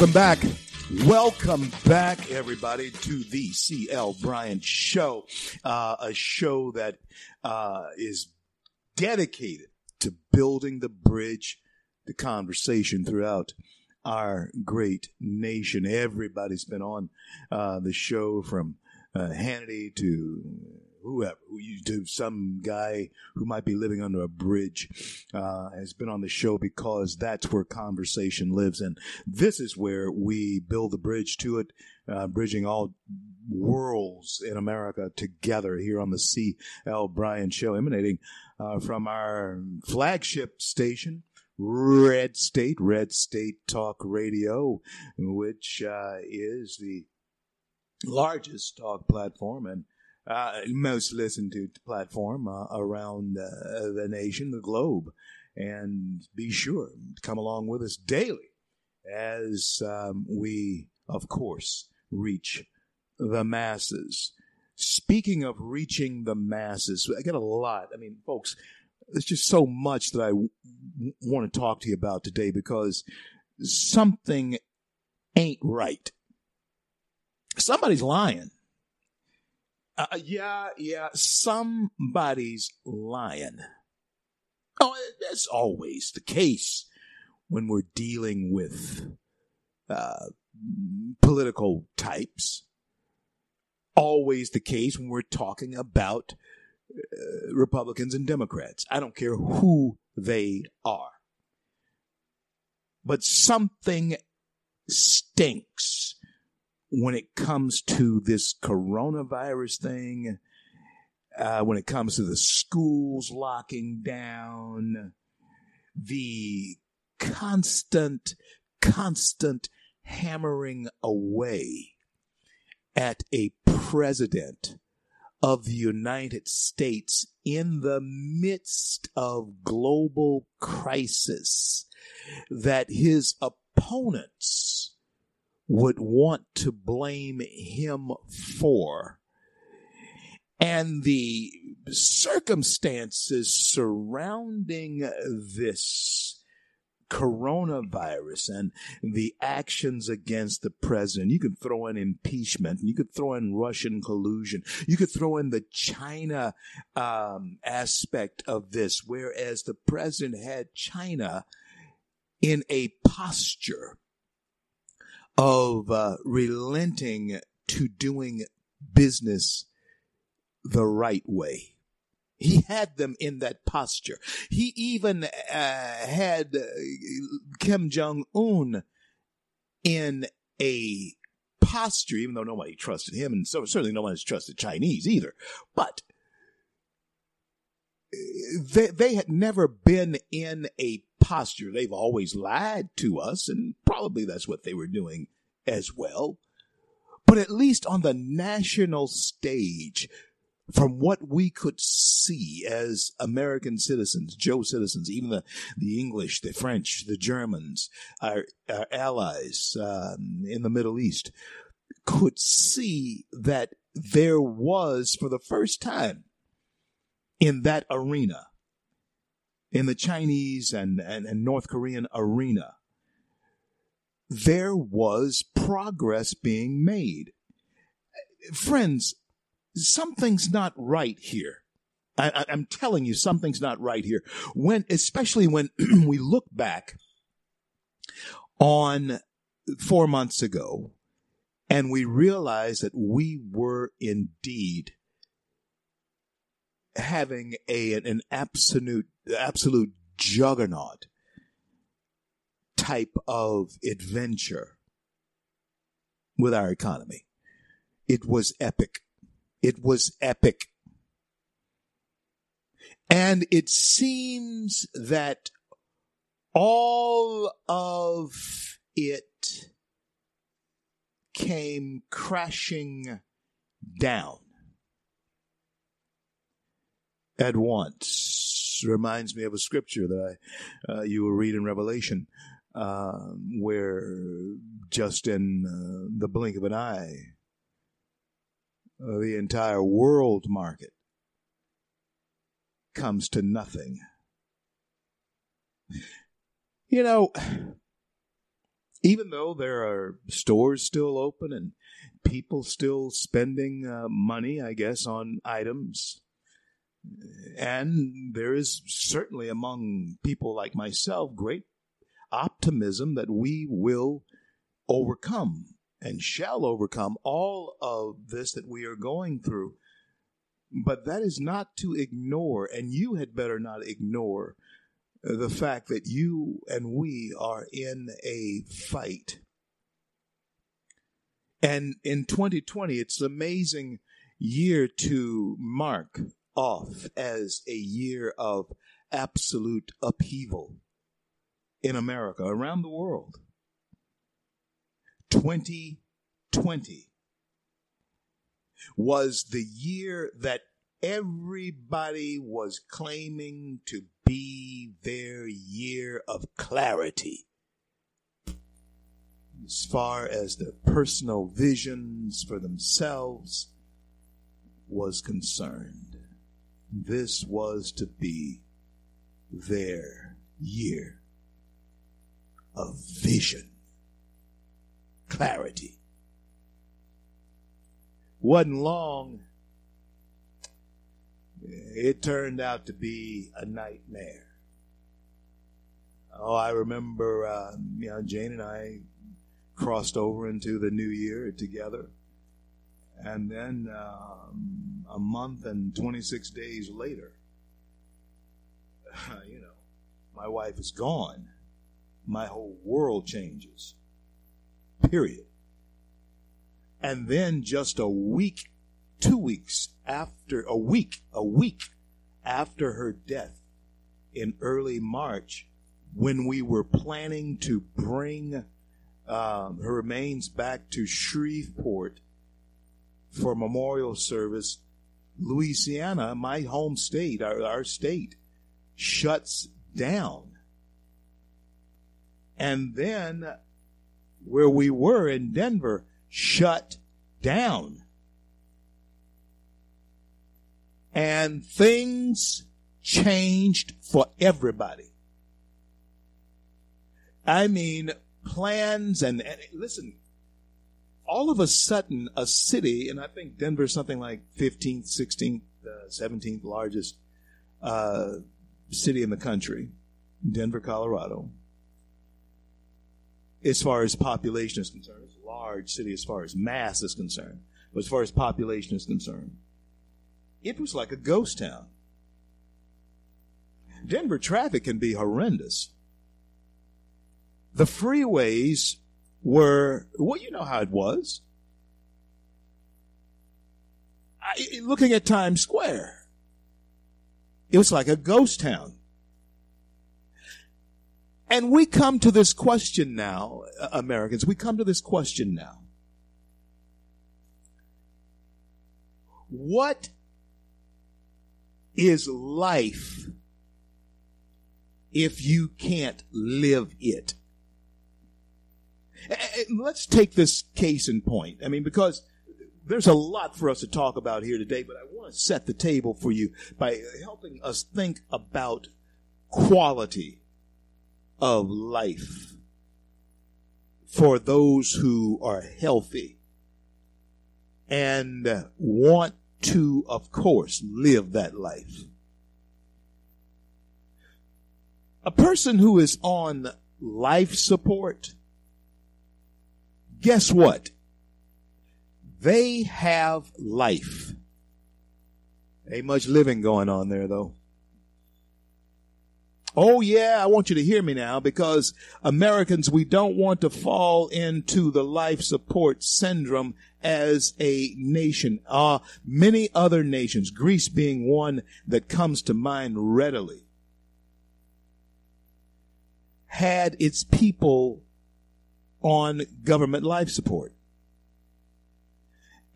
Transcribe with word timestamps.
Welcome 0.00 0.14
back. 0.14 0.38
Welcome 1.04 1.70
back, 1.84 2.30
everybody, 2.30 2.90
to 2.90 3.22
the 3.22 3.48
CL 3.48 4.14
Bryant 4.22 4.64
Show, 4.64 5.26
uh, 5.62 5.96
a 6.00 6.14
show 6.14 6.70
that 6.70 7.00
uh, 7.44 7.88
is 7.98 8.28
dedicated 8.96 9.66
to 9.98 10.14
building 10.32 10.80
the 10.80 10.88
bridge, 10.88 11.58
the 12.06 12.14
conversation 12.14 13.04
throughout 13.04 13.52
our 14.02 14.50
great 14.64 15.10
nation. 15.20 15.84
Everybody's 15.84 16.64
been 16.64 16.80
on 16.80 17.10
uh, 17.52 17.80
the 17.80 17.92
show 17.92 18.40
from 18.40 18.76
uh, 19.14 19.28
Hannity 19.28 19.94
to 19.96 20.79
whoever, 21.02 21.38
you 21.56 21.82
to 21.84 22.04
some 22.06 22.60
guy 22.62 23.10
who 23.34 23.44
might 23.44 23.64
be 23.64 23.74
living 23.74 24.02
under 24.02 24.22
a 24.22 24.28
bridge, 24.28 25.26
uh, 25.32 25.70
has 25.70 25.92
been 25.92 26.08
on 26.08 26.20
the 26.20 26.28
show 26.28 26.58
because 26.58 27.16
that's 27.16 27.50
where 27.50 27.64
conversation 27.64 28.50
lives. 28.50 28.80
And 28.80 28.98
this 29.26 29.60
is 29.60 29.76
where 29.76 30.10
we 30.10 30.60
build 30.60 30.92
the 30.92 30.98
bridge 30.98 31.36
to 31.38 31.58
it, 31.58 31.72
uh, 32.08 32.26
bridging 32.26 32.66
all 32.66 32.94
worlds 33.48 34.42
in 34.46 34.56
America 34.56 35.10
together 35.16 35.76
here 35.76 36.00
on 36.00 36.10
the 36.10 36.18
C.L. 36.18 37.08
Bryant 37.08 37.52
Show, 37.52 37.74
emanating 37.74 38.18
uh, 38.58 38.80
from 38.80 39.08
our 39.08 39.62
flagship 39.84 40.60
station. 40.60 41.22
Red 41.62 42.38
State, 42.38 42.78
Red 42.80 43.12
State 43.12 43.56
Talk 43.66 43.96
Radio, 44.02 44.80
which 45.18 45.82
uh, 45.86 46.14
is 46.26 46.78
the 46.80 47.04
largest 48.04 48.78
talk 48.78 49.06
platform 49.08 49.66
and 49.66 49.84
uh, 50.26 50.60
most 50.68 51.12
listened 51.12 51.52
to 51.52 51.68
platform 51.86 52.48
uh, 52.48 52.66
around 52.70 53.36
uh, 53.38 53.92
the 53.94 54.06
nation, 54.08 54.50
the 54.50 54.60
globe. 54.60 55.10
And 55.56 56.22
be 56.34 56.50
sure 56.50 56.88
to 56.88 57.20
come 57.22 57.38
along 57.38 57.66
with 57.66 57.82
us 57.82 57.96
daily 57.96 58.50
as 59.12 59.82
um, 59.84 60.26
we, 60.28 60.86
of 61.08 61.28
course, 61.28 61.88
reach 62.10 62.64
the 63.18 63.44
masses. 63.44 64.32
Speaking 64.76 65.42
of 65.44 65.56
reaching 65.58 66.24
the 66.24 66.34
masses, 66.34 67.10
I 67.18 67.22
get 67.22 67.34
a 67.34 67.40
lot. 67.40 67.88
I 67.92 67.98
mean, 67.98 68.16
folks, 68.24 68.56
there's 69.12 69.24
just 69.24 69.46
so 69.46 69.66
much 69.66 70.12
that 70.12 70.22
I 70.22 70.28
w- 70.28 70.48
want 71.22 71.52
to 71.52 71.60
talk 71.60 71.80
to 71.80 71.88
you 71.88 71.94
about 71.94 72.24
today 72.24 72.50
because 72.50 73.04
something 73.60 74.58
ain't 75.36 75.58
right. 75.62 76.10
Somebody's 77.58 78.02
lying. 78.02 78.50
Uh, 80.00 80.16
yeah, 80.24 80.68
yeah, 80.78 81.08
somebody's 81.12 82.70
lying. 82.86 83.58
Oh, 84.80 84.96
that's 85.20 85.46
always 85.46 86.12
the 86.14 86.22
case 86.22 86.86
when 87.50 87.68
we're 87.68 87.82
dealing 87.94 88.50
with 88.50 89.14
uh, 89.90 90.28
political 91.20 91.84
types. 91.98 92.64
Always 93.94 94.50
the 94.50 94.60
case 94.60 94.98
when 94.98 95.10
we're 95.10 95.20
talking 95.20 95.76
about 95.76 96.32
uh, 96.90 97.52
Republicans 97.52 98.14
and 98.14 98.26
Democrats. 98.26 98.86
I 98.90 99.00
don't 99.00 99.14
care 99.14 99.36
who 99.36 99.98
they 100.16 100.62
are. 100.82 101.10
But 103.04 103.22
something 103.22 104.16
stinks 104.88 106.14
when 106.90 107.14
it 107.14 107.34
comes 107.34 107.82
to 107.82 108.20
this 108.20 108.54
coronavirus 108.54 109.80
thing, 109.80 110.38
uh, 111.38 111.60
when 111.60 111.78
it 111.78 111.86
comes 111.86 112.16
to 112.16 112.22
the 112.22 112.36
schools 112.36 113.30
locking 113.30 114.02
down, 114.04 115.12
the 115.96 116.76
constant, 117.18 118.34
constant 118.80 119.68
hammering 120.02 120.88
away 121.02 121.92
at 122.96 123.22
a 123.32 123.52
president 123.64 124.76
of 125.42 125.64
the 125.64 125.72
United 125.72 126.46
States 126.48 127.26
in 127.44 127.80
the 127.80 128.00
midst 128.02 129.08
of 129.16 129.64
global 129.64 130.46
crisis 130.58 131.86
that 132.50 132.86
his 132.90 133.36
opponents 133.40 134.79
would 135.70 136.00
want 136.00 136.42
to 136.52 136.72
blame 136.72 137.40
him 137.48 138.10
for. 138.58 139.20
And 140.58 141.04
the 141.04 141.52
circumstances 141.88 143.54
surrounding 143.54 145.08
this 145.56 146.42
coronavirus 147.08 148.48
and 148.48 148.72
the 149.02 149.34
actions 149.40 150.08
against 150.08 150.62
the 150.62 150.70
president. 150.70 151.30
You 151.30 151.38
could 151.38 151.58
throw 151.58 151.86
in 151.86 151.96
impeachment. 151.96 152.80
You 152.82 152.94
could 152.94 153.14
throw 153.14 153.34
in 153.34 153.54
Russian 153.54 154.02
collusion. 154.02 154.64
You 154.88 154.96
could 154.96 155.12
throw 155.12 155.36
in 155.36 155.50
the 155.50 155.64
China 155.70 156.54
um, 156.96 157.58
aspect 157.64 158.42
of 158.48 158.72
this, 158.72 159.04
whereas 159.06 159.62
the 159.62 159.74
president 159.74 160.42
had 160.42 160.74
China 160.74 161.44
in 162.42 162.64
a 162.68 162.88
posture 163.04 163.98
of 165.36 165.90
uh, 165.90 166.16
relenting 166.24 167.40
to 167.68 167.88
doing 167.88 168.44
business 168.92 169.66
the 170.64 170.84
right 170.84 171.22
way. 171.26 171.74
He 172.36 172.62
had 172.62 172.96
them 172.96 173.16
in 173.20 173.40
that 173.40 173.66
posture. 173.66 174.18
He 174.48 174.72
even 174.74 175.24
uh, 175.24 175.28
had 175.52 176.56
uh, 176.56 176.62
Kim 177.58 177.90
Jong 177.90 178.24
Un 178.34 178.82
in 179.84 180.26
a 180.60 181.12
posture, 181.60 182.16
even 182.16 182.34
though 182.34 182.42
nobody 182.42 182.74
trusted 182.74 183.14
him, 183.14 183.32
and 183.32 183.46
so 183.46 183.64
certainly 183.64 183.92
no 183.92 184.02
one 184.02 184.12
has 184.12 184.24
trusted 184.24 184.56
Chinese 184.56 185.06
either. 185.06 185.34
But 185.74 186.02
uh, 188.14 188.18
they, 188.72 188.86
they 188.88 189.14
had 189.14 189.28
never 189.28 189.68
been 189.68 190.16
in 190.32 190.68
a 190.80 191.02
posture. 191.20 191.70
They've 191.72 191.92
always 191.92 192.34
lied 192.34 192.88
to 192.96 193.18
us, 193.18 193.48
and 193.48 193.74
probably 193.84 194.24
that's 194.24 194.48
what 194.48 194.62
they 194.62 194.74
were 194.74 194.86
doing 194.86 195.28
as 195.66 195.94
well. 195.94 196.38
But 197.26 197.38
at 197.38 197.50
least 197.50 197.86
on 197.86 198.00
the 198.00 198.14
national 198.14 199.06
stage, 199.06 200.08
from 200.72 200.98
what 200.98 201.28
we 201.28 201.50
could 201.50 201.80
see 201.80 202.66
as 202.68 203.12
American 203.18 203.78
citizens, 203.78 204.34
Joe 204.36 204.62
citizens, 204.62 205.10
even 205.10 205.30
the, 205.30 205.44
the 205.76 206.00
English, 206.00 206.40
the 206.40 206.52
French, 206.52 207.06
the 207.06 207.16
Germans, 207.16 207.90
our, 208.20 208.44
our 208.68 208.86
allies 208.92 209.76
um, 209.80 210.42
in 210.46 210.62
the 210.62 210.70
Middle 210.70 210.98
East, 210.98 211.32
could 212.04 212.38
see 212.38 213.26
that 213.32 213.74
there 213.94 214.40
was, 214.40 215.16
for 215.18 215.28
the 215.28 215.38
first 215.38 215.82
time 215.82 216.24
in 217.40 217.62
that 217.62 217.84
arena, 217.90 218.46
in 219.72 219.86
the 219.86 219.94
Chinese 219.94 220.72
and, 220.72 221.00
and, 221.00 221.26
and 221.26 221.44
North 221.44 221.68
Korean 221.68 222.06
arena, 222.14 222.74
there 224.28 224.76
was 224.76 225.44
progress 225.54 226.34
being 226.34 226.84
made. 226.84 227.32
Friends, 228.52 229.14
something's 229.74 230.50
not 230.50 230.72
right 230.76 231.18
here. 231.18 231.58
I, 232.18 232.44
am 232.48 232.66
telling 232.66 233.06
you, 233.06 233.14
something's 233.14 233.60
not 233.60 233.80
right 233.80 234.04
here. 234.04 234.22
When, 234.54 234.84
especially 234.90 235.46
when 235.46 235.70
we 236.06 236.18
look 236.18 236.44
back 236.52 236.96
on 238.58 239.20
four 239.78 240.06
months 240.06 240.42
ago 240.42 240.92
and 241.70 241.90
we 241.90 242.04
realize 242.04 242.80
that 242.80 242.94
we 242.94 243.40
were 243.50 243.92
indeed 244.00 244.92
having 246.96 247.54
a 247.68 247.94
an 247.94 248.20
absolute 248.30 249.06
absolute 249.38 249.90
juggernaut 250.16 251.06
type 252.76 253.14
of 253.28 253.72
adventure 253.88 254.76
with 256.38 256.54
our 256.54 256.70
economy. 256.70 257.26
It 258.08 258.24
was 258.24 258.54
epic. 258.60 259.00
It 259.62 259.82
was 259.82 260.16
epic. 260.20 260.66
And 263.08 263.46
it 263.50 263.68
seems 263.68 264.86
that 264.94 265.50
all 266.54 267.52
of 267.68 268.78
it 268.96 269.70
came 271.34 272.02
crashing 272.10 273.20
down 273.98 274.38
at 277.40 277.56
once. 277.56 278.82
Reminds 278.86 279.34
me 279.34 279.44
of 279.44 279.52
a 279.52 279.58
scripture 279.58 280.06
that 280.06 280.36
I, 280.88 280.92
uh, 280.92 281.02
you 281.02 281.22
will 281.22 281.32
read 281.32 281.54
in 281.54 281.64
Revelation, 281.64 282.26
uh, 282.74 283.32
where 283.58 284.02
just 284.90 285.26
in 285.26 285.64
uh, 285.66 286.08
the 286.18 286.28
blink 286.28 286.56
of 286.56 286.64
an 286.64 286.72
eye, 286.72 287.14
uh, 289.02 289.18
the 289.18 289.36
entire 289.36 289.82
world 289.82 290.46
market 290.48 290.92
comes 292.94 293.28
to 293.30 293.42
nothing. 293.42 294.00
You 296.88 297.02
know, 297.02 297.32
even 299.02 299.30
though 299.30 299.54
there 299.54 299.86
are 299.86 300.18
stores 300.28 300.82
still 300.82 301.18
open 301.18 301.52
and 301.52 301.72
people 302.24 302.62
still 302.62 303.10
spending 303.10 303.86
uh, 303.86 304.08
money, 304.08 304.60
I 304.60 304.72
guess, 304.72 305.06
on 305.06 305.40
items, 305.44 306.20
and 307.58 308.34
there 308.34 308.54
is 308.54 308.82
certainly 308.86 309.48
among 309.48 310.16
people 310.22 310.54
like 310.54 310.74
myself 310.74 311.34
great 311.34 311.64
optimism 312.32 313.14
that 313.14 313.30
we 313.30 313.66
will 313.68 314.24
overcome 314.88 315.66
and 316.00 316.22
shall 316.22 316.64
overcome 316.64 317.16
all 317.22 317.76
of 317.80 318.28
this 318.28 318.52
that 318.52 318.68
we 318.68 318.84
are 318.84 318.96
going 318.96 319.40
through. 319.40 319.74
But 320.72 321.04
that 321.06 321.22
is 321.22 321.40
not 321.40 321.76
to 321.78 321.94
ignore, 321.94 322.68
and 322.72 322.90
you 322.90 323.14
had 323.16 323.34
better 323.34 323.58
not 323.58 323.84
ignore 323.84 324.54
the 325.22 325.50
fact 325.50 325.88
that 325.88 326.06
you 326.06 326.60
and 326.68 326.92
we 326.92 327.34
are 327.38 327.66
in 327.72 328.08
a 328.24 328.62
fight. 328.72 329.40
And 331.62 331.96
in 332.04 332.24
2020, 332.24 332.94
it's 332.94 333.20
an 333.20 333.26
amazing 333.26 333.98
year 334.38 334.88
to 334.88 335.56
mark 335.58 336.20
off 336.54 337.06
as 337.16 337.62
a 337.68 337.74
year 337.74 338.34
of 338.38 338.72
absolute 339.12 339.92
upheaval 340.02 340.76
in 341.82 341.96
America, 341.96 342.44
around 342.44 342.82
the 342.82 342.88
world. 342.88 343.36
2020 345.30 347.06
was 348.96 349.44
the 349.50 349.64
year 349.64 350.30
that 350.38 350.62
everybody 351.02 352.38
was 352.38 352.80
claiming 352.90 353.80
to 353.86 354.02
be 354.24 354.92
their 355.02 355.46
year 355.46 356.22
of 356.28 356.44
clarity 356.56 357.46
as 359.64 359.84
far 359.84 360.26
as 360.26 360.56
their 360.56 360.72
personal 360.84 361.46
visions 361.46 362.44
for 362.46 362.58
themselves 362.58 363.68
was 364.88 365.20
concerned. 365.20 366.16
This 366.92 367.44
was 367.44 367.92
to 367.92 368.06
be 368.06 368.60
their 369.50 370.36
year 370.58 371.20
of 372.74 372.96
vision, 373.20 373.70
clarity. 375.28 375.96
Wasn't 378.40 378.76
long 378.76 379.40
it 381.62 382.22
turned 382.22 382.60
out 382.60 382.86
to 382.86 382.92
be 382.92 383.50
a 383.56 383.64
nightmare. 383.64 384.46
Oh, 386.38 386.54
I 386.54 386.70
remember, 386.70 387.46
uh, 387.46 387.76
you 387.98 388.08
know, 388.08 388.22
Jane 388.22 388.52
and 388.52 388.62
I 388.62 389.00
crossed 389.74 390.16
over 390.16 390.48
into 390.48 390.78
the 390.78 390.90
new 390.90 391.08
year 391.08 391.52
together. 391.52 392.10
And 393.24 393.50
then 393.50 393.88
um, 393.94 395.04
a 395.10 395.18
month 395.18 395.64
and 395.64 395.94
26 395.94 396.50
days 396.50 396.90
later, 396.90 397.32
you 399.48 399.60
know, 399.60 399.68
my 400.34 400.48
wife 400.48 400.78
is 400.78 400.90
gone. 400.90 401.48
My 402.26 402.46
whole 402.46 402.76
world 402.84 403.26
changes. 403.26 403.94
Period. 405.10 405.46
And 407.02 407.28
then 407.28 407.62
just 407.62 407.98
a 407.98 408.08
week 408.08 408.70
two 409.20 409.38
weeks 409.38 409.90
after, 410.06 410.62
a 410.62 410.76
week, 410.76 411.22
a 411.32 411.44
week 411.44 411.82
after 412.44 412.92
her 412.94 413.12
death 413.12 413.60
in 414.34 414.54
early 414.60 415.00
March, 415.00 415.66
when 416.14 416.46
we 416.46 416.62
were 416.62 416.84
planning 416.84 417.56
to 417.58 417.80
bring 417.80 418.64
um, 419.28 419.78
her 419.82 419.94
remains 419.94 420.48
back 420.48 420.90
to 420.90 421.06
Shreveport 421.06 422.20
for 423.30 423.54
memorial 423.54 424.14
service, 424.14 424.78
Louisiana, 425.38 426.34
my 426.34 426.62
home 426.62 426.96
state, 426.96 427.42
our, 427.42 427.62
our 427.62 427.84
state, 427.84 428.36
shuts 428.94 429.68
down. 429.94 430.58
And 432.58 432.94
then 432.94 433.54
where 434.44 434.68
we 434.68 434.90
were 434.90 435.28
in 435.28 435.52
Denver 435.52 436.04
shut 436.28 436.96
down 437.40 438.02
and 441.12 441.64
things 441.64 442.64
changed 443.02 443.94
for 444.00 444.26
everybody. 444.38 445.12
I 447.46 447.66
mean, 447.66 448.12
plans 448.44 449.22
and, 449.22 449.40
and, 449.40 449.58
listen, 449.72 450.14
all 451.30 451.50
of 451.50 451.60
a 451.60 451.66
sudden, 451.66 452.28
a 452.36 452.46
city, 452.46 453.08
and 453.08 453.20
I 453.20 453.28
think 453.28 453.56
Denver's 453.56 453.94
something 453.94 454.18
like 454.18 454.40
15th, 454.58 455.06
16th, 455.06 455.60
uh, 455.86 456.08
17th 456.08 456.64
largest 456.64 457.16
uh, 457.80 458.32
city 458.90 459.22
in 459.22 459.30
the 459.30 459.36
country, 459.36 459.90
Denver, 460.50 460.80
Colorado. 460.80 461.48
As 463.64 463.80
far 463.80 464.02
as 464.02 464.16
population 464.16 464.82
is 464.82 464.90
concerned, 464.90 465.22
it's 465.24 465.36
a 465.42 465.46
large 465.46 465.92
city 465.92 466.12
as 466.12 466.24
far 466.24 466.42
as 466.42 466.56
mass 466.56 467.02
is 467.02 467.14
concerned, 467.14 467.60
but 467.94 468.00
as 468.00 468.08
far 468.08 468.22
as 468.22 468.30
population 468.30 468.96
is 468.96 469.06
concerned 469.06 469.52
it 470.62 470.78
was 470.78 470.94
like 470.94 471.12
a 471.12 471.16
ghost 471.16 471.58
town. 471.58 471.86
Denver 474.06 474.38
traffic 474.38 474.84
can 474.84 474.98
be 474.98 475.12
horrendous. 475.12 475.90
The 477.74 477.84
freeways 477.84 478.96
were, 479.42 480.06
well, 480.18 480.40
you 480.40 480.50
know 480.50 480.64
how 480.64 480.80
it 480.80 480.90
was. 480.90 481.40
I, 484.42 484.80
looking 484.82 485.12
at 485.12 485.24
Times 485.24 485.60
Square, 485.60 486.24
it 487.70 487.78
was 487.78 487.92
like 487.92 488.08
a 488.08 488.16
ghost 488.16 488.60
town. 488.60 488.94
And 491.48 491.70
we 491.70 491.84
come 491.84 492.20
to 492.20 492.30
this 492.30 492.52
question 492.52 493.14
now, 493.14 493.64
uh, 493.80 493.88
Americans, 493.92 494.46
we 494.46 494.54
come 494.54 494.78
to 494.78 494.84
this 494.84 495.00
question 495.00 495.54
now. 495.54 495.80
What 499.48 500.10
is 501.96 502.28
life 502.28 503.26
if 505.12 505.44
you 505.44 505.68
can't 505.76 506.22
live 506.30 506.94
it? 507.00 507.34
Let's 509.70 510.06
take 510.06 510.34
this 510.34 510.64
case 510.74 511.08
in 511.08 511.20
point. 511.22 511.58
I 511.64 511.68
mean, 511.68 511.82
because 511.82 512.22
there's 512.86 513.06
a 513.06 513.14
lot 513.14 513.56
for 513.56 513.70
us 513.70 513.80
to 513.80 513.86
talk 513.86 514.16
about 514.16 514.42
here 514.42 514.58
today, 514.58 514.82
but 514.82 514.96
I 514.96 515.04
want 515.12 515.32
to 515.32 515.38
set 515.38 515.66
the 515.66 515.74
table 515.74 516.14
for 516.14 516.32
you 516.32 516.50
by 516.78 517.00
helping 517.22 517.60
us 517.62 517.82
think 517.82 518.20
about 518.30 518.88
quality 519.48 520.40
of 521.40 521.70
life 521.70 522.54
for 524.06 524.38
those 524.38 524.92
who 524.92 525.38
are 525.42 525.62
healthy 525.62 526.38
and 527.88 528.66
want 528.78 529.34
to, 529.62 530.04
of 530.08 530.32
course, 530.32 530.82
live 530.84 531.32
that 531.32 531.54
life. 531.54 532.04
A 535.22 535.30
person 535.30 535.78
who 535.78 535.98
is 535.98 536.18
on 536.22 536.70
life 537.00 537.54
support, 537.54 538.34
guess 540.20 540.52
what? 540.52 540.90
They 542.40 542.84
have 542.84 543.50
life. 543.58 544.32
Ain't 545.90 546.06
much 546.06 546.26
living 546.26 546.60
going 546.60 546.88
on 546.88 547.08
there 547.08 547.26
though. 547.26 547.54
Oh 549.76 550.00
yeah, 550.00 550.38
I 550.42 550.46
want 550.46 550.68
you 550.68 550.74
to 550.76 550.82
hear 550.82 551.00
me 551.00 551.14
now 551.14 551.38
because 551.38 551.94
Americans, 552.22 552.90
we 552.90 553.04
don't 553.04 553.36
want 553.36 553.60
to 553.60 553.70
fall 553.70 554.26
into 554.28 554.90
the 554.90 555.04
life 555.04 555.42
support 555.42 556.02
syndrome 556.02 556.74
as 557.02 557.54
a 557.60 557.94
nation. 557.96 558.60
Uh, 558.66 558.98
many 559.24 559.68
other 559.74 560.02
nations, 560.02 560.50
Greece 560.50 560.88
being 560.88 561.28
one 561.28 561.62
that 561.86 562.08
comes 562.08 562.42
to 562.42 562.54
mind 562.54 563.14
readily, 563.14 563.64
had 566.46 566.96
its 566.98 567.22
people 567.22 568.02
on 569.02 569.42
government 569.64 570.04
life 570.04 570.30
support. 570.30 570.72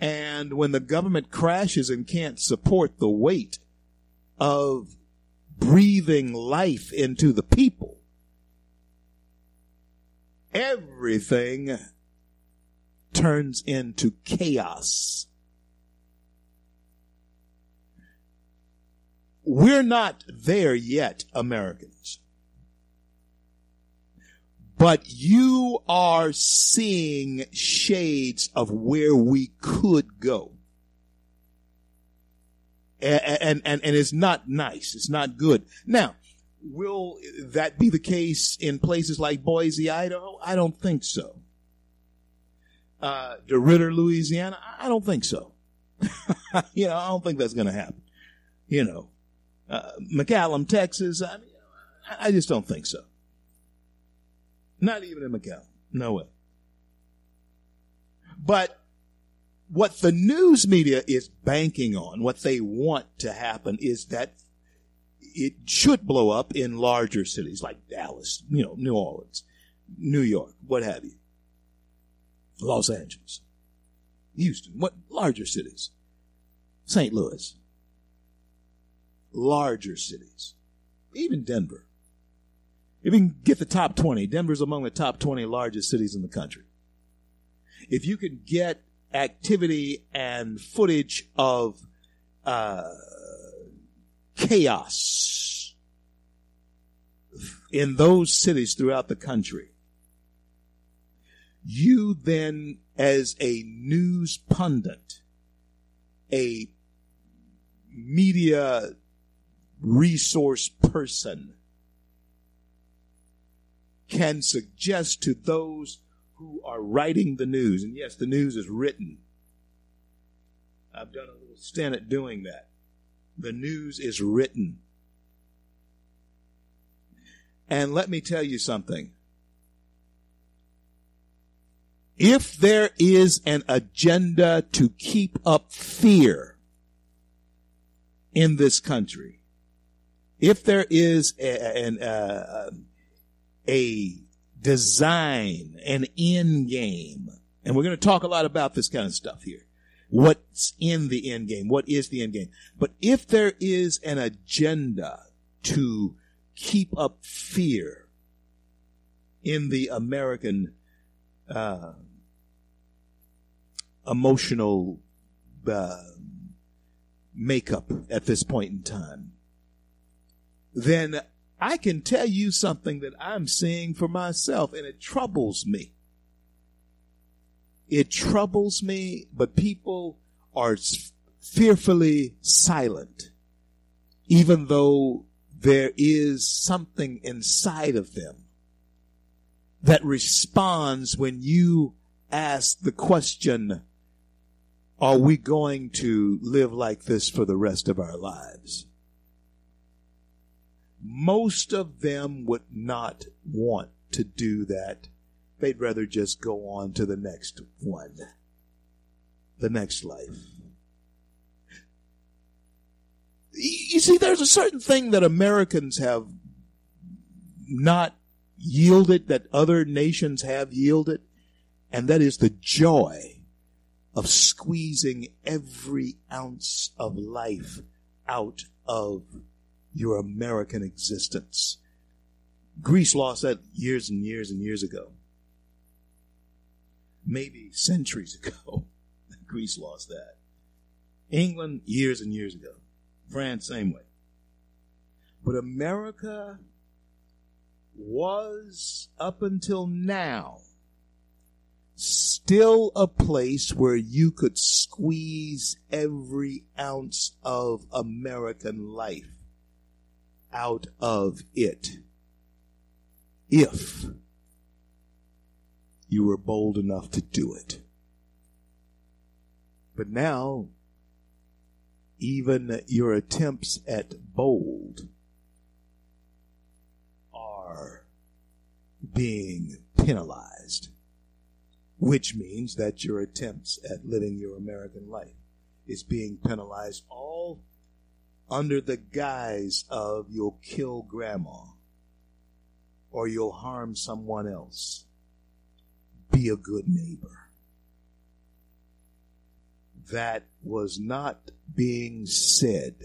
And 0.00 0.54
when 0.54 0.72
the 0.72 0.80
government 0.80 1.30
crashes 1.30 1.88
and 1.90 2.06
can't 2.06 2.40
support 2.40 2.98
the 2.98 3.08
weight 3.08 3.58
of 4.38 4.96
breathing 5.56 6.32
life 6.32 6.92
into 6.92 7.32
the 7.32 7.42
people, 7.42 7.98
everything 10.52 11.78
turns 13.12 13.62
into 13.66 14.12
chaos. 14.24 15.26
We're 19.44 19.82
not 19.82 20.24
there 20.28 20.74
yet, 20.74 21.24
Americans. 21.32 22.18
But 24.76 25.02
you 25.06 25.80
are 25.88 26.32
seeing 26.32 27.44
shades 27.52 28.50
of 28.54 28.70
where 28.70 29.14
we 29.14 29.52
could 29.60 30.20
go. 30.20 30.52
And, 33.00 33.60
and, 33.64 33.84
and, 33.84 33.96
it's 33.96 34.12
not 34.12 34.48
nice. 34.48 34.94
It's 34.94 35.10
not 35.10 35.36
good. 35.36 35.66
Now, 35.86 36.16
will 36.62 37.18
that 37.38 37.78
be 37.78 37.90
the 37.90 37.98
case 37.98 38.56
in 38.58 38.78
places 38.78 39.20
like 39.20 39.44
Boise, 39.44 39.90
Idaho? 39.90 40.38
I 40.42 40.54
don't 40.54 40.76
think 40.76 41.04
so. 41.04 41.36
Uh, 43.02 43.36
DeRidder, 43.46 43.94
Louisiana? 43.94 44.58
I 44.78 44.88
don't 44.88 45.04
think 45.04 45.24
so. 45.24 45.52
you 46.72 46.86
know, 46.86 46.96
I 46.96 47.08
don't 47.08 47.22
think 47.22 47.38
that's 47.38 47.52
going 47.52 47.66
to 47.66 47.72
happen. 47.72 48.00
You 48.66 48.84
know, 48.84 49.08
uh, 49.68 50.64
Texas? 50.66 51.20
I, 51.20 51.36
mean, 51.36 51.50
I 52.18 52.30
just 52.30 52.48
don't 52.48 52.66
think 52.66 52.86
so. 52.86 53.04
Not 54.80 55.04
even 55.04 55.22
in 55.22 55.32
McAllen. 55.32 55.66
No 55.92 56.12
way. 56.14 56.24
But 58.38 58.80
what 59.68 60.00
the 60.00 60.12
news 60.12 60.68
media 60.68 61.02
is 61.06 61.28
banking 61.28 61.96
on, 61.96 62.22
what 62.22 62.42
they 62.42 62.60
want 62.60 63.06
to 63.20 63.32
happen 63.32 63.78
is 63.80 64.06
that 64.06 64.34
it 65.20 65.54
should 65.64 66.06
blow 66.06 66.30
up 66.30 66.54
in 66.54 66.78
larger 66.78 67.24
cities 67.24 67.62
like 67.62 67.88
Dallas, 67.88 68.42
you 68.50 68.62
know, 68.62 68.74
New 68.76 68.94
Orleans, 68.94 69.42
New 69.98 70.20
York, 70.20 70.54
what 70.66 70.82
have 70.82 71.04
you. 71.04 71.14
Los 72.60 72.88
Angeles, 72.88 73.40
Houston, 74.36 74.74
what 74.78 74.94
larger 75.08 75.46
cities? 75.46 75.90
St. 76.84 77.12
Louis. 77.12 77.56
Larger 79.32 79.96
cities. 79.96 80.54
Even 81.14 81.42
Denver. 81.42 81.86
If 83.04 83.12
you 83.12 83.20
can 83.20 83.36
get 83.44 83.58
the 83.58 83.66
top 83.66 83.96
20, 83.96 84.26
Denver's 84.26 84.62
among 84.62 84.82
the 84.82 84.90
top 84.90 85.18
20 85.18 85.44
largest 85.44 85.90
cities 85.90 86.14
in 86.14 86.22
the 86.22 86.28
country. 86.28 86.64
If 87.90 88.06
you 88.06 88.16
can 88.16 88.40
get 88.46 88.82
activity 89.12 90.06
and 90.14 90.58
footage 90.58 91.28
of 91.36 91.86
uh, 92.46 92.88
chaos 94.36 95.74
in 97.70 97.96
those 97.96 98.32
cities 98.32 98.74
throughout 98.74 99.08
the 99.08 99.16
country, 99.16 99.72
you 101.62 102.14
then, 102.14 102.78
as 102.96 103.36
a 103.38 103.64
news 103.66 104.38
pundit, 104.48 105.20
a 106.32 106.68
media 107.90 108.92
resource 109.80 110.70
person, 110.70 111.54
can 114.08 114.42
suggest 114.42 115.22
to 115.22 115.34
those 115.34 115.98
who 116.34 116.60
are 116.64 116.82
writing 116.82 117.36
the 117.36 117.46
news, 117.46 117.82
and 117.82 117.96
yes, 117.96 118.16
the 118.16 118.26
news 118.26 118.56
is 118.56 118.68
written. 118.68 119.18
I've 120.94 121.12
done 121.12 121.28
a 121.28 121.40
little 121.40 121.56
stint 121.56 121.94
at 121.94 122.08
doing 122.08 122.44
that. 122.44 122.68
The 123.36 123.52
news 123.52 123.98
is 123.98 124.20
written. 124.20 124.78
And 127.68 127.94
let 127.94 128.08
me 128.08 128.20
tell 128.20 128.42
you 128.42 128.58
something. 128.58 129.10
If 132.16 132.56
there 132.56 132.90
is 132.98 133.40
an 133.44 133.64
agenda 133.68 134.62
to 134.72 134.88
keep 134.90 135.38
up 135.44 135.72
fear 135.72 136.56
in 138.32 138.56
this 138.56 138.78
country, 138.78 139.40
if 140.38 140.62
there 140.62 140.86
is 140.90 141.34
a, 141.40 141.86
an, 141.86 142.00
uh, 142.00 142.70
a 143.68 144.22
design, 144.60 145.78
an 145.84 146.06
end 146.18 146.68
game. 146.68 147.28
And 147.64 147.74
we're 147.74 147.82
going 147.82 147.96
to 147.96 148.08
talk 148.08 148.22
a 148.22 148.28
lot 148.28 148.44
about 148.44 148.74
this 148.74 148.88
kind 148.88 149.06
of 149.06 149.14
stuff 149.14 149.42
here. 149.42 149.66
What's 150.10 150.74
in 150.78 151.08
the 151.08 151.30
end 151.30 151.48
game? 151.48 151.68
What 151.68 151.88
is 151.88 152.08
the 152.08 152.22
end 152.22 152.34
game? 152.34 152.50
But 152.78 152.92
if 153.00 153.26
there 153.26 153.54
is 153.58 153.98
an 154.04 154.18
agenda 154.18 155.24
to 155.64 156.14
keep 156.54 156.96
up 156.96 157.24
fear 157.24 158.06
in 159.42 159.70
the 159.70 159.88
American 159.88 160.74
uh, 161.48 161.92
emotional 164.06 165.00
uh, 165.66 165.96
makeup 167.34 167.90
at 168.10 168.26
this 168.26 168.42
point 168.42 168.70
in 168.70 168.82
time, 168.82 169.32
then 170.74 171.20
I 171.64 171.78
can 171.78 172.02
tell 172.02 172.26
you 172.26 172.50
something 172.50 173.00
that 173.00 173.14
I'm 173.18 173.48
seeing 173.48 173.94
for 173.94 174.06
myself, 174.06 174.74
and 174.74 174.84
it 174.84 175.00
troubles 175.00 175.64
me. 175.64 175.94
It 177.88 178.10
troubles 178.10 178.82
me, 178.82 179.28
but 179.32 179.56
people 179.56 180.18
are 180.54 180.76
fearfully 181.40 182.34
silent, 182.42 183.30
even 184.26 184.66
though 184.66 185.24
there 185.58 185.92
is 185.96 186.46
something 186.46 187.20
inside 187.22 187.96
of 187.96 188.12
them 188.12 188.44
that 189.82 190.04
responds 190.04 191.16
when 191.16 191.40
you 191.40 191.94
ask 192.30 192.80
the 192.80 192.92
question, 192.92 193.84
are 195.00 195.16
we 195.16 195.38
going 195.38 195.88
to 195.88 196.38
live 196.42 196.74
like 196.74 197.04
this 197.04 197.30
for 197.30 197.46
the 197.46 197.56
rest 197.56 197.88
of 197.88 197.98
our 197.98 198.18
lives? 198.18 198.84
Most 201.16 201.72
of 201.72 202.00
them 202.00 202.44
would 202.44 202.64
not 202.72 203.26
want 203.48 203.90
to 204.10 204.24
do 204.24 204.64
that. 204.64 205.06
They'd 205.60 205.78
rather 205.78 206.06
just 206.06 206.40
go 206.40 206.68
on 206.68 206.92
to 206.94 207.06
the 207.06 207.16
next 207.16 207.60
one, 207.78 208.16
the 209.60 209.70
next 209.70 210.04
life. 210.04 210.36
You 213.52 214.00
see, 214.00 214.18
there's 214.18 214.40
a 214.40 214.46
certain 214.46 214.80
thing 214.80 215.12
that 215.12 215.22
Americans 215.22 215.98
have 215.98 216.26
not 217.68 218.16
yielded 218.58 219.28
that 219.28 219.46
other 219.52 219.84
nations 219.84 220.42
have 220.42 220.72
yielded, 220.72 221.20
and 221.92 222.08
that 222.08 222.22
is 222.22 222.38
the 222.38 222.50
joy 222.50 223.38
of 224.16 224.28
squeezing 224.28 225.28
every 225.46 226.16
ounce 226.32 226.90
of 226.98 227.16
life 227.16 227.78
out 228.26 228.64
of 228.84 229.22
your 229.94 230.18
American 230.18 230.82
existence. 230.82 231.78
Greece 232.82 233.14
lost 233.14 233.42
that 233.42 233.60
years 233.72 234.10
and 234.10 234.24
years 234.24 234.50
and 234.50 234.60
years 234.60 234.82
ago. 234.82 235.12
Maybe 237.24 237.70
centuries 237.72 238.34
ago, 238.44 238.84
Greece 239.46 239.78
lost 239.78 240.08
that. 240.08 240.34
England, 241.30 241.82
years 241.84 242.20
and 242.20 242.32
years 242.34 242.54
ago. 242.54 242.74
France, 243.30 243.68
same 243.68 243.92
way. 243.92 244.02
But 245.44 245.56
America 245.56 246.58
was, 247.94 249.08
up 249.18 249.42
until 249.42 249.86
now, 249.86 250.58
still 251.94 252.90
a 252.96 253.06
place 253.06 253.72
where 253.72 253.96
you 253.96 254.30
could 254.30 254.58
squeeze 254.58 255.76
every 255.90 256.64
ounce 256.78 257.36
of 257.42 257.86
American 257.92 258.88
life 258.88 259.43
out 260.54 260.86
of 261.00 261.42
it 261.54 261.98
if 263.50 264.06
you 266.08 266.24
were 266.24 266.36
bold 266.36 266.78
enough 266.78 267.10
to 267.10 267.20
do 267.20 267.54
it. 267.54 267.80
But 269.96 270.08
now, 270.08 270.68
even 272.18 272.80
your 272.86 273.12
attempts 273.12 273.80
at 273.86 274.14
bold 274.34 275.08
are 277.32 278.06
being 279.12 279.78
penalized, 279.98 280.88
which 281.98 282.34
means 282.34 282.76
that 282.76 283.04
your 283.04 283.20
attempts 283.20 283.78
at 283.88 284.06
living 284.06 284.38
your 284.38 284.56
American 284.56 285.08
life 285.08 285.36
is 285.86 286.02
being 286.02 286.38
penalized 286.44 287.04
all 287.08 287.60
under 288.50 288.80
the 288.80 288.96
guise 288.96 289.84
of 289.88 290.26
you'll 290.30 290.58
kill 290.62 291.02
grandma 291.02 291.62
or 293.10 293.28
you'll 293.28 293.52
harm 293.52 293.94
someone 293.94 294.48
else. 294.48 295.06
Be 296.30 296.48
a 296.48 296.56
good 296.56 296.88
neighbor. 296.88 297.48
That 300.10 300.46
was 300.62 300.98
not 300.98 301.50
being 301.74 302.26
said 302.26 302.96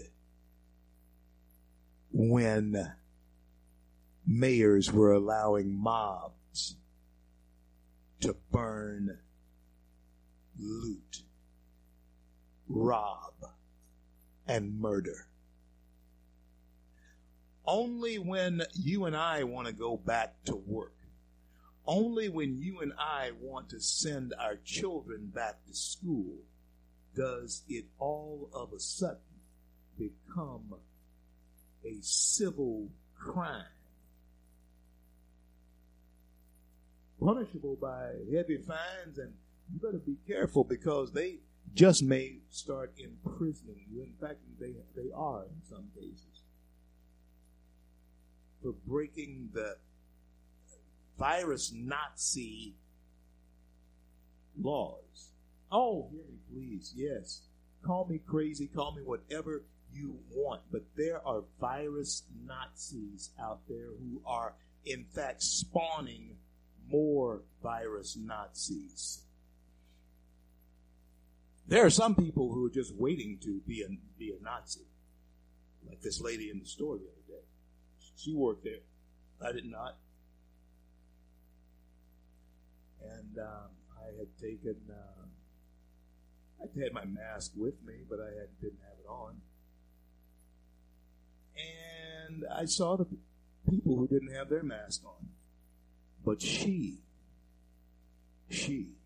when 2.12 2.92
mayors 4.26 4.92
were 4.92 5.12
allowing 5.12 5.72
mobs 5.72 6.76
to 8.20 8.36
burn, 8.50 9.18
loot, 10.58 11.22
rob, 12.68 13.34
and 14.46 14.78
murder. 14.78 15.29
Only 17.72 18.18
when 18.18 18.62
you 18.74 19.04
and 19.04 19.16
I 19.16 19.44
want 19.44 19.68
to 19.68 19.72
go 19.72 19.96
back 19.96 20.42
to 20.46 20.56
work, 20.56 20.96
only 21.86 22.28
when 22.28 22.58
you 22.58 22.80
and 22.80 22.92
I 22.98 23.30
want 23.40 23.68
to 23.68 23.78
send 23.78 24.34
our 24.40 24.56
children 24.56 25.30
back 25.32 25.64
to 25.68 25.72
school, 25.72 26.38
does 27.14 27.62
it 27.68 27.84
all 28.00 28.50
of 28.52 28.72
a 28.72 28.80
sudden 28.80 29.20
become 29.96 30.74
a 31.84 31.98
civil 32.00 32.88
crime. 33.16 33.62
Punishable 37.20 37.76
by 37.80 38.14
heavy 38.34 38.56
fines, 38.56 39.16
and 39.16 39.34
you 39.72 39.78
better 39.78 40.02
be 40.04 40.16
careful 40.26 40.64
because 40.64 41.12
they 41.12 41.38
just 41.72 42.02
may 42.02 42.38
start 42.48 42.94
imprisoning 42.98 43.84
you. 43.92 44.02
In 44.02 44.14
fact, 44.20 44.40
they, 44.58 44.74
they 44.96 45.10
are 45.14 45.44
in 45.44 45.62
some 45.68 45.86
cases 45.94 46.29
for 48.62 48.72
breaking 48.86 49.50
the 49.52 49.76
virus 51.18 51.72
Nazi 51.74 52.74
laws. 54.60 55.32
Oh, 55.70 56.08
hear 56.10 56.24
me, 56.24 56.38
please. 56.52 56.92
Yes. 56.96 57.42
Call 57.84 58.06
me 58.06 58.20
crazy, 58.26 58.66
call 58.66 58.94
me 58.94 59.02
whatever 59.02 59.62
you 59.92 60.18
want, 60.30 60.62
but 60.70 60.82
there 60.96 61.26
are 61.26 61.44
virus 61.60 62.24
Nazis 62.46 63.30
out 63.40 63.60
there 63.68 63.88
who 63.98 64.20
are, 64.26 64.54
in 64.84 65.04
fact, 65.04 65.42
spawning 65.42 66.36
more 66.88 67.42
virus 67.62 68.16
Nazis. 68.20 69.22
There 71.66 71.84
are 71.86 71.90
some 71.90 72.14
people 72.14 72.52
who 72.52 72.66
are 72.66 72.70
just 72.70 72.94
waiting 72.96 73.38
to 73.42 73.60
be 73.66 73.82
a, 73.82 73.88
be 74.18 74.34
a 74.38 74.42
Nazi, 74.42 74.86
like 75.88 76.02
this 76.02 76.20
lady 76.20 76.50
in 76.50 76.58
the 76.58 76.66
day. 76.66 77.19
She 78.22 78.34
worked 78.34 78.64
there. 78.64 78.82
I 79.42 79.52
did 79.52 79.64
not. 79.64 79.96
And 83.02 83.38
um, 83.38 83.70
I 83.98 84.18
had 84.18 84.28
taken, 84.38 84.76
uh, 84.90 85.24
I 86.62 86.82
had 86.82 86.92
my 86.92 87.06
mask 87.06 87.52
with 87.56 87.74
me, 87.84 87.94
but 88.08 88.18
I 88.20 88.26
had, 88.26 88.48
didn't 88.60 88.80
have 88.82 88.98
it 89.02 89.08
on. 89.08 89.40
And 91.56 92.44
I 92.54 92.66
saw 92.66 92.96
the 92.96 93.06
people 93.68 93.96
who 93.96 94.06
didn't 94.06 94.34
have 94.34 94.50
their 94.50 94.62
mask 94.62 95.02
on. 95.06 95.28
But 96.24 96.42
she, 96.42 96.98
she 98.50 98.96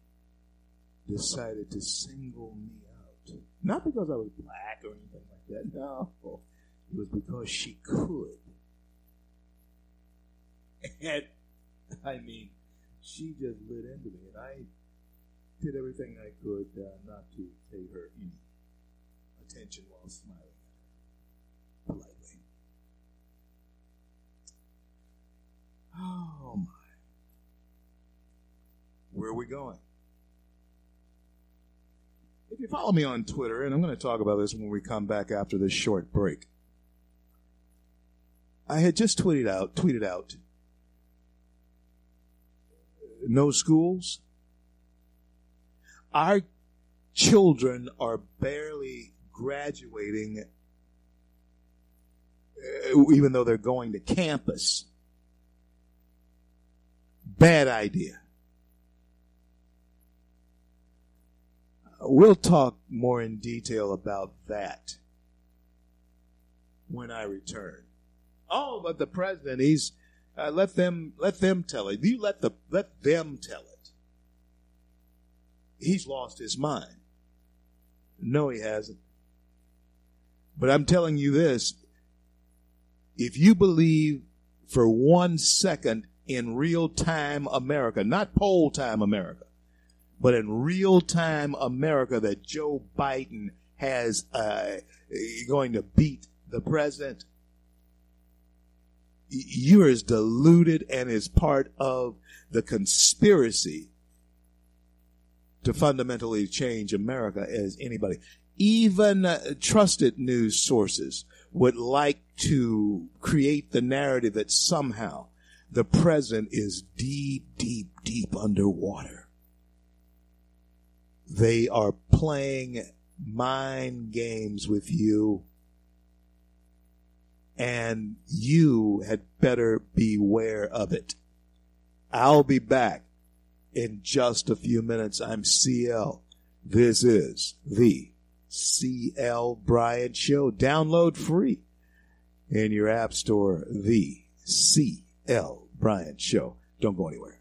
decided 1.08 1.70
to 1.70 1.80
single 1.80 2.56
me 2.56 2.80
out. 2.88 3.36
Not 3.62 3.84
because 3.84 4.10
I 4.10 4.16
was 4.16 4.30
black 4.36 4.82
or 4.84 4.90
anything 4.90 5.22
like 5.30 5.46
that. 5.48 5.78
No. 5.78 6.10
It 6.24 6.98
was 6.98 7.08
because 7.08 7.48
she 7.48 7.78
could. 7.84 8.38
And 11.02 11.24
I 12.04 12.18
mean, 12.18 12.50
she 13.02 13.34
just 13.40 13.58
lit 13.68 13.84
into 13.84 14.08
me, 14.10 14.28
and 14.32 14.42
I 14.42 14.62
did 15.62 15.76
everything 15.76 16.16
I 16.20 16.30
could 16.42 16.66
uh, 16.78 16.90
not 17.06 17.30
to 17.36 17.46
pay 17.70 17.84
her 17.92 18.10
any 18.18 18.32
attention 19.46 19.84
while 19.88 20.08
smiling 20.08 20.40
politely. 21.86 22.40
Oh 25.96 26.56
my. 26.56 26.72
Where 29.12 29.30
are 29.30 29.34
we 29.34 29.46
going? 29.46 29.78
If 32.50 32.60
you 32.60 32.68
follow 32.68 32.92
me 32.92 33.04
on 33.04 33.24
Twitter, 33.24 33.64
and 33.64 33.74
I'm 33.74 33.80
going 33.80 33.94
to 33.94 34.00
talk 34.00 34.20
about 34.20 34.36
this 34.36 34.54
when 34.54 34.68
we 34.68 34.80
come 34.80 35.06
back 35.06 35.30
after 35.30 35.58
this 35.58 35.72
short 35.72 36.12
break, 36.12 36.46
I 38.68 38.78
had 38.80 38.96
just 38.96 39.18
tweeted 39.18 39.48
out, 39.48 39.74
tweeted 39.74 40.04
out, 40.04 40.36
no 43.28 43.50
schools. 43.50 44.20
Our 46.12 46.42
children 47.12 47.88
are 47.98 48.18
barely 48.40 49.14
graduating, 49.32 50.44
uh, 52.58 53.12
even 53.12 53.32
though 53.32 53.44
they're 53.44 53.56
going 53.56 53.92
to 53.92 54.00
campus. 54.00 54.86
Bad 57.24 57.68
idea. 57.68 58.20
We'll 62.00 62.34
talk 62.34 62.78
more 62.88 63.22
in 63.22 63.38
detail 63.38 63.92
about 63.92 64.34
that 64.46 64.98
when 66.88 67.10
I 67.10 67.22
return. 67.22 67.84
Oh, 68.50 68.80
but 68.84 68.98
the 68.98 69.06
president, 69.06 69.60
he's 69.60 69.92
uh, 70.36 70.50
let 70.50 70.74
them 70.74 71.14
let 71.18 71.40
them 71.40 71.62
tell 71.62 71.88
it. 71.88 72.00
You 72.02 72.20
let 72.20 72.40
the 72.40 72.52
let 72.70 73.02
them 73.02 73.38
tell 73.40 73.60
it. 73.60 73.90
He's 75.78 76.06
lost 76.06 76.38
his 76.38 76.58
mind. 76.58 76.96
No, 78.20 78.48
he 78.48 78.60
hasn't. 78.60 78.98
But 80.56 80.70
I'm 80.70 80.84
telling 80.84 81.16
you 81.16 81.30
this: 81.30 81.74
if 83.16 83.38
you 83.38 83.54
believe 83.54 84.22
for 84.66 84.88
one 84.88 85.38
second 85.38 86.06
in 86.26 86.56
real 86.56 86.88
time 86.88 87.46
America, 87.52 88.02
not 88.02 88.34
poll 88.34 88.70
time 88.70 89.02
America, 89.02 89.44
but 90.20 90.34
in 90.34 90.62
real 90.62 91.00
time 91.00 91.54
America 91.60 92.18
that 92.20 92.42
Joe 92.42 92.82
Biden 92.98 93.50
has 93.76 94.24
uh, 94.32 94.76
going 95.48 95.72
to 95.74 95.82
beat 95.82 96.28
the 96.48 96.60
president, 96.60 97.24
you're 99.28 99.88
as 99.88 100.02
deluded 100.02 100.84
and 100.90 101.10
as 101.10 101.28
part 101.28 101.72
of 101.78 102.16
the 102.50 102.62
conspiracy 102.62 103.90
to 105.64 105.72
fundamentally 105.72 106.46
change 106.46 106.92
America 106.92 107.46
as 107.48 107.76
anybody. 107.80 108.18
Even 108.56 109.24
uh, 109.24 109.54
trusted 109.60 110.18
news 110.18 110.60
sources 110.60 111.24
would 111.52 111.76
like 111.76 112.20
to 112.36 113.08
create 113.20 113.72
the 113.72 113.82
narrative 113.82 114.34
that 114.34 114.50
somehow 114.50 115.26
the 115.70 115.84
president 115.84 116.48
is 116.52 116.82
deep, 116.96 117.44
deep, 117.56 117.88
deep 118.04 118.36
underwater. 118.36 119.28
They 121.28 121.68
are 121.68 121.92
playing 122.12 122.84
mind 123.24 124.12
games 124.12 124.68
with 124.68 124.90
you. 124.90 125.44
And 127.56 128.16
you 128.26 129.04
had 129.06 129.22
better 129.40 129.80
beware 129.94 130.64
of 130.64 130.92
it. 130.92 131.14
I'll 132.12 132.42
be 132.42 132.58
back 132.58 133.04
in 133.72 134.00
just 134.02 134.50
a 134.50 134.56
few 134.56 134.82
minutes. 134.82 135.20
I'm 135.20 135.44
CL. 135.44 136.22
This 136.64 137.04
is 137.04 137.54
the 137.64 138.12
CL 138.48 139.56
Bryant 139.56 140.16
Show. 140.16 140.50
Download 140.50 141.16
free 141.16 141.60
in 142.50 142.72
your 142.72 142.88
app 142.88 143.12
store. 143.12 143.64
The 143.70 144.24
CL 144.44 145.68
Bryant 145.78 146.20
Show. 146.20 146.56
Don't 146.80 146.96
go 146.96 147.08
anywhere. 147.08 147.40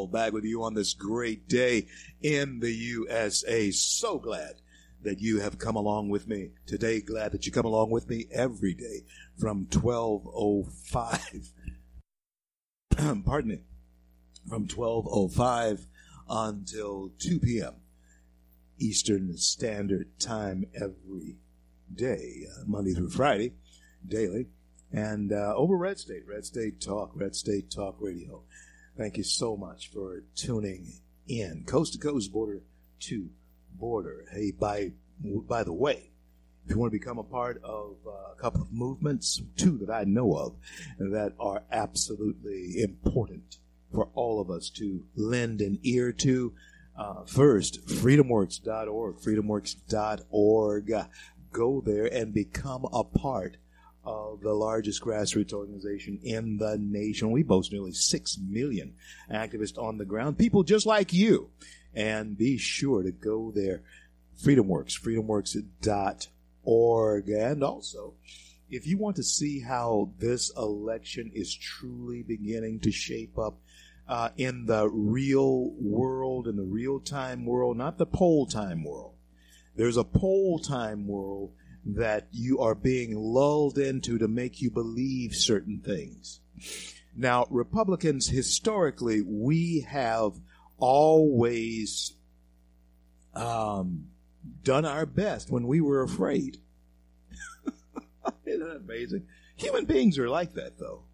CL 0.00 0.06
back 0.06 0.32
with 0.32 0.44
you 0.44 0.62
on 0.62 0.74
this 0.74 0.94
great 0.94 1.46
day 1.48 1.86
in 2.22 2.60
the 2.60 2.72
USA. 2.72 3.70
So 3.70 4.18
glad 4.18 4.62
that 5.02 5.20
you 5.20 5.40
have 5.40 5.58
come 5.58 5.76
along 5.76 6.08
with 6.08 6.26
me 6.26 6.50
today. 6.66 7.00
Glad 7.00 7.32
that 7.32 7.44
you 7.44 7.52
come 7.52 7.66
along 7.66 7.90
with 7.90 8.08
me 8.08 8.26
every 8.32 8.72
day 8.74 9.02
from 9.38 9.66
1205. 9.70 11.52
Pardon 13.24 13.50
me. 13.50 13.60
From 14.48 14.66
1205 14.66 15.86
until 16.28 17.10
2 17.18 17.40
p.m. 17.40 17.74
Eastern 18.78 19.36
Standard 19.36 20.18
Time 20.18 20.64
every 20.74 21.36
day, 21.94 22.46
uh, 22.50 22.64
Monday 22.66 22.94
through 22.94 23.10
Friday, 23.10 23.52
daily. 24.06 24.46
And 24.92 25.32
uh, 25.32 25.54
over 25.56 25.76
Red 25.76 25.98
State, 25.98 26.26
Red 26.26 26.46
State 26.46 26.80
Talk, 26.80 27.12
Red 27.14 27.36
State 27.36 27.70
Talk 27.70 27.96
Radio. 28.00 28.44
Thank 28.96 29.16
you 29.16 29.24
so 29.24 29.56
much 29.56 29.90
for 29.90 30.24
tuning 30.34 31.00
in, 31.26 31.64
coast 31.66 31.94
to 31.94 31.98
coast, 31.98 32.32
border 32.32 32.62
to 33.00 33.30
border. 33.72 34.24
Hey, 34.32 34.52
by 34.52 34.92
by 35.22 35.64
the 35.64 35.72
way, 35.72 36.10
if 36.64 36.70
you 36.70 36.78
want 36.78 36.92
to 36.92 36.98
become 36.98 37.18
a 37.18 37.24
part 37.24 37.62
of 37.62 37.96
uh, 38.06 38.32
a 38.32 38.36
couple 38.40 38.62
of 38.62 38.72
movements, 38.72 39.42
two 39.56 39.78
that 39.78 39.90
I 39.90 40.04
know 40.04 40.34
of, 40.36 40.56
that 40.98 41.32
are 41.38 41.62
absolutely 41.70 42.80
important 42.82 43.56
for 43.92 44.08
all 44.14 44.40
of 44.40 44.50
us 44.50 44.70
to 44.70 45.04
lend 45.16 45.60
an 45.60 45.78
ear 45.82 46.12
to. 46.12 46.54
Uh, 46.98 47.24
first, 47.24 47.86
freedomworks.org, 47.86 49.16
freedomworks.org. 49.16 50.92
Go 51.52 51.80
there 51.80 52.06
and 52.06 52.32
become 52.34 52.86
a 52.92 53.02
part 53.02 53.56
of 54.04 54.40
the 54.40 54.54
largest 54.54 55.02
grassroots 55.02 55.52
organization 55.52 56.18
in 56.22 56.58
the 56.58 56.78
nation. 56.78 57.30
We 57.30 57.42
boast 57.42 57.72
nearly 57.72 57.92
6 57.92 58.38
million 58.48 58.94
activists 59.30 59.78
on 59.78 59.98
the 59.98 60.04
ground, 60.04 60.38
people 60.38 60.62
just 60.62 60.86
like 60.86 61.12
you. 61.12 61.50
And 61.94 62.38
be 62.38 62.56
sure 62.56 63.02
to 63.02 63.10
go 63.10 63.52
there. 63.54 63.82
FreedomWorks, 64.42 64.98
freedomworks.org. 65.00 67.28
And 67.28 67.64
also, 67.64 68.14
if 68.70 68.86
you 68.86 68.96
want 68.96 69.16
to 69.16 69.22
see 69.22 69.60
how 69.60 70.12
this 70.18 70.50
election 70.56 71.30
is 71.34 71.54
truly 71.54 72.22
beginning 72.22 72.80
to 72.80 72.92
shape 72.92 73.38
up 73.38 73.58
uh, 74.08 74.30
in 74.36 74.66
the 74.66 74.88
real 74.88 75.70
world, 75.72 76.48
in 76.48 76.56
the 76.56 76.62
real 76.62 77.00
time 77.00 77.44
world, 77.44 77.76
not 77.76 77.98
the 77.98 78.06
poll 78.06 78.46
time 78.46 78.84
world, 78.84 79.14
there's 79.76 79.96
a 79.96 80.04
poll 80.04 80.58
time 80.58 81.06
world 81.06 81.52
that 81.84 82.28
you 82.30 82.58
are 82.60 82.74
being 82.74 83.16
lulled 83.16 83.78
into 83.78 84.18
to 84.18 84.28
make 84.28 84.60
you 84.60 84.70
believe 84.70 85.34
certain 85.34 85.80
things. 85.80 86.40
Now, 87.16 87.46
Republicans, 87.50 88.28
historically, 88.28 89.22
we 89.22 89.80
have 89.88 90.34
always 90.78 92.14
um, 93.34 94.06
done 94.62 94.84
our 94.84 95.06
best 95.06 95.50
when 95.50 95.66
we 95.66 95.80
were 95.80 96.02
afraid. 96.02 96.58
Isn't 98.46 98.60
that 98.60 98.76
amazing? 98.76 99.26
Human 99.56 99.84
beings 99.84 100.18
are 100.18 100.28
like 100.28 100.54
that, 100.54 100.78
though. 100.78 101.04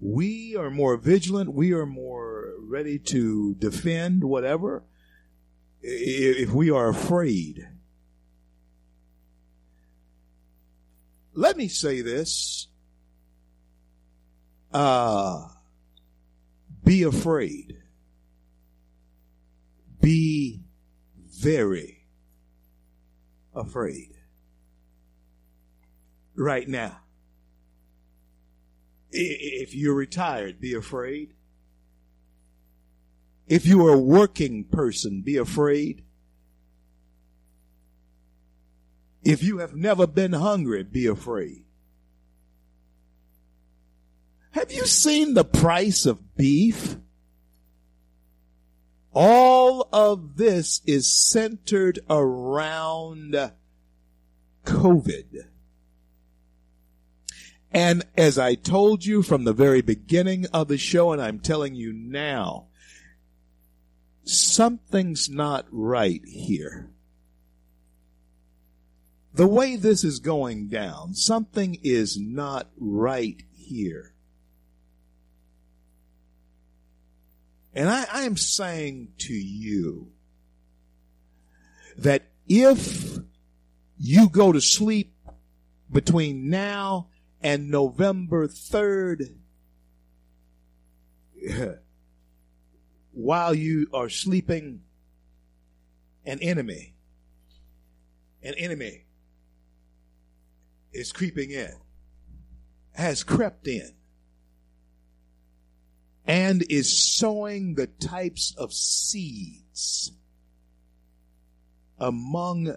We 0.00 0.56
are 0.56 0.70
more 0.70 0.96
vigilant. 0.96 1.54
We 1.54 1.72
are 1.72 1.86
more 1.86 2.54
ready 2.58 2.98
to 2.98 3.54
defend 3.54 4.24
whatever 4.24 4.84
if 5.80 6.50
we 6.50 6.70
are 6.70 6.88
afraid. 6.88 7.68
Let 11.34 11.56
me 11.56 11.68
say 11.68 12.00
this. 12.00 12.68
Uh, 14.72 15.48
be 16.84 17.02
afraid. 17.02 17.76
Be 20.00 20.62
very 21.16 22.06
afraid. 23.54 24.14
Right 26.36 26.68
now. 26.68 27.00
If 29.10 29.74
you're 29.74 29.94
retired, 29.94 30.60
be 30.60 30.74
afraid. 30.74 31.34
If 33.46 33.66
you 33.66 33.86
are 33.86 33.94
a 33.94 33.98
working 33.98 34.64
person, 34.64 35.22
be 35.22 35.36
afraid. 35.36 36.03
If 39.24 39.42
you 39.42 39.58
have 39.58 39.74
never 39.74 40.06
been 40.06 40.34
hungry, 40.34 40.82
be 40.82 41.06
afraid. 41.06 41.64
Have 44.50 44.70
you 44.70 44.86
seen 44.86 45.34
the 45.34 45.44
price 45.44 46.06
of 46.06 46.36
beef? 46.36 46.96
All 49.12 49.88
of 49.92 50.36
this 50.36 50.80
is 50.86 51.12
centered 51.12 52.00
around 52.10 53.52
COVID. 54.64 55.46
And 57.72 58.04
as 58.16 58.38
I 58.38 58.54
told 58.54 59.04
you 59.04 59.22
from 59.22 59.44
the 59.44 59.52
very 59.52 59.82
beginning 59.82 60.46
of 60.52 60.68
the 60.68 60.78
show, 60.78 61.12
and 61.12 61.20
I'm 61.20 61.40
telling 61.40 61.74
you 61.74 61.92
now, 61.92 62.66
something's 64.22 65.28
not 65.28 65.66
right 65.70 66.22
here. 66.24 66.93
The 69.34 69.46
way 69.48 69.74
this 69.74 70.04
is 70.04 70.20
going 70.20 70.68
down, 70.68 71.14
something 71.14 71.80
is 71.82 72.16
not 72.16 72.70
right 72.78 73.42
here. 73.56 74.14
And 77.74 77.88
I, 77.88 78.06
I 78.12 78.22
am 78.22 78.36
saying 78.36 79.08
to 79.18 79.34
you 79.34 80.12
that 81.98 82.30
if 82.46 83.18
you 83.98 84.28
go 84.28 84.52
to 84.52 84.60
sleep 84.60 85.12
between 85.90 86.48
now 86.48 87.08
and 87.42 87.70
November 87.70 88.46
3rd, 88.46 89.34
while 93.10 93.52
you 93.52 93.88
are 93.92 94.08
sleeping, 94.08 94.82
an 96.24 96.38
enemy, 96.40 96.94
an 98.40 98.54
enemy 98.56 99.03
is 100.94 101.12
creeping 101.12 101.50
in, 101.50 101.72
has 102.92 103.22
crept 103.22 103.66
in, 103.66 103.90
and 106.26 106.64
is 106.70 107.16
sowing 107.16 107.74
the 107.74 107.86
types 107.86 108.54
of 108.56 108.72
seeds 108.72 110.12
among 111.98 112.76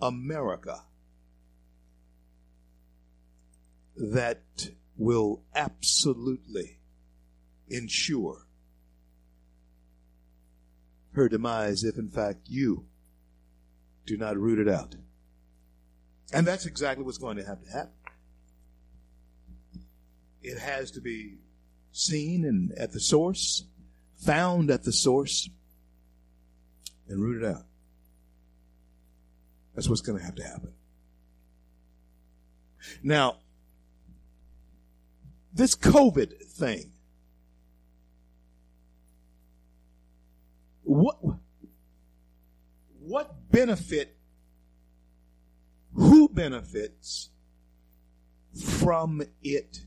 America 0.00 0.82
that 3.96 4.70
will 4.96 5.42
absolutely 5.54 6.78
ensure 7.68 8.46
her 11.12 11.28
demise 11.28 11.84
if, 11.84 11.98
in 11.98 12.08
fact, 12.08 12.40
you 12.46 12.84
do 14.06 14.16
not 14.16 14.36
root 14.36 14.58
it 14.58 14.72
out. 14.72 14.94
And 16.32 16.46
that's 16.46 16.66
exactly 16.66 17.04
what's 17.04 17.18
going 17.18 17.36
to 17.38 17.44
have 17.44 17.62
to 17.62 17.70
happen. 17.70 17.92
It 20.42 20.58
has 20.58 20.90
to 20.92 21.00
be 21.00 21.38
seen 21.92 22.44
and 22.44 22.72
at 22.72 22.92
the 22.92 23.00
source, 23.00 23.64
found 24.16 24.70
at 24.70 24.84
the 24.84 24.92
source, 24.92 25.48
and 27.08 27.22
rooted 27.22 27.48
out. 27.48 27.64
That's 29.74 29.88
what's 29.88 30.00
going 30.00 30.18
to 30.18 30.24
have 30.24 30.34
to 30.34 30.42
happen. 30.44 30.72
Now, 33.02 33.38
this 35.52 35.74
COVID 35.74 36.42
thing, 36.42 36.92
what, 40.82 41.18
what 43.00 43.50
benefit, 43.50 44.17
who 45.98 46.28
benefits 46.28 47.30
from 48.64 49.20
it 49.42 49.80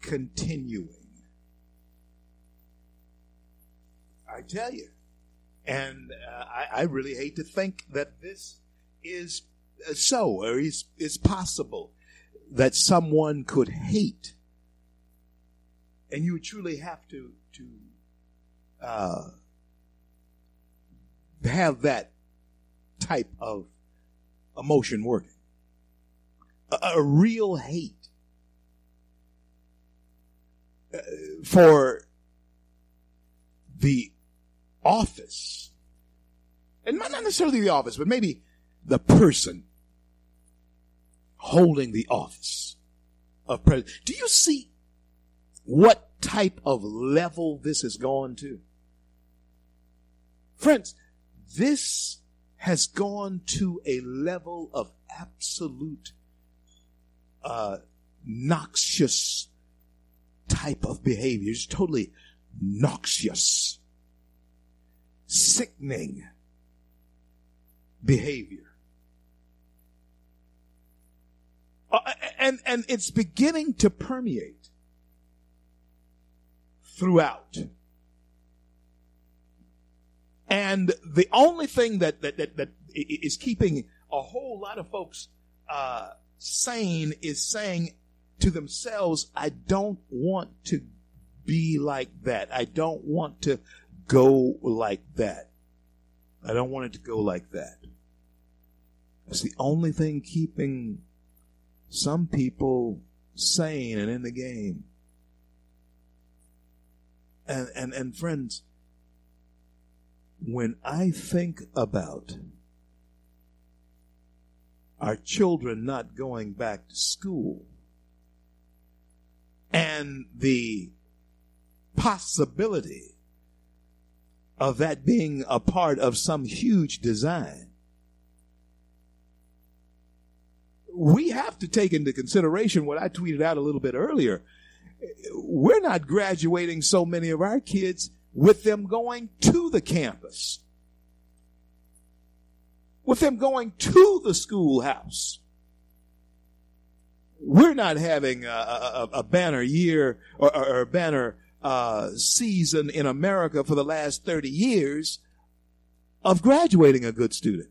continuing? 0.00 1.08
I 4.32 4.42
tell 4.42 4.72
you. 4.72 4.90
And 5.66 6.12
uh, 6.12 6.44
I, 6.44 6.66
I 6.76 6.82
really 6.82 7.14
hate 7.16 7.34
to 7.36 7.42
think 7.42 7.86
that 7.92 8.22
this 8.22 8.60
is 9.02 9.42
uh, 9.88 9.94
so 9.94 10.44
or 10.44 10.60
is, 10.60 10.84
is 10.96 11.18
possible 11.18 11.90
that 12.52 12.76
someone 12.76 13.42
could 13.42 13.68
hate. 13.68 14.34
And 16.12 16.22
you 16.22 16.38
truly 16.38 16.76
have 16.76 17.08
to, 17.08 17.32
to 17.54 17.66
uh, 18.80 19.22
have 21.44 21.82
that 21.82 22.12
type 23.00 23.32
of 23.40 23.66
emotion 24.56 25.04
working. 25.04 25.30
A, 26.70 26.78
a 26.96 27.02
real 27.02 27.56
hate 27.56 28.08
uh, 30.94 30.98
for 31.44 32.02
the 33.78 34.12
office. 34.84 35.70
And 36.84 36.98
not 36.98 37.10
necessarily 37.10 37.60
the 37.60 37.70
office, 37.70 37.96
but 37.96 38.06
maybe 38.06 38.42
the 38.84 38.98
person 38.98 39.64
holding 41.36 41.92
the 41.92 42.06
office 42.08 42.76
of 43.46 43.64
president. 43.64 43.92
Do 44.04 44.14
you 44.14 44.28
see 44.28 44.70
what 45.64 46.20
type 46.20 46.60
of 46.64 46.82
level 46.82 47.58
this 47.58 47.82
has 47.82 47.96
gone 47.96 48.36
to? 48.36 48.60
Friends, 50.56 50.94
this 51.56 52.18
has 52.66 52.88
gone 52.88 53.40
to 53.46 53.80
a 53.86 54.00
level 54.00 54.68
of 54.74 54.90
absolute 55.20 56.10
uh, 57.44 57.76
noxious 58.24 59.46
type 60.48 60.84
of 60.84 61.04
behavior. 61.04 61.52
It's 61.52 61.64
totally 61.64 62.10
noxious 62.60 63.78
sickening 65.28 66.28
behavior. 68.04 68.74
Uh, 71.92 72.00
and, 72.36 72.58
and 72.66 72.84
it's 72.88 73.12
beginning 73.12 73.74
to 73.74 73.90
permeate 73.90 74.70
throughout. 76.82 77.58
And 80.48 80.92
the 81.04 81.28
only 81.32 81.66
thing 81.66 81.98
that, 81.98 82.22
that, 82.22 82.36
that, 82.36 82.56
that 82.56 82.68
is 82.94 83.36
keeping 83.36 83.84
a 84.12 84.22
whole 84.22 84.60
lot 84.60 84.78
of 84.78 84.88
folks 84.90 85.28
uh, 85.68 86.10
sane 86.38 87.14
is 87.22 87.44
saying 87.44 87.94
to 88.40 88.50
themselves, 88.50 89.30
I 89.34 89.48
don't 89.48 89.98
want 90.08 90.50
to 90.66 90.82
be 91.44 91.78
like 91.78 92.10
that. 92.22 92.48
I 92.52 92.64
don't 92.64 93.04
want 93.04 93.42
to 93.42 93.58
go 94.06 94.56
like 94.62 95.02
that. 95.16 95.50
I 96.44 96.52
don't 96.52 96.70
want 96.70 96.86
it 96.86 96.92
to 96.92 96.98
go 97.00 97.18
like 97.18 97.50
that. 97.52 97.78
It's 99.28 99.42
the 99.42 99.54
only 99.58 99.90
thing 99.90 100.20
keeping 100.20 101.02
some 101.88 102.28
people 102.28 103.00
sane 103.34 103.98
and 103.98 104.10
in 104.10 104.22
the 104.22 104.30
game. 104.30 104.84
And, 107.48 107.68
and, 107.74 107.92
and 107.92 108.16
friends, 108.16 108.62
when 110.46 110.76
I 110.84 111.10
think 111.10 111.62
about 111.74 112.36
our 115.00 115.16
children 115.16 115.84
not 115.84 116.16
going 116.16 116.52
back 116.52 116.88
to 116.88 116.94
school 116.96 117.66
and 119.72 120.26
the 120.34 120.90
possibility 121.96 123.16
of 124.58 124.78
that 124.78 125.04
being 125.04 125.44
a 125.48 125.60
part 125.60 125.98
of 125.98 126.16
some 126.16 126.44
huge 126.44 127.00
design. 127.00 127.70
We 130.94 131.30
have 131.30 131.58
to 131.58 131.68
take 131.68 131.92
into 131.92 132.12
consideration 132.12 132.86
what 132.86 132.98
I 132.98 133.08
tweeted 133.08 133.42
out 133.42 133.58
a 133.58 133.60
little 133.60 133.80
bit 133.80 133.94
earlier. 133.94 134.42
We're 135.34 135.80
not 135.80 136.06
graduating 136.06 136.80
so 136.80 137.04
many 137.04 137.28
of 137.28 137.42
our 137.42 137.60
kids 137.60 138.10
with 138.36 138.64
them 138.64 138.86
going 138.86 139.30
to 139.40 139.70
the 139.70 139.80
campus, 139.80 140.60
with 143.02 143.18
them 143.20 143.38
going 143.38 143.72
to 143.78 144.20
the 144.22 144.34
schoolhouse. 144.34 145.40
We're 147.40 147.74
not 147.74 147.96
having 147.96 148.44
a, 148.44 148.48
a, 148.48 149.08
a 149.14 149.22
banner 149.22 149.62
year 149.62 150.18
or, 150.38 150.54
or, 150.54 150.80
or 150.80 150.84
banner 150.84 151.38
uh, 151.62 152.10
season 152.16 152.90
in 152.90 153.06
America 153.06 153.64
for 153.64 153.74
the 153.74 153.84
last 153.84 154.26
30 154.26 154.50
years 154.50 155.20
of 156.22 156.42
graduating 156.42 157.06
a 157.06 157.12
good 157.12 157.32
student. 157.32 157.70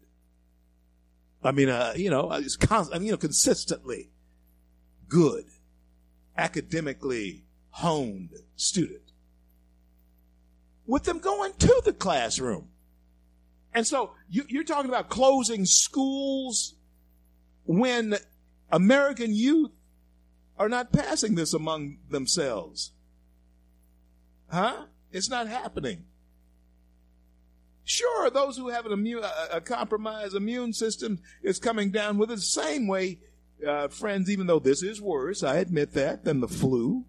I 1.44 1.52
mean, 1.52 1.70
uh, 1.70 1.94
you 1.96 2.10
know, 2.10 2.32
it's 2.32 2.58
constant, 2.58 2.96
I 2.96 3.00
mean, 3.00 3.08
you 3.08 3.12
know, 3.12 3.18
consistently 3.18 4.10
good, 5.08 5.46
academically 6.36 7.46
honed 7.70 8.32
student. 8.56 9.05
With 10.88 11.04
them 11.04 11.20
going 11.20 11.54
to 11.54 11.82
the 11.84 11.94
classroom. 11.94 12.70
And 13.74 13.86
so 13.86 14.12
you, 14.30 14.46
you're 14.48 14.64
talking 14.64 14.90
about 14.90 15.10
closing 15.10 15.66
schools 15.66 16.76
when 17.66 18.16
American 18.72 19.34
youth 19.34 19.72
are 20.58 20.70
not 20.70 20.94
passing 20.94 21.36
this 21.36 21.54
among 21.54 21.98
themselves. 22.10 22.94
Huh? 24.50 24.86
It's 25.12 25.30
not 25.30 25.48
happening. 25.48 26.06
Sure, 27.84 28.30
those 28.30 28.58
who 28.58 28.70
have 28.70 28.86
an 28.86 28.92
immune, 28.92 29.24
a, 29.24 29.58
a 29.58 29.62
compromised 29.62 30.36
immune 30.36 30.74
system 30.74 31.20
is 31.44 31.60
coming 31.60 31.92
down 31.92 32.18
with 32.18 32.32
it 32.32 32.36
the 32.36 32.42
same 32.42 32.88
way, 32.88 33.20
uh, 33.66 33.90
friends, 33.90 34.30
even 34.30 34.48
though 34.48 34.60
this 34.60 34.82
is 34.82 35.02
worse, 35.02 35.44
I 35.44 35.58
admit 35.58 35.94
that, 35.94 36.24
than 36.24 36.40
the 36.40 36.48
flu. 36.48 37.06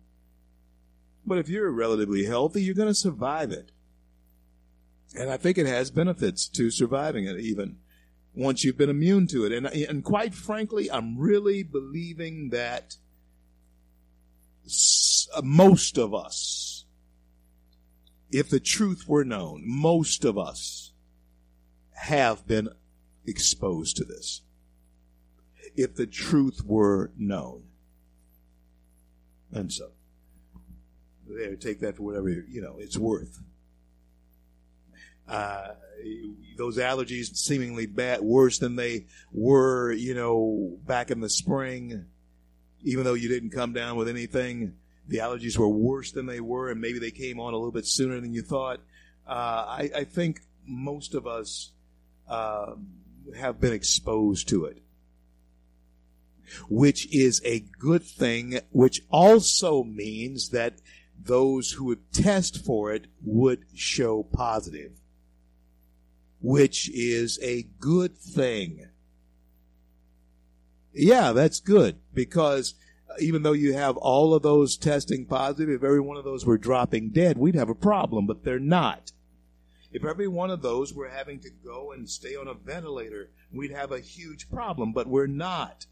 But 1.27 1.39
if 1.39 1.49
you're 1.49 1.71
relatively 1.71 2.25
healthy, 2.25 2.63
you're 2.63 2.75
going 2.75 2.89
to 2.89 2.95
survive 2.95 3.51
it. 3.51 3.73
And 5.19 5.31
I 5.31 5.37
think 5.37 5.59
it 5.59 5.67
has 5.67 5.91
benefits 5.91 6.47
to 6.49 6.71
surviving 6.71 7.25
it 7.25 7.41
even 7.41 7.79
once 8.35 8.63
you've 8.63 8.77
been 8.77 8.91
immune 8.91 9.27
to 9.29 9.45
it. 9.45 9.53
And, 9.53 9.67
and 9.67 10.05
quite 10.05 10.35
frankly, 10.35 10.91
I'm 10.91 11.19
really 11.19 11.63
believing 11.63 12.51
that 12.51 12.97
uh, 15.35 15.43
most 15.43 15.99
of 15.99 16.15
us, 16.15 16.85
if 18.31 18.51
the 18.51 18.61
truth 18.61 19.05
were 19.09 19.25
known, 19.25 19.63
most 19.65 20.25
of 20.25 20.37
us 20.37 20.93
have 21.95 22.47
been 22.47 22.69
exposed 23.27 23.97
to 23.97 24.05
this. 24.05 24.43
If 25.75 25.95
the 25.95 26.07
truth 26.07 26.63
were 26.65 27.11
known. 27.17 27.65
And 29.53 29.73
so, 29.73 29.93
there, 31.29 31.57
take 31.57 31.81
that 31.81 31.97
for 31.97 32.03
whatever, 32.03 32.29
you 32.29 32.61
know, 32.61 32.77
it's 32.79 32.99
worth. 32.99 33.41
Uh, 35.29 35.69
those 36.57 36.79
allergies 36.79 37.37
seemingly 37.37 37.87
bad, 37.87 38.21
worse 38.21 38.59
than 38.59 38.77
they 38.77 39.07
were, 39.33 39.93
you 39.93 40.15
know, 40.15 40.79
back 40.87 41.11
in 41.11 41.21
the 41.21 41.29
spring, 41.29 42.07
even 42.83 43.05
though 43.05 43.15
you 43.15 43.29
didn't 43.29 43.51
come 43.51 43.73
down 43.73 43.97
with 43.97 44.09
anything 44.09 44.75
the 45.09 45.19
allergies 45.19 45.57
were 45.57 45.69
worse 45.69 46.13
than 46.13 46.27
they 46.27 46.41
were, 46.41 46.71
and 46.71 46.81
maybe 46.81 46.99
they 46.99 47.11
came 47.11 47.39
on 47.39 47.55
a 47.55 47.57
little 47.57 47.73
bit 47.73 47.87
sooner 47.87 48.21
than 48.21 48.33
you 48.33 48.43
thought. 48.43 48.81
Uh, 49.27 49.31
I, 49.69 49.91
I, 49.95 50.05
think 50.05 50.41
most 50.65 51.15
of 51.15 51.27
us 51.27 51.73
uh, 52.29 52.75
have 53.37 53.61
been 53.61 53.73
exposed 53.73 54.49
to 54.49 54.67
it, 54.67 54.83
which 56.69 57.13
is 57.13 57.41
a 57.45 57.61
good 57.61 58.05
thing, 58.05 58.61
which 58.71 59.03
also 59.11 59.83
means 59.83 60.51
that 60.51 60.75
those 61.23 61.73
who 61.73 61.85
would 61.85 62.13
test 62.13 62.65
for 62.65 62.93
it 62.93 63.07
would 63.23 63.65
show 63.75 64.23
positive, 64.23 64.93
which 66.41 66.91
is 66.91 67.39
a 67.43 67.65
good 67.79 68.17
thing. 68.17 68.89
Yeah, 70.93 71.33
that's 71.33 71.61
good 71.61 71.99
because 72.15 72.75
even 73.21 73.43
though 73.43 73.53
you 73.53 73.75
have 73.75 73.97
all 73.97 74.35
of 74.35 74.43
those 74.43 74.77
testing 74.77 75.27
positive, 75.27 75.69
if 75.71 75.85
every 75.85 76.01
one 76.01 76.17
of 76.17 76.25
those 76.25 76.47
were 76.47 76.59
dropping 76.59 77.11
dead, 77.11 77.39
we'd 77.39 77.55
have 77.55 77.69
a 77.69 77.75
problem, 77.75 78.27
but 78.27 78.45
they're 78.45 78.59
not. 78.59 79.13
If 79.93 80.05
every 80.05 80.29
one 80.29 80.51
of 80.51 80.63
those 80.63 80.93
were 80.93 81.09
having 81.09 81.41
to 81.41 81.51
go 81.51 81.93
and 81.93 82.09
stay 82.09 82.37
on 82.37 82.49
a 82.49 82.55
ventilator, 82.55 83.31
we'd 83.53 83.71
have 83.71 83.93
a 83.93 84.01
huge 84.01 84.51
problem, 84.51 84.93
but 84.93 85.07
we're 85.07 85.27
not. 85.27 85.87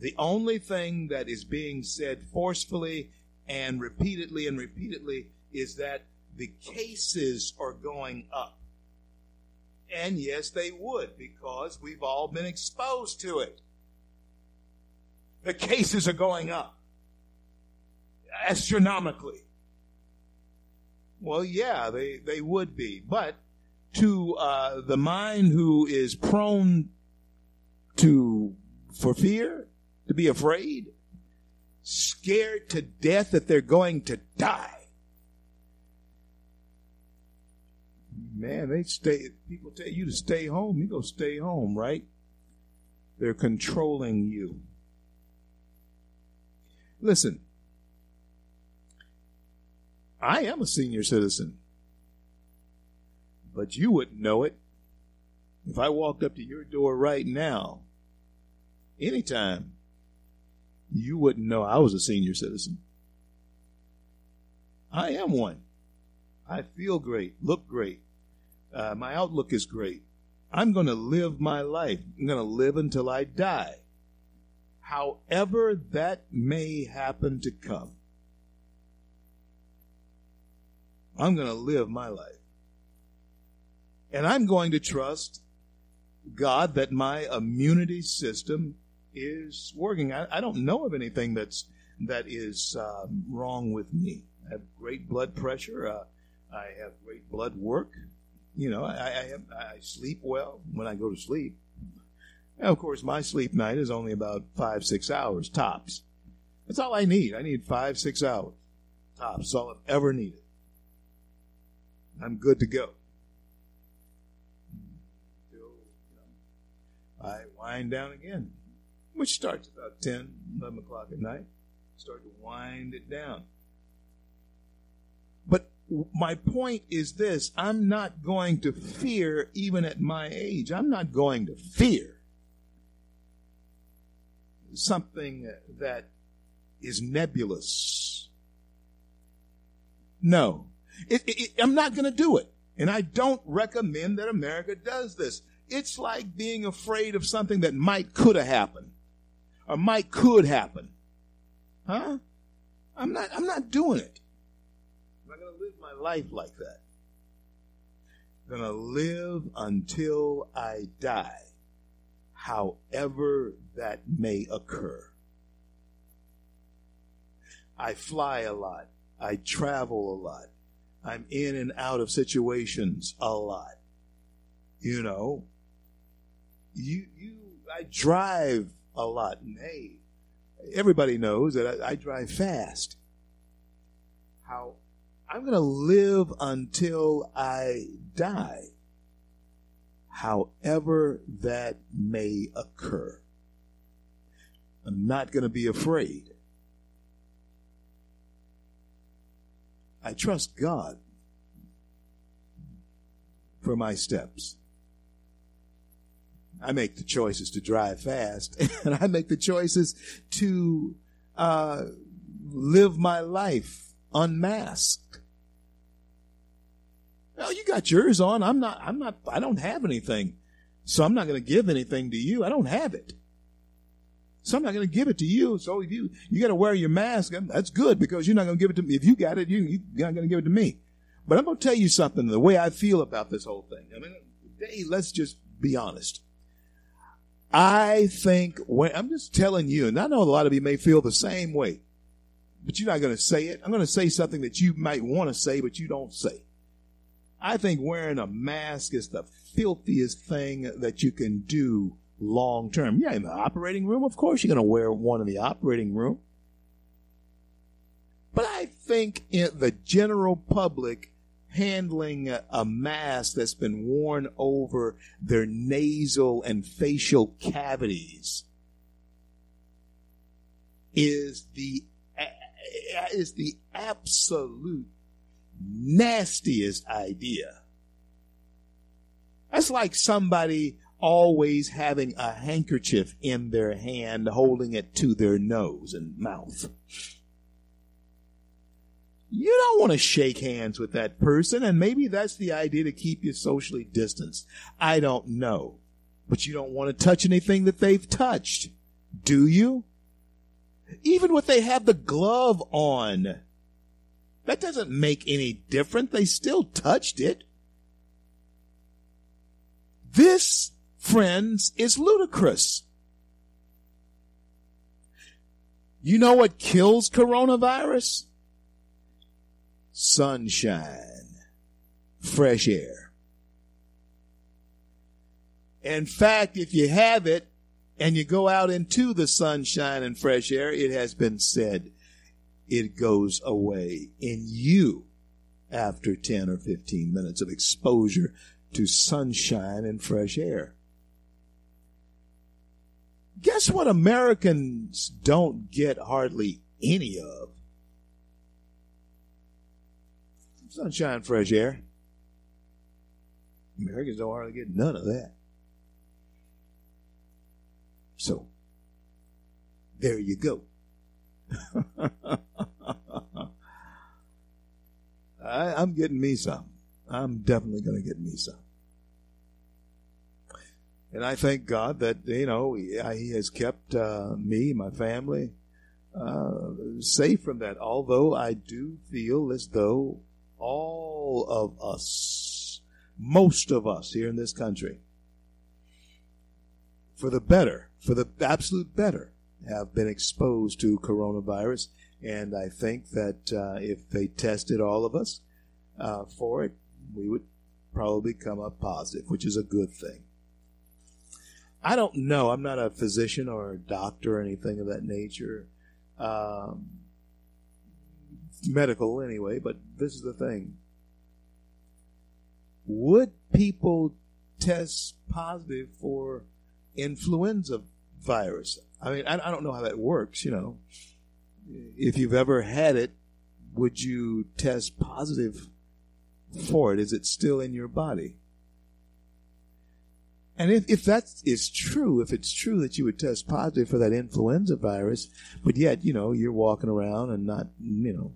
The 0.00 0.14
only 0.18 0.58
thing 0.58 1.08
that 1.08 1.28
is 1.28 1.44
being 1.44 1.82
said 1.82 2.22
forcefully 2.22 3.10
and 3.48 3.80
repeatedly 3.80 4.46
and 4.46 4.58
repeatedly 4.58 5.28
is 5.52 5.76
that 5.76 6.04
the 6.36 6.52
cases 6.60 7.54
are 7.58 7.72
going 7.72 8.26
up. 8.32 8.58
And 9.94 10.18
yes, 10.18 10.50
they 10.50 10.70
would 10.70 11.16
because 11.16 11.80
we've 11.80 12.02
all 12.02 12.28
been 12.28 12.44
exposed 12.44 13.20
to 13.22 13.38
it. 13.40 13.60
The 15.44 15.54
cases 15.54 16.06
are 16.06 16.12
going 16.12 16.50
up 16.50 16.78
astronomically. 18.46 19.44
Well, 21.20 21.44
yeah, 21.44 21.90
they, 21.90 22.18
they 22.18 22.40
would 22.40 22.76
be. 22.76 23.02
But 23.06 23.34
to 23.94 24.34
uh, 24.34 24.82
the 24.82 24.96
mind 24.96 25.52
who 25.52 25.86
is 25.86 26.14
prone 26.14 26.90
to 27.96 28.54
for 28.92 29.14
fear, 29.14 29.66
to 30.06 30.14
be 30.14 30.28
afraid, 30.28 30.86
scared 31.90 32.68
to 32.68 32.82
death 32.82 33.30
that 33.30 33.48
they're 33.48 33.62
going 33.62 34.02
to 34.02 34.18
die. 34.36 34.74
Man, 38.36 38.68
they 38.68 38.82
stay. 38.82 39.30
People 39.48 39.70
tell 39.70 39.88
you 39.88 40.04
to 40.04 40.12
stay 40.12 40.48
home. 40.48 40.76
You 40.76 40.86
go 40.86 41.00
stay 41.00 41.38
home, 41.38 41.76
right? 41.76 42.04
They're 43.18 43.32
controlling 43.32 44.28
you. 44.28 44.60
Listen, 47.00 47.40
I 50.20 50.42
am 50.42 50.60
a 50.60 50.66
senior 50.66 51.02
citizen, 51.02 51.56
but 53.54 53.76
you 53.76 53.90
wouldn't 53.90 54.20
know 54.20 54.42
it. 54.42 54.58
If 55.66 55.78
I 55.78 55.88
walked 55.88 56.22
up 56.22 56.36
to 56.36 56.44
your 56.44 56.64
door 56.64 56.94
right 56.96 57.26
now, 57.26 57.80
anytime, 59.00 59.72
you 60.92 61.18
wouldn't 61.18 61.46
know 61.46 61.62
I 61.62 61.78
was 61.78 61.94
a 61.94 62.00
senior 62.00 62.34
citizen. 62.34 62.78
I 64.92 65.10
am 65.10 65.32
one. 65.32 65.62
I 66.48 66.62
feel 66.62 66.98
great, 66.98 67.34
look 67.42 67.68
great. 67.68 68.00
Uh, 68.72 68.94
my 68.96 69.14
outlook 69.14 69.52
is 69.52 69.66
great. 69.66 70.02
I'm 70.50 70.72
going 70.72 70.86
to 70.86 70.94
live 70.94 71.40
my 71.40 71.60
life. 71.60 72.00
I'm 72.18 72.26
going 72.26 72.38
to 72.38 72.42
live 72.42 72.76
until 72.76 73.10
I 73.10 73.24
die. 73.24 73.74
However, 74.80 75.74
that 75.90 76.24
may 76.30 76.86
happen 76.86 77.40
to 77.42 77.50
come. 77.50 77.92
I'm 81.18 81.34
going 81.34 81.48
to 81.48 81.54
live 81.54 81.90
my 81.90 82.08
life. 82.08 82.38
And 84.12 84.26
I'm 84.26 84.46
going 84.46 84.70
to 84.70 84.80
trust 84.80 85.42
God 86.34 86.74
that 86.76 86.92
my 86.92 87.26
immunity 87.30 88.00
system 88.00 88.76
is 89.18 89.72
working. 89.76 90.12
I, 90.12 90.26
I 90.30 90.40
don't 90.40 90.64
know 90.64 90.84
of 90.84 90.94
anything 90.94 91.34
that's 91.34 91.66
that 92.06 92.26
is 92.28 92.76
um, 92.78 93.24
wrong 93.28 93.72
with 93.72 93.92
me. 93.92 94.22
I 94.46 94.52
have 94.52 94.62
great 94.78 95.08
blood 95.08 95.34
pressure. 95.34 95.88
Uh, 95.88 96.04
I 96.54 96.68
have 96.80 96.92
great 97.04 97.30
blood 97.30 97.56
work. 97.56 97.90
You 98.56 98.70
know, 98.70 98.84
I, 98.84 98.92
I, 98.92 99.24
have, 99.30 99.42
I 99.56 99.76
sleep 99.80 100.20
well 100.22 100.60
when 100.72 100.86
I 100.86 100.94
go 100.94 101.10
to 101.10 101.20
sleep. 101.20 101.56
Of 102.60 102.78
course, 102.78 103.02
my 103.04 103.20
sleep 103.20 103.54
night 103.54 103.78
is 103.78 103.90
only 103.90 104.12
about 104.12 104.44
five, 104.56 104.84
six 104.84 105.10
hours 105.10 105.48
tops. 105.48 106.02
That's 106.66 106.78
all 106.78 106.94
I 106.94 107.04
need. 107.04 107.34
I 107.34 107.42
need 107.42 107.64
five, 107.64 107.98
six 107.98 108.22
hours 108.22 108.54
tops. 109.16 109.38
That's 109.38 109.54
all 109.54 109.70
I've 109.70 109.94
ever 109.94 110.12
needed. 110.12 110.40
I'm 112.20 112.36
good 112.36 112.58
to 112.60 112.66
go. 112.66 112.90
I 117.22 117.42
wind 117.58 117.90
down 117.90 118.12
again, 118.12 118.52
which 119.18 119.34
starts 119.34 119.68
about 119.68 120.00
10, 120.00 120.28
11 120.60 120.78
o'clock 120.78 121.08
at 121.12 121.18
night. 121.18 121.44
Start 121.96 122.22
to 122.22 122.30
wind 122.40 122.94
it 122.94 123.10
down. 123.10 123.42
But 125.46 125.70
my 126.14 126.36
point 126.36 126.82
is 126.90 127.14
this 127.14 127.50
I'm 127.56 127.88
not 127.88 128.22
going 128.22 128.60
to 128.60 128.72
fear 128.72 129.50
even 129.54 129.84
at 129.84 130.00
my 130.00 130.28
age. 130.30 130.70
I'm 130.70 130.88
not 130.88 131.12
going 131.12 131.46
to 131.46 131.56
fear 131.56 132.20
something 134.74 135.50
that 135.80 136.08
is 136.80 137.02
nebulous. 137.02 138.28
No. 140.22 140.66
It, 141.08 141.22
it, 141.26 141.40
it, 141.40 141.50
I'm 141.60 141.74
not 141.74 141.94
going 141.94 142.04
to 142.04 142.10
do 142.10 142.36
it. 142.36 142.52
And 142.76 142.88
I 142.88 143.00
don't 143.00 143.40
recommend 143.44 144.18
that 144.18 144.28
America 144.28 144.76
does 144.76 145.16
this. 145.16 145.42
It's 145.68 145.98
like 145.98 146.36
being 146.36 146.64
afraid 146.64 147.16
of 147.16 147.26
something 147.26 147.60
that 147.60 147.74
might 147.74 148.14
could 148.14 148.36
have 148.36 148.46
happened 148.46 148.92
or 149.68 149.76
might 149.76 150.10
could 150.10 150.46
happen. 150.46 150.88
Huh? 151.86 152.18
I'm 152.96 153.12
not, 153.12 153.28
I'm 153.32 153.46
not 153.46 153.70
doing 153.70 154.00
it. 154.00 154.20
I'm 155.24 155.30
not 155.30 155.38
to 155.38 155.64
live 155.64 155.74
my 155.80 155.92
life 155.92 156.26
like 156.30 156.56
that. 156.56 156.80
I'm 158.50 158.58
to 158.60 158.72
live 158.72 159.42
until 159.56 160.48
I 160.56 160.86
die, 161.00 161.42
however 162.32 163.54
that 163.76 164.00
may 164.06 164.46
occur. 164.50 165.04
I 167.78 167.94
fly 167.94 168.40
a 168.40 168.54
lot. 168.54 168.88
I 169.20 169.36
travel 169.36 170.14
a 170.14 170.18
lot. 170.20 170.46
I'm 171.04 171.26
in 171.30 171.56
and 171.56 171.72
out 171.76 172.00
of 172.00 172.10
situations 172.10 173.14
a 173.20 173.32
lot. 173.34 173.76
You 174.80 175.02
know, 175.02 175.44
you 176.74 177.06
you 177.16 177.34
I 177.72 177.84
drive 177.90 178.72
a 178.98 179.06
lot, 179.06 179.40
and 179.40 179.56
hey, 179.58 179.96
everybody 180.74 181.16
knows 181.16 181.54
that 181.54 181.80
I, 181.80 181.90
I 181.90 181.94
drive 181.94 182.30
fast. 182.30 182.96
How 184.46 184.74
I'm 185.30 185.42
going 185.42 185.52
to 185.52 185.60
live 185.60 186.32
until 186.40 187.30
I 187.36 187.86
die, 188.14 188.64
however 190.08 191.20
that 191.40 191.78
may 191.96 192.48
occur. 192.56 193.20
I'm 194.84 195.06
not 195.06 195.30
going 195.30 195.42
to 195.42 195.48
be 195.48 195.66
afraid. 195.66 196.30
I 200.02 200.14
trust 200.14 200.56
God 200.56 200.98
for 203.60 203.76
my 203.76 203.94
steps. 203.94 204.56
I 206.62 206.72
make 206.72 206.96
the 206.96 207.04
choices 207.04 207.50
to 207.52 207.60
drive 207.60 208.00
fast, 208.00 208.60
and 208.84 208.94
I 208.94 209.06
make 209.06 209.28
the 209.28 209.36
choices 209.36 209.94
to 210.32 210.94
uh, 211.36 211.84
live 212.50 212.98
my 212.98 213.20
life 213.20 213.92
unmasked. 214.14 215.20
Well, 217.36 217.52
you 217.52 217.64
got 217.64 217.90
yours 217.90 218.20
on. 218.20 218.42
I'm 218.42 218.58
not. 218.58 218.80
I'm 218.82 218.98
not. 218.98 219.18
I 219.28 219.38
don't 219.38 219.60
have 219.60 219.84
anything, 219.84 220.36
so 220.84 221.04
I'm 221.04 221.14
not 221.14 221.28
going 221.28 221.42
to 221.42 221.46
give 221.46 221.68
anything 221.68 222.10
to 222.10 222.16
you. 222.16 222.44
I 222.44 222.48
don't 222.48 222.66
have 222.66 222.94
it. 222.94 223.12
So 224.42 224.56
I'm 224.56 224.62
not 224.62 224.74
going 224.74 224.88
to 224.88 224.92
give 224.92 225.08
it 225.08 225.18
to 225.18 225.24
you. 225.24 225.58
So 225.58 225.80
if 225.80 225.92
you 225.92 226.10
you 226.30 226.40
got 226.40 226.48
to 226.48 226.54
wear 226.54 226.74
your 226.74 226.88
mask, 226.88 227.32
that's 227.32 227.70
good 227.70 227.98
because 227.98 228.26
you're 228.26 228.34
not 228.34 228.46
going 228.46 228.58
to 228.58 228.60
give 228.60 228.70
it 228.70 228.76
to 228.76 228.82
me. 228.82 228.94
If 228.94 229.04
you 229.04 229.14
got 229.14 229.38
it, 229.38 229.48
you 229.48 229.80
you're 229.94 230.06
not 230.06 230.14
going 230.14 230.28
to 230.28 230.28
give 230.28 230.40
it 230.40 230.44
to 230.46 230.50
me. 230.50 230.78
But 231.26 231.38
I'm 231.38 231.44
going 231.44 231.58
to 231.58 231.62
tell 231.62 231.76
you 231.76 231.88
something. 231.88 232.26
The 232.26 232.40
way 232.40 232.58
I 232.58 232.70
feel 232.70 233.02
about 233.02 233.30
this 233.30 233.44
whole 233.44 233.66
thing. 233.68 233.86
I 233.94 234.00
mean, 234.00 234.16
hey, 234.58 234.84
let's 234.88 235.12
just 235.12 235.36
be 235.60 235.76
honest. 235.76 236.22
I 237.52 238.08
think 238.08 238.58
when 238.66 238.92
I'm 238.94 239.08
just 239.08 239.34
telling 239.34 239.68
you, 239.68 239.88
and 239.88 239.98
I 239.98 240.06
know 240.06 240.22
a 240.22 240.24
lot 240.24 240.46
of 240.46 240.52
you 240.52 240.60
may 240.60 240.76
feel 240.76 241.00
the 241.00 241.12
same 241.12 241.54
way, 241.54 241.80
but 242.64 242.78
you're 242.78 242.88
not 242.88 243.00
going 243.00 243.14
to 243.14 243.20
say 243.20 243.46
it. 243.46 243.60
I'm 243.64 243.70
going 243.70 243.80
to 243.80 243.86
say 243.86 244.08
something 244.08 244.42
that 244.42 244.60
you 244.60 244.74
might 244.74 245.02
want 245.02 245.30
to 245.30 245.34
say, 245.34 245.60
but 245.60 245.78
you 245.78 245.88
don't 245.88 246.12
say. 246.12 246.42
I 247.40 247.56
think 247.56 247.80
wearing 247.82 248.18
a 248.18 248.26
mask 248.26 248.94
is 248.94 249.08
the 249.08 249.22
filthiest 249.54 250.20
thing 250.20 250.70
that 250.78 251.02
you 251.02 251.12
can 251.12 251.40
do 251.40 251.96
long 252.20 252.70
term. 252.70 252.98
Yeah, 253.00 253.12
in 253.12 253.22
the 253.22 253.32
operating 253.32 253.86
room, 253.86 254.04
of 254.04 254.16
course 254.16 254.42
you're 254.42 254.54
going 254.54 254.56
to 254.56 254.62
wear 254.62 254.92
one 254.92 255.20
in 255.20 255.26
the 255.26 255.38
operating 255.38 255.94
room. 255.94 256.18
But 258.34 258.44
I 258.44 258.66
think 258.66 259.24
in 259.30 259.50
the 259.54 259.70
general 259.70 260.36
public 260.36 261.12
handling 261.50 262.28
a, 262.28 262.64
mask 262.64 263.34
that's 263.34 263.54
been 263.54 263.86
worn 263.86 264.28
over 264.36 264.96
their 265.20 265.46
nasal 265.46 266.42
and 266.42 266.66
facial 266.66 267.34
cavities 267.40 268.44
is 270.94 271.46
the 271.54 271.84
is 273.14 273.34
the 273.34 273.54
absolute 273.74 274.86
nastiest 275.60 276.86
idea. 276.88 277.62
That's 279.50 279.70
like 279.70 279.94
somebody 279.94 280.76
always 281.00 281.68
having 281.70 282.14
a 282.16 282.32
handkerchief 282.32 283.14
in 283.22 283.50
their 283.50 283.76
hand, 283.76 284.28
holding 284.28 284.74
it 284.74 284.94
to 284.96 285.14
their 285.14 285.38
nose 285.38 285.94
and 285.94 286.18
mouth. 286.18 286.68
You 289.30 289.50
don't 289.50 289.80
want 289.80 289.92
to 289.92 289.98
shake 289.98 290.38
hands 290.38 290.78
with 290.78 290.92
that 290.92 291.20
person, 291.20 291.62
and 291.62 291.78
maybe 291.78 292.08
that's 292.08 292.36
the 292.36 292.52
idea 292.52 292.84
to 292.84 292.92
keep 292.92 293.24
you 293.24 293.32
socially 293.32 293.84
distanced. 293.84 294.46
I 294.80 295.00
don't 295.00 295.28
know. 295.28 295.76
But 296.28 296.46
you 296.46 296.52
don't 296.52 296.70
want 296.70 296.88
to 296.88 297.04
touch 297.04 297.24
anything 297.24 297.64
that 297.64 297.80
they've 297.80 298.08
touched, 298.08 298.68
do 299.24 299.46
you? 299.46 299.84
Even 301.02 301.32
when 301.32 301.44
they 301.46 301.60
have 301.60 301.84
the 301.84 301.94
glove 301.94 302.62
on, 302.70 303.40
that 304.46 304.60
doesn't 304.60 304.90
make 304.90 305.24
any 305.26 305.52
difference. 305.52 306.10
They 306.10 306.24
still 306.24 306.64
touched 306.64 307.20
it. 307.20 307.44
This, 310.10 310.72
friends, 310.96 311.72
is 311.76 311.98
ludicrous. 311.98 312.82
You 316.02 316.18
know 316.18 316.32
what 316.32 316.58
kills 316.58 317.10
coronavirus? 317.10 318.24
Sunshine, 320.00 321.40
fresh 322.20 322.68
air. 322.68 323.10
In 325.82 326.06
fact, 326.06 326.56
if 326.56 326.72
you 326.72 326.88
have 326.88 327.26
it 327.26 327.48
and 327.98 328.16
you 328.16 328.22
go 328.22 328.46
out 328.46 328.70
into 328.70 329.12
the 329.12 329.26
sunshine 329.26 330.04
and 330.04 330.16
fresh 330.16 330.52
air, 330.52 330.72
it 330.72 330.92
has 330.92 331.14
been 331.16 331.40
said 331.40 331.90
it 332.68 332.96
goes 332.96 333.40
away 333.44 334.10
in 334.20 334.44
you 334.46 335.06
after 335.68 336.14
10 336.14 336.48
or 336.48 336.58
15 336.58 337.12
minutes 337.12 337.42
of 337.42 337.48
exposure 337.48 338.32
to 338.74 338.86
sunshine 338.86 339.84
and 339.84 340.00
fresh 340.00 340.38
air. 340.38 340.76
Guess 343.42 343.68
what 343.68 343.88
Americans 343.88 345.08
don't 345.08 345.72
get 345.72 345.98
hardly 345.98 346.62
any 346.80 347.18
of? 347.18 347.57
Sunshine, 350.78 351.22
fresh 351.22 351.50
air. 351.50 351.80
Americans 353.80 354.18
don't 354.18 354.30
hardly 354.30 354.52
get 354.52 354.68
none 354.70 354.94
of 354.94 355.06
that. 355.06 355.32
So, 358.16 358.46
there 359.98 360.20
you 360.20 360.36
go. 360.36 360.62
I, 365.44 365.74
I'm 365.74 365.94
getting 365.94 366.20
me 366.20 366.36
some. 366.36 366.66
I'm 367.08 367.38
definitely 367.38 367.80
going 367.80 368.00
to 368.00 368.06
get 368.06 368.20
me 368.20 368.36
some. 368.36 368.60
And 371.12 371.24
I 371.24 371.34
thank 371.34 371.66
God 371.66 371.98
that, 371.98 372.18
you 372.24 372.46
know, 372.46 372.74
He, 372.74 373.00
he 373.16 373.30
has 373.32 373.50
kept 373.50 373.96
uh, 373.96 374.36
me, 374.38 374.72
my 374.74 374.90
family, 374.90 375.50
uh, 376.14 376.70
safe 377.00 377.42
from 377.42 377.58
that. 377.58 377.78
Although 377.78 378.36
I 378.36 378.52
do 378.52 378.98
feel 379.10 379.50
as 379.50 379.66
though 379.72 380.20
all 380.58 381.46
of 381.48 381.80
us, 381.82 382.80
most 383.18 383.70
of 383.70 383.86
us 383.86 384.12
here 384.12 384.28
in 384.28 384.36
this 384.36 384.52
country, 384.52 385.00
for 387.16 387.30
the 387.30 387.40
better, 387.40 387.90
for 388.00 388.14
the 388.14 388.28
absolute 388.40 388.94
better, 388.94 389.32
have 389.68 389.94
been 389.94 390.08
exposed 390.08 390.80
to 390.80 390.98
coronavirus. 391.00 391.88
And 392.22 392.56
I 392.56 392.68
think 392.68 393.10
that 393.10 393.52
uh, 393.52 393.78
if 393.80 394.08
they 394.08 394.26
tested 394.26 394.80
all 394.80 395.04
of 395.04 395.14
us 395.14 395.40
uh, 395.98 396.24
for 396.24 396.64
it, 396.64 396.72
we 397.14 397.28
would 397.28 397.44
probably 397.92 398.34
come 398.34 398.60
up 398.60 398.80
positive, 398.80 399.28
which 399.28 399.44
is 399.44 399.56
a 399.56 399.62
good 399.62 399.90
thing. 399.90 400.22
I 401.82 401.96
don't 401.96 402.14
know. 402.14 402.50
I'm 402.50 402.62
not 402.62 402.78
a 402.78 402.90
physician 402.90 403.48
or 403.48 403.72
a 403.72 403.78
doctor 403.78 404.38
or 404.38 404.40
anything 404.40 404.80
of 404.80 404.86
that 404.86 405.04
nature. 405.04 405.66
Um, 406.18 406.90
medical 408.66 409.20
anyway, 409.20 409.58
but 409.58 409.76
this 409.96 410.14
is 410.14 410.22
the 410.22 410.32
thing. 410.32 410.74
Would 412.86 413.32
people 413.52 414.14
test 414.58 415.14
positive 415.30 415.88
for 416.00 416.44
influenza 416.96 417.82
virus? 418.20 418.78
I 419.00 419.10
mean, 419.10 419.26
I, 419.26 419.34
I 419.34 419.50
don't 419.50 419.62
know 419.62 419.72
how 419.72 419.82
that 419.82 419.98
works, 419.98 420.44
you 420.44 420.50
know. 420.50 420.78
If 421.96 422.16
you've 422.16 422.34
ever 422.34 422.62
had 422.62 422.96
it, 422.96 423.12
would 423.74 424.00
you 424.00 424.46
test 424.56 424.98
positive 424.98 425.68
for 426.68 426.94
it? 426.94 426.98
Is 426.98 427.12
it 427.12 427.26
still 427.26 427.60
in 427.60 427.74
your 427.74 427.88
body? 427.88 428.36
And 430.56 430.72
if, 430.72 430.90
if 430.90 431.04
that 431.04 431.32
is 431.44 431.70
true, 431.70 432.20
if 432.20 432.32
it's 432.32 432.52
true 432.52 432.80
that 432.80 432.98
you 432.98 433.04
would 433.04 433.18
test 433.18 433.46
positive 433.46 433.88
for 433.88 433.98
that 433.98 434.12
influenza 434.12 434.74
virus, 434.74 435.28
but 435.62 435.76
yet, 435.76 436.04
you 436.04 436.12
know, 436.12 436.32
you're 436.32 436.52
walking 436.52 436.90
around 436.90 437.30
and 437.30 437.46
not, 437.46 437.68
you 437.80 438.12
know, 438.12 438.32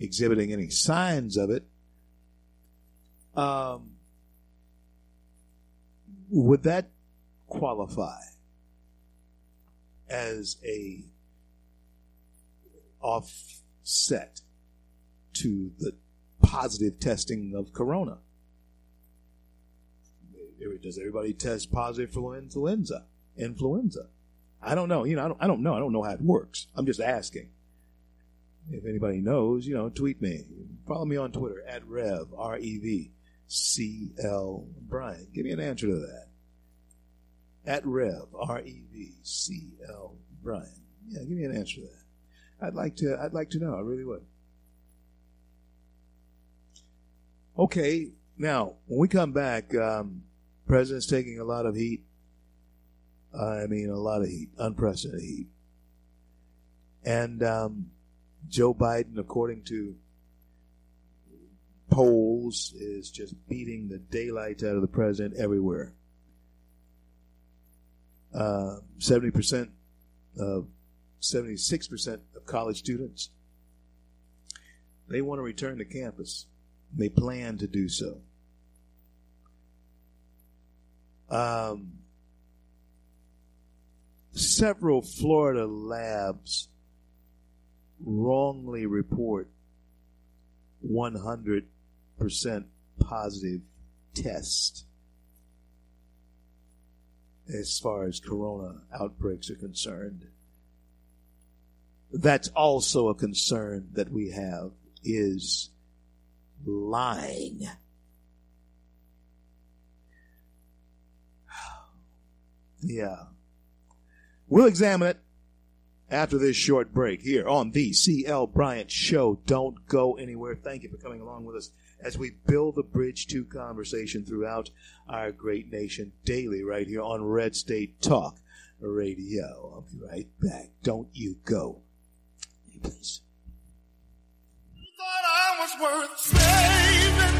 exhibiting 0.00 0.52
any 0.52 0.70
signs 0.70 1.36
of 1.36 1.50
it, 1.50 1.64
um, 3.34 3.92
would 6.30 6.62
that 6.64 6.90
qualify 7.46 8.20
as 10.08 10.56
a 10.64 11.04
offset 13.00 14.40
to 15.34 15.72
the 15.78 15.92
positive 16.42 16.98
testing 16.98 17.54
of 17.56 17.72
corona? 17.72 18.18
Does 20.82 20.98
everybody 20.98 21.32
test 21.32 21.72
positive 21.72 22.10
for 22.10 22.36
influenza? 22.36 23.06
Influenza? 23.36 24.08
I 24.62 24.74
don't 24.74 24.88
know. 24.88 25.04
You 25.04 25.16
know, 25.16 25.24
I 25.24 25.28
don't, 25.28 25.42
I 25.42 25.46
don't 25.46 25.62
know. 25.62 25.74
I 25.74 25.78
don't 25.78 25.92
know 25.92 26.02
how 26.02 26.12
it 26.12 26.20
works. 26.20 26.66
I'm 26.74 26.86
just 26.86 27.00
asking. 27.00 27.50
If 28.70 28.84
anybody 28.84 29.20
knows, 29.20 29.66
you 29.66 29.74
know, 29.74 29.88
tweet 29.88 30.20
me. 30.20 30.44
Follow 30.86 31.04
me 31.04 31.16
on 31.16 31.32
Twitter 31.32 31.62
at 31.66 31.86
Rev 31.86 32.28
R 32.36 32.58
E 32.58 32.78
V 32.78 33.10
C 33.46 34.12
L 34.22 34.66
Bryant. 34.88 35.32
Give 35.32 35.44
me 35.44 35.52
an 35.52 35.60
answer 35.60 35.86
to 35.86 35.94
that. 35.94 36.26
At 37.66 37.86
Rev 37.86 38.26
R 38.38 38.60
E 38.60 38.82
V 38.92 39.12
C 39.22 39.72
L 39.88 40.16
Bryant. 40.42 40.68
Yeah, 41.08 41.20
give 41.20 41.36
me 41.36 41.44
an 41.44 41.56
answer 41.56 41.76
to 41.76 41.82
that. 41.82 42.66
I'd 42.66 42.74
like 42.74 42.96
to. 42.96 43.18
I'd 43.20 43.32
like 43.32 43.50
to 43.50 43.58
know. 43.58 43.74
I 43.74 43.80
really 43.80 44.04
would. 44.04 44.24
Okay, 47.58 48.12
now 48.36 48.74
when 48.86 49.00
we 49.00 49.08
come 49.08 49.32
back, 49.32 49.74
um, 49.74 50.22
President's 50.66 51.06
taking 51.06 51.40
a 51.40 51.44
lot 51.44 51.66
of 51.66 51.74
heat. 51.74 52.04
I 53.34 53.66
mean, 53.66 53.90
a 53.90 53.96
lot 53.96 54.22
of 54.22 54.28
heat, 54.28 54.50
unprecedented 54.58 55.22
heat. 55.22 55.48
And 57.04 57.42
um, 57.42 57.90
Joe 58.48 58.74
Biden, 58.74 59.18
according 59.18 59.64
to 59.64 59.94
polls, 61.90 62.72
is 62.76 63.10
just 63.10 63.34
beating 63.48 63.88
the 63.88 63.98
daylights 63.98 64.62
out 64.62 64.76
of 64.76 64.82
the 64.82 64.88
president 64.88 65.34
everywhere. 65.38 65.94
Uh, 68.34 68.76
seventy 68.98 69.30
percent 69.30 69.70
of 70.38 70.66
seventy-six 71.20 71.88
percent 71.88 72.20
of 72.36 72.44
college 72.46 72.78
students 72.78 73.30
they 75.08 75.22
want 75.22 75.38
to 75.38 75.42
return 75.42 75.78
to 75.78 75.84
campus. 75.84 76.46
They 76.94 77.08
plan 77.08 77.58
to 77.58 77.66
do 77.66 77.88
so. 77.88 78.20
Um, 81.30 81.92
several 84.32 85.02
Florida 85.02 85.66
labs 85.66 86.68
wrongly 88.00 88.86
report 88.86 89.48
100% 90.86 91.64
positive 93.00 93.60
test 94.14 94.84
as 97.48 97.78
far 97.78 98.04
as 98.04 98.20
corona 98.20 98.82
outbreaks 98.98 99.50
are 99.50 99.56
concerned. 99.56 100.26
That's 102.12 102.48
also 102.48 103.08
a 103.08 103.14
concern 103.14 103.88
that 103.92 104.10
we 104.10 104.30
have 104.30 104.72
is 105.04 105.70
lying. 106.64 107.68
Yeah. 112.80 113.24
We'll 114.46 114.66
examine 114.66 115.08
it 115.08 115.18
after 116.10 116.38
this 116.38 116.56
short 116.56 116.92
break 116.92 117.22
here 117.22 117.46
on 117.46 117.70
the 117.72 117.92
CL 117.92 118.48
Bryant 118.48 118.90
Show. 118.90 119.40
Don't 119.46 119.86
go 119.86 120.14
anywhere. 120.14 120.54
Thank 120.54 120.82
you 120.82 120.88
for 120.88 120.96
coming 120.96 121.20
along 121.20 121.44
with 121.44 121.56
us 121.56 121.70
as 122.00 122.16
we 122.16 122.32
build 122.46 122.76
the 122.76 122.82
bridge 122.82 123.26
to 123.28 123.44
conversation 123.44 124.24
throughout 124.24 124.70
our 125.08 125.32
great 125.32 125.70
nation 125.70 126.12
daily 126.24 126.62
right 126.62 126.86
here 126.86 127.02
on 127.02 127.22
Red 127.22 127.56
State 127.56 128.00
Talk 128.00 128.38
Radio. 128.80 129.72
I'll 129.74 129.86
be 129.92 129.98
right 129.98 130.28
back. 130.40 130.70
Don't 130.82 131.08
you 131.12 131.36
go. 131.44 131.82
Please. 132.82 133.22
thought 134.96 135.24
I 135.26 135.48
was 135.60 135.72
worth 135.82 136.18
saving. 136.20 137.38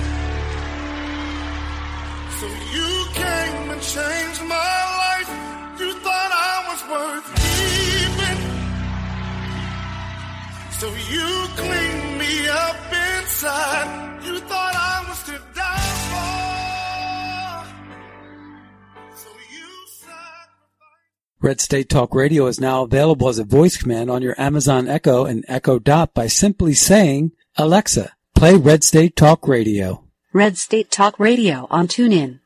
So 2.39 2.47
you 2.75 3.07
came 3.15 3.71
and 3.71 3.83
changed 3.83 4.43
my 4.43 4.79
life. 5.03 5.31
You 5.81 5.93
thought 6.01 6.33
I 6.33 6.65
was 6.69 6.81
worth 6.91 7.35
keeping. 7.37 7.88
So 10.79 10.95
you 11.11 11.47
cleaned 11.57 12.19
me 12.19 12.29
me 12.29 12.49
up 12.49 12.77
inside. 13.19 14.25
You 14.25 14.39
thought 14.41 14.75
I 14.75 15.05
was 15.09 15.23
to 15.25 15.41
die 15.55 15.95
for. 17.65 19.17
So 19.17 19.29
you 19.51 19.69
sacrificed. 19.87 21.41
Red 21.41 21.61
State 21.61 21.89
Talk 21.89 22.15
Radio 22.15 22.47
is 22.47 22.61
now 22.61 22.83
available 22.83 23.29
as 23.29 23.39
a 23.39 23.45
voice 23.45 23.77
command 23.77 24.11
on 24.11 24.23
your 24.23 24.41
Amazon 24.41 24.89
Echo 24.89 25.25
and 25.25 25.45
Echo 25.49 25.79
Dot 25.79 26.15
by 26.15 26.27
simply 26.27 26.75
saying, 26.75 27.33
Alexa, 27.57 28.13
play 28.35 28.57
Red 28.57 28.85
State 28.85 29.17
Talk 29.17 29.49
Radio. 29.49 30.05
Red 30.33 30.57
State 30.59 30.91
Talk 30.91 31.19
Radio 31.19 31.67
on 31.71 31.89
TuneIn. 31.89 32.41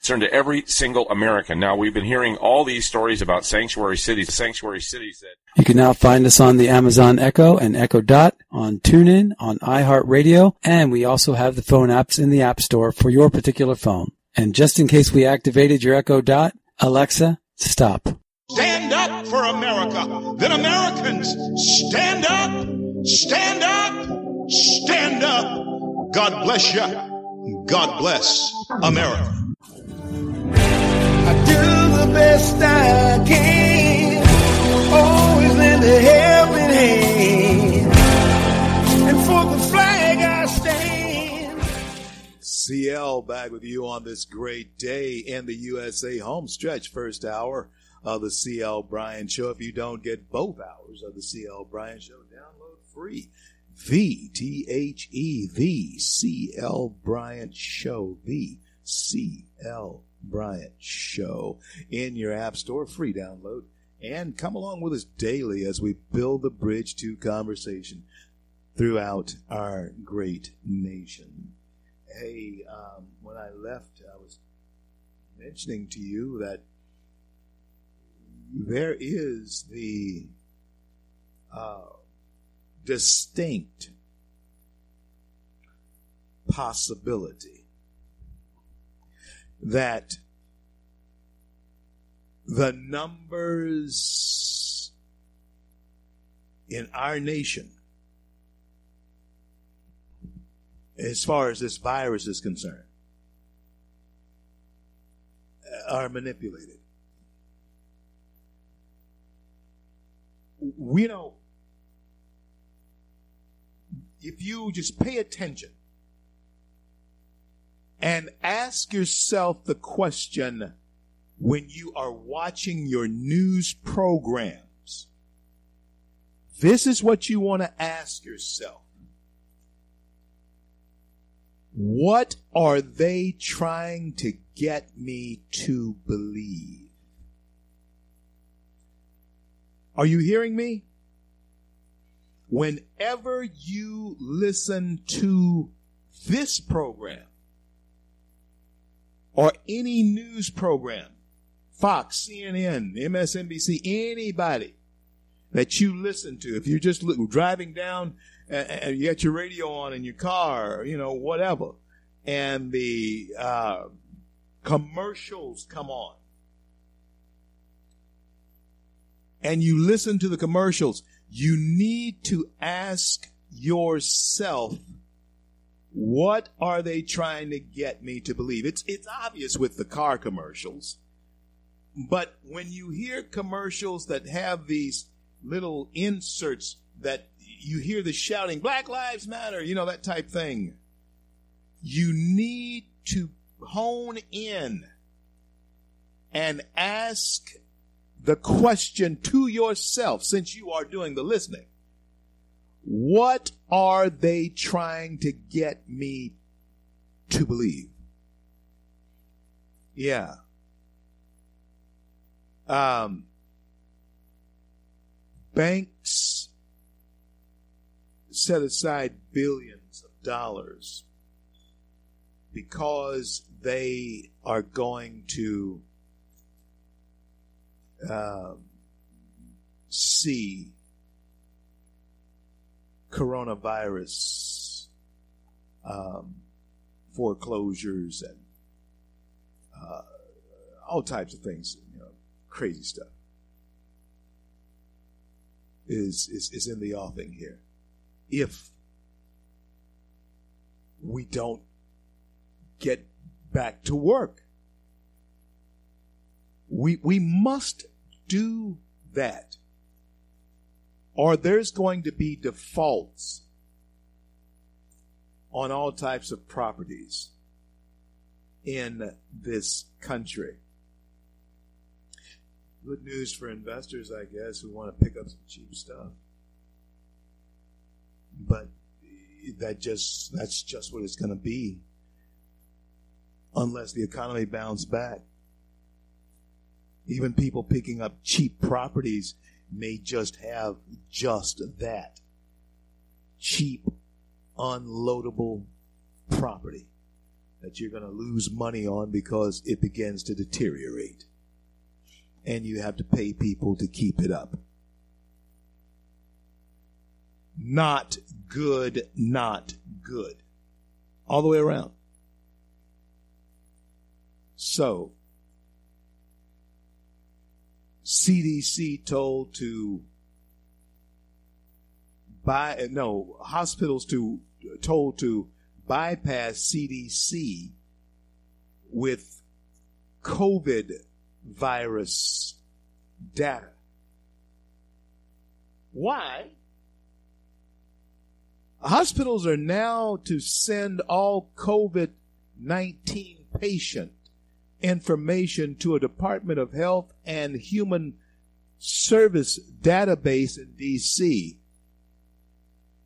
Concern 0.00 0.20
to 0.20 0.32
every 0.32 0.62
single 0.66 1.08
American. 1.08 1.58
Now 1.60 1.76
we've 1.76 1.94
been 1.94 2.04
hearing 2.04 2.36
all 2.36 2.64
these 2.64 2.86
stories 2.86 3.22
about 3.22 3.44
sanctuary 3.44 3.96
cities, 3.96 4.32
sanctuary 4.32 4.80
cities 4.80 5.20
that 5.20 5.34
You 5.56 5.64
can 5.64 5.78
now 5.78 5.94
find 5.94 6.26
us 6.26 6.38
on 6.38 6.58
the 6.58 6.68
Amazon 6.68 7.18
Echo 7.18 7.56
and 7.56 7.74
Echo 7.74 8.02
Dot, 8.02 8.36
on 8.50 8.78
TuneIn, 8.78 9.32
on 9.38 9.58
iHeartRadio, 9.60 10.54
and 10.62 10.92
we 10.92 11.06
also 11.06 11.32
have 11.32 11.56
the 11.56 11.62
phone 11.62 11.88
apps 11.88 12.18
in 12.18 12.28
the 12.28 12.42
App 12.42 12.60
Store 12.60 12.92
for 12.92 13.08
your 13.08 13.30
particular 13.30 13.74
phone. 13.74 14.12
And 14.36 14.54
just 14.54 14.78
in 14.78 14.86
case 14.86 15.12
we 15.12 15.24
activated 15.24 15.82
your 15.82 15.94
Echo 15.94 16.20
Dot, 16.20 16.52
Alexa, 16.78 17.38
stop. 17.56 18.06
Stand 18.50 18.92
up 18.92 19.26
for 19.28 19.42
America. 19.44 20.34
Then 20.36 20.52
Americans, 20.52 21.34
stand 21.88 22.26
up, 22.26 23.06
stand 23.06 23.62
up, 23.64 24.50
stand 24.50 25.24
up. 25.24 26.12
God 26.12 26.44
bless 26.44 26.74
you. 26.74 27.64
God 27.66 27.98
bless 27.98 28.52
America. 28.82 29.32
I 30.52 31.32
do 31.46 32.06
the 32.06 32.12
best 32.12 32.56
I 32.56 33.24
can. 33.26 34.22
Always 34.92 35.45
And 39.08 39.20
for 39.24 39.44
the 39.44 39.58
flag 39.70 40.18
I 40.18 40.46
stand. 40.46 41.62
CL 42.40 43.22
back 43.22 43.50
with 43.50 43.62
you 43.62 43.86
on 43.86 44.02
this 44.02 44.24
great 44.24 44.78
day 44.78 45.18
in 45.18 45.46
the 45.46 45.54
USA 45.54 46.18
home 46.18 46.48
stretch, 46.48 46.90
first 46.90 47.24
hour 47.24 47.68
of 48.02 48.22
the 48.22 48.30
CL 48.30 48.84
Bryant 48.84 49.30
Show. 49.30 49.50
If 49.50 49.60
you 49.60 49.72
don't 49.72 50.02
get 50.02 50.30
both 50.30 50.58
hours 50.58 51.02
of 51.02 51.14
the 51.14 51.22
CL 51.22 51.66
Bryant 51.70 52.02
Show, 52.02 52.22
download 52.32 52.78
free. 52.94 53.30
The 53.88 54.30
T 54.32 54.66
H 54.68 55.08
E 55.12 55.46
the 55.52 55.98
CL 55.98 56.96
Bryant 57.04 57.54
Show. 57.54 58.16
The 58.24 58.58
CL 58.84 60.02
Bryant 60.22 60.72
Show 60.78 61.58
in 61.90 62.16
your 62.16 62.32
app 62.32 62.56
store, 62.56 62.86
free 62.86 63.12
download. 63.12 63.64
And 64.02 64.36
come 64.36 64.54
along 64.54 64.82
with 64.82 64.92
us 64.92 65.04
daily 65.04 65.64
as 65.64 65.80
we 65.80 65.96
build 66.12 66.42
the 66.42 66.50
bridge 66.50 66.96
to 66.96 67.16
conversation 67.16 68.04
throughout 68.76 69.34
our 69.48 69.92
great 70.04 70.52
nation. 70.64 71.52
Hey, 72.06 72.64
um, 72.70 73.06
when 73.22 73.36
I 73.36 73.50
left, 73.50 74.02
I 74.12 74.16
was 74.18 74.38
mentioning 75.38 75.88
to 75.90 76.00
you 76.00 76.38
that 76.38 76.62
there 78.52 78.96
is 78.98 79.64
the 79.70 80.28
uh, 81.54 81.80
distinct 82.84 83.90
possibility 86.48 87.66
that 89.60 90.18
the 92.46 92.72
numbers 92.72 94.12
in 96.68 96.88
our 96.94 97.20
nation 97.20 97.70
as 100.98 101.24
far 101.24 101.50
as 101.50 101.60
this 101.60 101.76
virus 101.76 102.26
is 102.26 102.40
concerned, 102.40 102.84
are 105.90 106.08
manipulated. 106.08 106.78
We 110.78 111.06
know 111.06 111.34
if 114.20 114.42
you 114.42 114.72
just 114.72 114.98
pay 114.98 115.18
attention 115.18 115.70
and 118.00 118.30
ask 118.42 118.92
yourself 118.92 119.64
the 119.64 119.74
question 119.74 120.72
when 121.38 121.66
you 121.68 121.92
are 121.94 122.12
watching 122.12 122.86
your 122.86 123.08
news 123.08 123.74
programs, 123.74 125.08
this 126.60 126.86
is 126.86 127.02
what 127.02 127.28
you 127.28 127.40
want 127.40 127.62
to 127.62 127.82
ask 127.82 128.24
yourself. 128.24 128.82
What 131.72 132.36
are 132.54 132.80
they 132.80 133.36
trying 133.38 134.14
to 134.14 134.32
get 134.54 134.96
me 134.96 135.42
to 135.50 135.94
believe? 136.06 136.88
Are 139.94 140.06
you 140.06 140.18
hearing 140.18 140.56
me? 140.56 140.84
Whenever 142.48 143.42
you 143.42 144.16
listen 144.20 145.00
to 145.08 145.70
this 146.26 146.60
program 146.60 147.26
or 149.34 149.52
any 149.68 150.02
news 150.02 150.48
program, 150.48 151.15
Fox, 151.78 152.28
CNN, 152.28 152.96
MSNBC, 152.96 153.80
anybody 153.84 154.74
that 155.52 155.80
you 155.80 155.94
listen 155.94 156.38
to, 156.38 156.56
if 156.56 156.66
you're 156.66 156.78
just 156.78 157.04
driving 157.28 157.74
down 157.74 158.14
and, 158.48 158.68
and 158.68 158.98
you 158.98 159.08
got 159.08 159.22
your 159.22 159.32
radio 159.32 159.72
on 159.72 159.92
in 159.92 160.04
your 160.04 160.14
car, 160.14 160.84
you 160.84 160.96
know, 160.96 161.12
whatever, 161.12 161.72
and 162.24 162.72
the 162.72 163.28
uh, 163.38 163.84
commercials 164.64 165.66
come 165.68 165.90
on, 165.90 166.16
and 169.42 169.62
you 169.62 169.78
listen 169.78 170.18
to 170.18 170.28
the 170.28 170.36
commercials, 170.36 171.02
you 171.30 171.56
need 171.58 172.24
to 172.24 172.48
ask 172.60 173.30
yourself, 173.52 174.78
what 175.92 176.48
are 176.60 176.82
they 176.82 177.02
trying 177.02 177.50
to 177.50 177.60
get 177.60 178.02
me 178.02 178.20
to 178.20 178.34
believe? 178.34 178.66
It's 178.66 178.84
it's 178.86 179.06
obvious 179.22 179.56
with 179.56 179.76
the 179.76 179.84
car 179.84 180.18
commercials, 180.18 180.98
but 181.96 182.36
when 182.42 182.70
you 182.70 182.90
hear 182.90 183.22
commercials 183.22 184.06
that 184.06 184.26
have 184.28 184.66
these 184.66 185.06
little 185.42 185.88
inserts 185.94 186.76
that 187.00 187.28
you 187.38 187.78
hear 187.80 188.02
the 188.02 188.12
shouting, 188.12 188.60
Black 188.60 188.88
Lives 188.88 189.26
Matter, 189.26 189.62
you 189.62 189.74
know, 189.74 189.86
that 189.86 190.02
type 190.02 190.28
thing. 190.28 190.74
You 191.82 192.12
need 192.12 192.84
to 193.06 193.30
hone 193.60 194.18
in 194.30 194.86
and 196.32 196.62
ask 196.76 197.52
the 198.22 198.36
question 198.36 199.16
to 199.22 199.46
yourself, 199.46 200.22
since 200.22 200.54
you 200.54 200.72
are 200.72 200.84
doing 200.84 201.14
the 201.14 201.22
listening. 201.22 201.66
What 202.82 203.52
are 203.70 204.10
they 204.10 204.48
trying 204.48 205.18
to 205.18 205.32
get 205.32 205.88
me 205.88 206.34
to 207.30 207.46
believe? 207.46 207.88
Yeah. 209.94 210.34
Um, 212.68 213.26
banks 215.54 216.48
set 218.30 218.62
aside 218.62 219.14
billions 219.32 220.04
of 220.04 220.10
dollars 220.22 221.04
because 222.52 223.42
they 223.62 224.30
are 224.44 224.62
going 224.62 225.24
to 225.28 225.80
um, 228.10 228.64
see 229.88 230.72
coronavirus 233.10 234.86
um, 235.84 236.34
foreclosures 237.14 238.22
and 238.22 238.38
uh, 239.80 240.02
all 240.88 241.02
types 241.02 241.32
of 241.34 241.40
things, 241.40 241.76
you 241.92 241.98
know, 241.98 242.10
crazy 242.56 242.82
stuff 242.82 243.08
is, 245.86 246.28
is, 246.32 246.50
is 246.54 246.68
in 246.68 246.80
the 246.80 246.94
offing 246.94 247.32
here. 247.32 247.60
If 248.30 248.70
we 251.02 251.26
don't 251.26 251.60
get 252.78 253.06
back 253.52 253.84
to 253.84 253.94
work, 253.94 254.42
we, 256.70 256.98
we 257.02 257.18
must 257.18 257.84
do 258.26 258.78
that. 259.12 259.58
Or 261.12 261.36
there's 261.36 261.70
going 261.70 262.04
to 262.04 262.12
be 262.12 262.36
defaults 262.36 263.42
on 265.52 265.70
all 265.70 265.92
types 265.92 266.32
of 266.32 266.48
properties 266.48 267.28
in 268.64 269.14
this 269.30 269.84
country. 270.00 270.56
Good 272.86 273.02
news 273.02 273.32
for 273.32 273.50
investors, 273.50 274.12
I 274.12 274.26
guess, 274.26 274.60
who 274.60 274.70
want 274.70 274.96
to 274.96 275.04
pick 275.04 275.18
up 275.18 275.28
some 275.28 275.40
cheap 275.48 275.74
stuff. 275.74 276.12
But 278.38 278.68
that 279.58 279.80
just 279.80 280.32
that's 280.32 280.62
just 280.62 280.94
what 280.94 281.02
it's 281.02 281.16
going 281.16 281.30
to 281.30 281.36
be 281.36 281.80
unless 283.56 283.92
the 283.92 284.04
economy 284.04 284.44
bounces 284.44 284.86
back. 284.86 285.20
Even 287.08 287.32
people 287.32 287.64
picking 287.64 288.02
up 288.02 288.18
cheap 288.22 288.60
properties 288.60 289.34
may 289.72 289.98
just 289.98 290.36
have 290.36 290.76
just 291.10 291.62
that 291.78 292.20
cheap, 293.40 293.84
unloadable 294.56 295.64
property 296.30 296.86
that 297.62 297.80
you're 297.80 297.90
going 297.90 298.02
to 298.02 298.08
lose 298.08 298.48
money 298.50 298.86
on 298.86 299.10
because 299.10 299.60
it 299.64 299.80
begins 299.80 300.22
to 300.22 300.36
deteriorate. 300.36 301.24
And 302.46 302.64
you 302.64 302.80
have 302.80 302.96
to 302.96 303.04
pay 303.04 303.32
people 303.32 303.76
to 303.76 303.88
keep 303.88 304.20
it 304.20 304.30
up. 304.30 304.56
Not 307.58 308.18
good, 308.48 309.08
not 309.16 309.74
good. 310.02 310.42
All 311.26 311.42
the 311.42 311.48
way 311.48 311.58
around. 311.58 311.90
So, 314.54 315.12
CDC 318.04 319.04
told 319.04 319.54
to 319.54 320.02
buy, 322.44 322.86
no, 322.90 323.36
hospitals 323.40 324.06
to, 324.06 324.40
told 324.80 325.18
to 325.18 325.48
bypass 325.86 326.72
CDC 326.72 327.72
with 328.90 329.42
COVID 330.22 330.92
virus 331.46 332.54
data. 333.34 333.70
Why? 335.92 336.50
Hospitals 338.80 339.46
are 339.46 339.56
now 339.56 340.16
to 340.24 340.38
send 340.40 341.00
all 341.02 341.50
COVID 341.56 342.10
19 342.58 343.38
patient 343.58 344.12
information 344.80 345.74
to 345.76 345.94
a 345.94 346.00
Department 346.00 346.58
of 346.58 346.72
Health 346.72 347.12
and 347.24 347.56
Human 347.56 348.14
Service 348.78 349.58
database 349.80 350.58
in 350.58 350.74
DC 350.78 351.56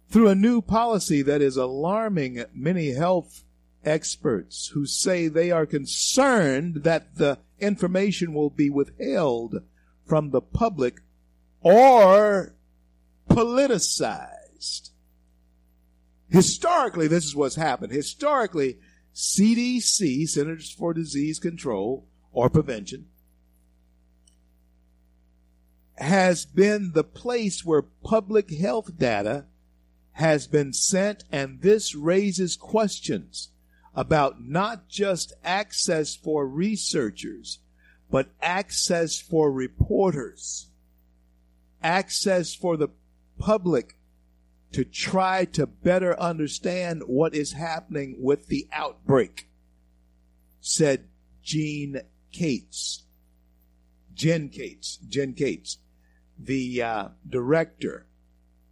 through 0.08 0.28
a 0.28 0.34
new 0.34 0.60
policy 0.60 1.22
that 1.22 1.40
is 1.40 1.56
alarming 1.56 2.44
many 2.52 2.92
health 2.92 3.44
experts 3.84 4.68
who 4.68 4.86
say 4.86 5.28
they 5.28 5.50
are 5.50 5.66
concerned 5.66 6.82
that 6.84 7.16
the 7.16 7.38
information 7.58 8.34
will 8.34 8.50
be 8.50 8.70
withheld 8.70 9.62
from 10.06 10.30
the 10.30 10.40
public 10.40 11.00
or 11.62 12.54
politicized. 13.28 14.90
Historically, 16.28 17.08
this 17.08 17.24
is 17.24 17.34
what's 17.34 17.56
happened. 17.56 17.92
Historically, 17.92 18.78
CDC, 19.14 20.28
Centers 20.28 20.70
for 20.70 20.94
Disease 20.94 21.38
Control 21.38 22.06
or 22.32 22.48
Prevention, 22.48 23.06
has 25.96 26.46
been 26.46 26.92
the 26.92 27.04
place 27.04 27.64
where 27.64 27.82
public 27.82 28.50
health 28.50 28.96
data 28.98 29.44
has 30.12 30.46
been 30.46 30.72
sent, 30.72 31.24
and 31.30 31.60
this 31.60 31.94
raises 31.94 32.56
questions 32.56 33.50
about 33.94 34.42
not 34.42 34.88
just 34.88 35.32
access 35.44 36.14
for 36.14 36.46
researchers, 36.46 37.58
but 38.10 38.28
access 38.40 39.18
for 39.18 39.50
reporters, 39.50 40.68
access 41.82 42.54
for 42.54 42.76
the 42.76 42.88
public 43.38 43.96
to 44.72 44.84
try 44.84 45.44
to 45.44 45.66
better 45.66 46.18
understand 46.20 47.02
what 47.06 47.34
is 47.34 47.52
happening 47.52 48.16
with 48.18 48.46
the 48.46 48.68
outbreak, 48.72 49.48
said 50.60 51.08
Jean 51.42 52.00
Kates. 52.32 53.04
Jen 54.14 54.50
Kates, 54.50 54.98
Jen 55.08 55.32
Kates, 55.32 55.78
the 56.38 56.82
uh, 56.82 57.08
director 57.26 58.06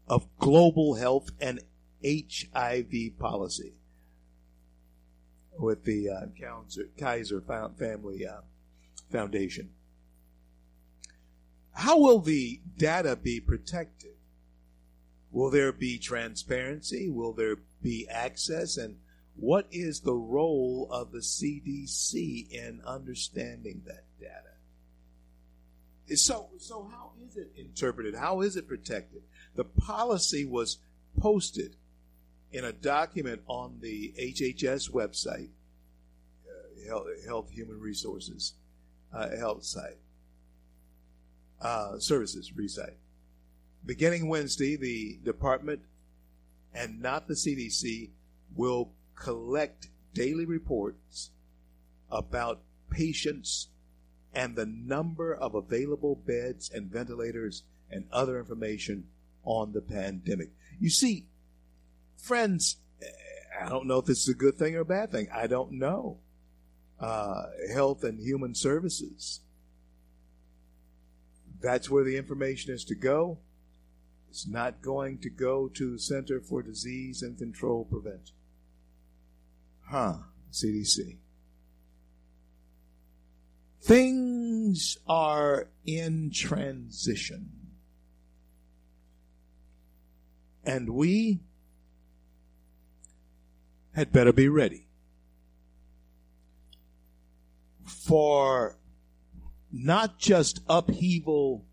of 0.07 0.29
global 0.39 0.97
health 0.97 1.31
and 1.41 1.61
HIV 2.05 3.19
policy 3.19 3.73
with 5.59 5.85
the 5.85 6.09
uh, 6.09 6.27
Kaiser 6.99 7.41
Family 7.41 8.27
uh, 8.27 8.41
Foundation. 9.11 9.71
How 11.73 11.99
will 11.99 12.21
the 12.21 12.61
data 12.77 13.17
be 13.17 13.41
protected? 13.41 14.15
Will 15.31 15.51
there 15.51 15.73
be 15.73 15.99
transparency? 15.99 17.09
Will 17.09 17.33
there 17.33 17.57
be 17.83 18.09
access? 18.09 18.77
And 18.77 18.97
what 19.37 19.67
is 19.71 20.01
the 20.01 20.15
role 20.15 20.89
of 20.91 21.13
the 21.13 21.21
CDC 21.21 22.51
in 22.51 22.81
understanding 22.85 23.83
that 23.87 24.05
data? 24.21 24.33
So, 26.17 26.49
so 26.59 26.91
how 26.91 27.13
is 27.25 27.37
it 27.37 27.53
interpreted? 27.57 28.15
How 28.15 28.41
is 28.41 28.57
it 28.57 28.67
protected? 28.67 29.23
The 29.55 29.65
policy 29.65 30.45
was 30.45 30.79
posted 31.21 31.77
in 32.53 32.65
a 32.65 32.73
document 32.73 33.43
on 33.47 33.79
the 33.81 34.15
HHS 34.19 34.91
website, 34.91 35.51
uh, 36.49 36.87
Health, 36.89 37.07
Health, 37.27 37.51
Human 37.51 37.79
Resources 37.81 38.55
uh, 39.13 39.37
Health 39.37 39.65
site, 39.65 39.99
uh, 41.61 41.99
Services 41.99 42.53
Resite. 42.55 42.97
Beginning 43.85 44.29
Wednesday, 44.29 44.77
the 44.77 45.19
department 45.25 45.81
and 46.75 47.01
not 47.01 47.29
the 47.29 47.35
CDC 47.35 48.11
will 48.55 48.93
collect 49.15 49.89
daily 50.15 50.45
reports 50.45 51.31
about 52.11 52.63
patients 52.91 53.69
and 54.35 54.57
the 54.57 54.67
number 54.67 55.35
of 55.35 55.55
available 55.55 56.17
beds 56.27 56.71
and 56.73 56.91
ventilators 56.91 57.65
and 57.91 58.05
other 58.13 58.39
information 58.39 59.05
on 59.45 59.73
the 59.73 59.81
pandemic. 59.81 60.51
You 60.79 60.91
see, 60.91 61.27
friends, 62.19 62.77
I 63.61 63.69
don't 63.69 63.87
know 63.87 63.99
if 63.99 64.07
this 64.07 64.21
is 64.21 64.29
a 64.29 64.35
good 64.35 64.57
thing 64.57 64.77
or 64.77 64.81
a 64.81 64.85
bad 64.85 65.11
thing. 65.11 65.29
I 65.35 65.47
don't 65.47 65.73
know. 65.73 66.19
Uh, 67.01 67.47
health 67.73 68.05
and 68.05 68.21
Human 68.21 68.55
Services. 68.55 69.41
That's 71.61 71.91
where 71.91 72.05
the 72.05 72.17
information 72.17 72.73
is 72.73 72.85
to 72.85 72.95
go. 72.95 73.39
It's 74.31 74.47
not 74.47 74.83
going 74.83 75.19
to 75.19 75.31
go 75.31 75.69
to 75.69 75.93
the 75.93 75.99
Center 75.99 76.41
for 76.41 76.63
Disease 76.63 77.23
and 77.23 77.39
Control 77.39 77.85
Prevention. 77.85 78.37
Huh, 79.87 80.19
CDC. 80.53 81.17
Things 83.81 84.99
are 85.07 85.69
in 85.87 86.31
transition. 86.31 87.51
And 90.65 90.91
we 90.91 91.41
had 93.99 94.13
better 94.13 94.33
be 94.33 94.49
ready 94.49 94.87
for 97.85 98.79
not 99.73 100.21
just 100.21 100.61
upheaval 100.69 101.67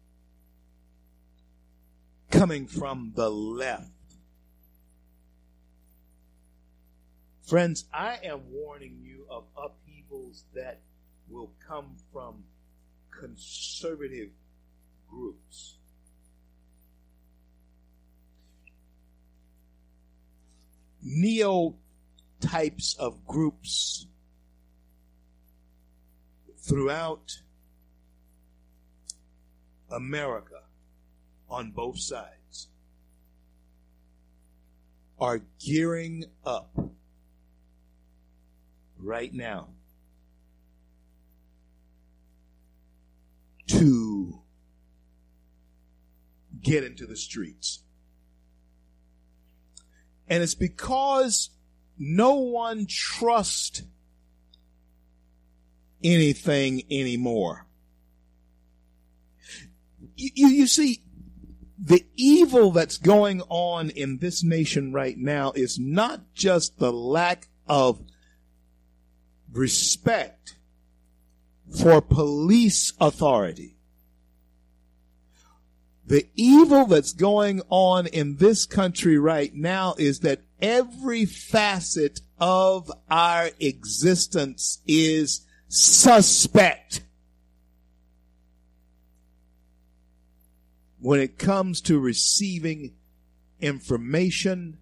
coming 2.32 2.66
from 2.66 3.12
the 3.16 3.30
left. 3.30 3.92
Friends, 7.44 7.86
I 7.94 8.18
am 8.24 8.42
warning 8.52 9.02
you 9.04 9.28
of 9.30 9.44
upheavals 9.56 10.46
that 10.56 10.82
will 11.30 11.52
come 11.68 11.96
from 12.12 12.46
conservative 13.12 14.32
groups. 15.08 15.76
Neo 21.04 21.76
types 22.40 22.96
of 23.00 23.26
groups 23.26 24.08
throughout 26.58 27.42
America 29.90 30.64
on 31.50 31.72
both 31.72 32.00
sides 32.00 32.70
are 35.20 35.42
gearing 35.60 36.26
up 36.46 36.78
right 38.98 39.34
now 39.34 39.70
to 43.68 44.42
get 46.62 46.84
into 46.84 47.06
the 47.06 47.16
streets. 47.16 47.84
And 50.28 50.42
it's 50.42 50.56
because 50.56 51.52
no 51.98 52.36
one 52.36 52.86
trusts 52.88 53.84
anything 56.04 56.84
anymore. 56.92 57.68
You, 60.16 60.48
you, 60.48 60.68
see, 60.68 61.04
the 61.78 62.06
evil 62.16 62.72
that's 62.72 62.98
going 62.98 63.42
on 63.50 63.90
in 63.90 64.20
this 64.20 64.44
nation 64.44 64.94
right 64.94 65.18
now 65.18 65.52
is 65.56 65.78
not 65.80 66.34
just 66.34 66.80
the 66.80 66.94
lack 66.94 67.48
of 67.68 68.02
respect 69.52 70.56
for 71.82 72.02
police 72.02 72.94
authority. 73.00 73.78
The 76.08 76.28
evil 76.36 76.86
that's 76.86 77.14
going 77.14 77.62
on 77.70 78.06
in 78.08 78.38
this 78.38 78.66
country 78.66 79.18
right 79.18 79.54
now 79.54 79.96
is 79.98 80.20
that 80.20 80.42
every 80.66 81.26
facet 81.26 82.22
of 82.40 82.92
our 83.08 83.52
existence 83.60 84.82
is 84.88 85.46
suspect. 85.68 87.02
When 91.00 91.20
it 91.20 91.38
comes 91.38 91.82
to 91.82 92.00
receiving 92.00 92.96
information 93.62 94.80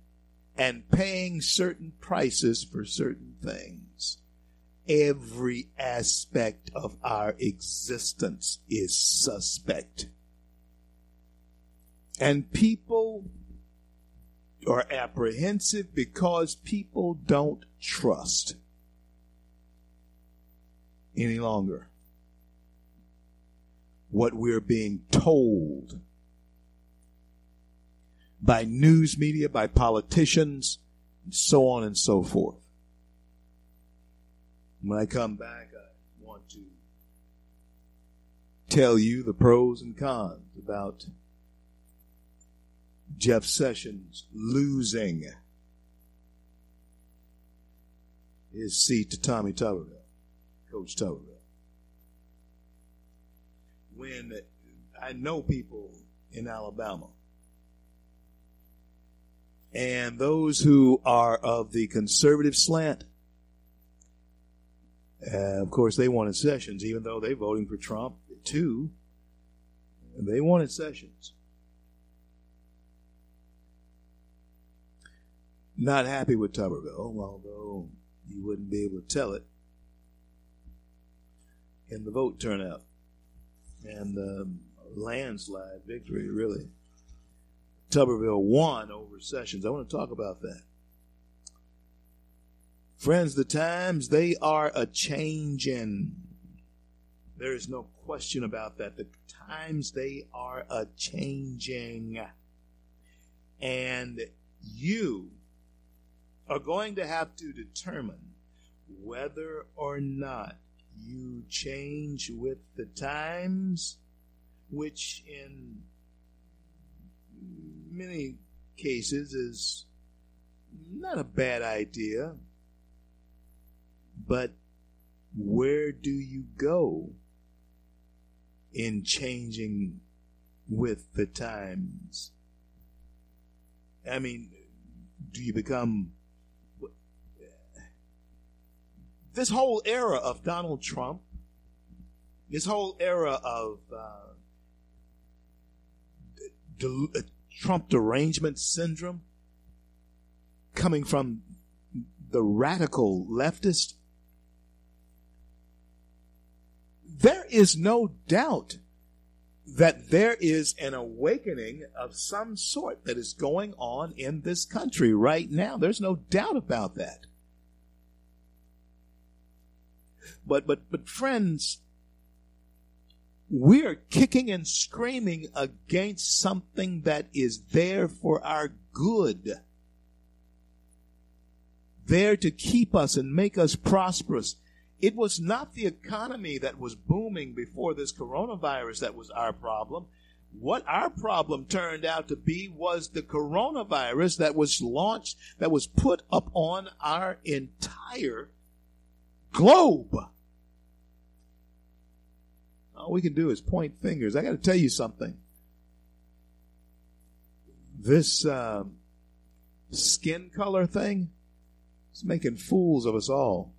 and 0.58 0.90
paying 0.90 1.42
certain 1.42 1.92
prices 2.00 2.64
for 2.64 2.86
certain 2.86 3.36
things, 3.44 4.20
every 4.88 5.68
aspect 5.78 6.72
of 6.74 6.96
our 7.04 7.36
existence 7.40 8.60
is 8.70 8.98
suspect. 8.98 10.08
And 12.22 12.54
people 12.54 13.26
are 14.66 14.86
apprehensive 14.92 15.94
because 15.94 16.56
people 16.56 17.14
don't 17.14 17.66
trust 17.80 18.56
any 21.16 21.40
longer 21.40 21.90
what 24.10 24.34
we're 24.34 24.62
being 24.62 25.02
told 25.12 26.00
by 28.42 28.64
news 28.64 29.18
media, 29.18 29.50
by 29.50 29.66
politicians, 29.66 30.78
and 31.24 31.34
so 31.34 31.68
on 31.68 31.84
and 31.84 31.98
so 31.98 32.22
forth. 32.22 32.60
When 34.82 35.00
I 35.00 35.06
come 35.06 35.36
back, 35.36 35.70
I 35.74 35.88
want 36.22 36.50
to 36.50 36.60
tell 38.70 39.00
you 39.00 39.24
the 39.24 39.34
pros 39.34 39.82
and 39.82 39.98
cons 39.98 40.58
about 40.58 41.06
Jeff 43.18 43.46
Sessions 43.46 44.26
losing 44.34 45.26
his 48.54 48.86
seat 48.86 49.12
to 49.12 49.20
Tommy 49.20 49.54
Tuberville, 49.54 50.06
Coach 50.72 50.96
Tuberville. 50.96 51.42
When 53.96 54.34
I 55.02 55.14
know 55.14 55.42
people 55.42 55.92
in 56.32 56.48
Alabama, 56.48 57.08
and 59.74 60.20
those 60.20 60.60
who 60.60 61.02
are 61.04 61.38
of 61.38 61.72
the 61.72 61.88
conservative 61.88 62.56
slant, 62.56 63.06
uh, 65.34 65.62
of 65.62 65.72
course, 65.72 65.96
they 65.96 66.08
wanted 66.08 66.36
Sessions, 66.36 66.86
even 66.86 67.04
though 67.04 67.20
they're 67.20 67.36
voting 67.36 67.66
for 67.66 67.78
Trump 67.78 68.16
too. 68.44 68.92
They 70.18 70.42
wanted 70.42 70.70
Sessions. 70.70 71.34
Not 75.84 76.06
happy 76.06 76.38
with 76.38 76.54
Tuberville, 76.54 77.20
although 77.20 77.90
you 78.26 78.42
wouldn't 78.42 78.70
be 78.70 78.86
able 78.86 79.02
to 79.02 79.08
tell 79.08 79.34
it 79.34 79.44
in 81.90 82.06
the 82.06 82.12
vote 82.12 82.40
turnout 82.40 82.84
and 83.84 84.18
um, 84.18 84.60
landslide 84.96 85.82
victory, 85.86 86.30
really. 86.30 86.70
Tuberville 87.90 88.44
won 88.44 88.94
over 88.94 89.20
Sessions. 89.20 89.66
I 89.66 89.72
want 89.72 89.90
to 89.90 89.98
talk 89.98 90.12
about 90.12 90.40
that. 90.44 90.62
Friends, 92.96 93.36
the 93.36 93.44
times 93.44 94.08
they 94.08 94.38
are 94.42 94.72
a 94.74 94.86
changing. 94.86 96.16
There 97.38 97.54
is 97.54 97.68
no 97.68 97.88
question 98.06 98.46
about 98.46 98.78
that. 98.78 98.96
The 98.96 99.08
times 99.50 99.92
they 99.92 100.28
are 100.34 100.66
a 100.70 100.88
changing. 100.96 102.26
And 103.60 104.22
you 104.62 105.32
are 106.54 106.60
going 106.60 106.94
to 106.94 107.08
have 107.08 107.36
to 107.36 107.52
determine 107.52 108.36
whether 109.02 109.66
or 109.76 110.00
not 110.00 110.56
you 110.96 111.42
change 111.50 112.30
with 112.32 112.60
the 112.76 112.86
times, 112.86 113.98
which 114.70 115.24
in 115.28 115.82
many 117.92 118.36
cases 118.78 119.34
is 119.34 119.86
not 120.92 121.18
a 121.18 121.24
bad 121.24 121.64
idea. 121.64 122.36
But 124.28 124.54
where 125.36 125.92
do 125.92 126.12
you 126.12 126.44
go 126.56 127.10
in 128.72 129.04
changing 129.04 130.02
with 130.70 131.14
the 131.16 131.26
times? 131.26 132.32
I 134.08 134.20
mean, 134.20 134.52
do 135.32 135.42
you 135.42 135.52
become 135.52 136.12
this 139.34 139.50
whole 139.50 139.82
era 139.86 140.18
of 140.18 140.44
Donald 140.44 140.82
Trump, 140.82 141.22
this 142.50 142.66
whole 142.66 142.96
era 143.00 143.40
of 143.44 143.80
uh, 143.96 144.34
de- 146.78 147.08
uh, 147.16 147.22
Trump 147.52 147.90
derangement 147.90 148.60
syndrome 148.60 149.22
coming 150.76 151.04
from 151.04 151.42
the 152.30 152.44
radical 152.44 153.26
leftist, 153.30 153.94
there 157.06 157.46
is 157.50 157.78
no 157.78 158.12
doubt 158.28 158.78
that 159.66 160.10
there 160.10 160.36
is 160.40 160.76
an 160.80 160.94
awakening 160.94 161.84
of 161.98 162.16
some 162.16 162.58
sort 162.58 163.06
that 163.06 163.18
is 163.18 163.34
going 163.34 163.74
on 163.78 164.14
in 164.18 164.42
this 164.42 164.66
country 164.66 165.14
right 165.14 165.50
now. 165.50 165.78
There's 165.78 166.02
no 166.02 166.16
doubt 166.16 166.58
about 166.58 166.96
that. 166.96 167.26
But 170.46 170.68
but 170.68 170.90
but 170.90 171.08
friends, 171.08 171.82
we're 173.50 173.96
kicking 173.96 174.50
and 174.50 174.68
screaming 174.68 175.48
against 175.56 176.40
something 176.40 177.02
that 177.02 177.28
is 177.34 177.62
there 177.72 178.08
for 178.08 178.44
our 178.44 178.74
good. 178.94 179.60
There 182.06 182.36
to 182.38 182.52
keep 182.52 182.96
us 182.96 183.16
and 183.16 183.34
make 183.34 183.58
us 183.58 183.76
prosperous. 183.76 184.56
It 185.00 185.16
was 185.16 185.40
not 185.40 185.74
the 185.74 185.86
economy 185.86 186.58
that 186.60 186.80
was 186.80 186.96
booming 186.96 187.54
before 187.54 187.94
this 187.94 188.14
coronavirus 188.14 189.02
that 189.02 189.16
was 189.16 189.30
our 189.30 189.54
problem. 189.54 190.06
What 190.60 190.84
our 190.88 191.10
problem 191.10 191.66
turned 191.66 192.06
out 192.06 192.28
to 192.30 192.36
be 192.36 192.70
was 192.70 193.10
the 193.10 193.22
coronavirus 193.22 194.38
that 194.38 194.56
was 194.56 194.82
launched, 194.82 195.38
that 195.60 195.72
was 195.72 195.88
put 195.88 196.22
up 196.32 196.50
on 196.54 196.90
our 197.02 197.38
entire 197.44 198.50
globe. 199.54 200.16
All 202.98 203.12
we 203.12 203.22
can 203.22 203.34
do 203.34 203.50
is 203.50 203.62
point 203.62 204.02
fingers. 204.02 204.36
I 204.36 204.42
got 204.42 204.52
to 204.52 204.58
tell 204.58 204.76
you 204.76 204.90
something. 204.90 205.38
This 207.98 208.46
uh, 208.46 208.84
skin 209.92 210.52
color 210.54 210.86
thing 210.86 211.30
is 212.14 212.24
making 212.24 212.58
fools 212.58 213.06
of 213.06 213.16
us 213.16 213.30
all. 213.30 213.74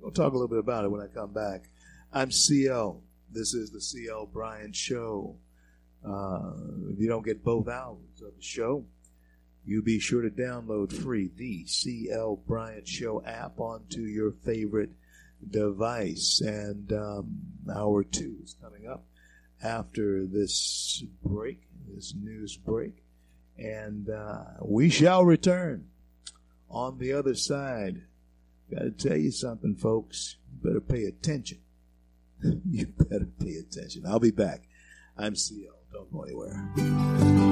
We'll 0.00 0.12
talk 0.12 0.32
a 0.32 0.36
little 0.36 0.48
bit 0.48 0.58
about 0.58 0.84
it 0.84 0.90
when 0.90 1.00
I 1.00 1.06
come 1.06 1.32
back. 1.32 1.68
I'm 2.12 2.30
CL. 2.30 3.02
This 3.30 3.54
is 3.54 3.70
the 3.70 3.80
CL 3.80 4.26
Bryant 4.26 4.74
Show. 4.74 5.36
Uh, 6.04 6.52
if 6.88 6.98
you 6.98 7.06
don't 7.06 7.24
get 7.24 7.44
both 7.44 7.68
hours 7.68 8.22
of 8.26 8.34
the 8.34 8.42
show, 8.42 8.84
you 9.64 9.82
be 9.82 9.98
sure 9.98 10.22
to 10.22 10.30
download 10.30 10.92
free 10.92 11.30
the 11.36 11.64
CL 11.66 12.42
Bryant 12.46 12.88
Show 12.88 13.22
app 13.24 13.58
onto 13.60 14.00
your 14.02 14.32
favorite 14.32 14.90
device. 15.48 16.40
And 16.40 16.92
um, 16.92 17.38
hour 17.72 18.02
two 18.02 18.36
is 18.42 18.56
coming 18.60 18.86
up 18.88 19.04
after 19.62 20.26
this 20.26 21.04
break, 21.22 21.62
this 21.88 22.14
news 22.14 22.56
break. 22.56 23.04
And 23.58 24.08
uh, 24.08 24.44
we 24.62 24.88
shall 24.88 25.24
return 25.24 25.86
on 26.70 26.98
the 26.98 27.12
other 27.12 27.34
side. 27.34 28.02
Got 28.70 28.82
to 28.82 28.90
tell 28.90 29.18
you 29.18 29.30
something, 29.30 29.74
folks. 29.74 30.36
You 30.50 30.70
better 30.70 30.80
pay 30.80 31.04
attention. 31.04 31.58
you 32.42 32.86
better 32.96 33.28
pay 33.38 33.56
attention. 33.56 34.04
I'll 34.06 34.20
be 34.20 34.30
back. 34.30 34.62
I'm 35.18 35.36
CL. 35.36 35.74
Don't 35.92 36.10
go 36.12 36.22
anywhere. 36.22 37.49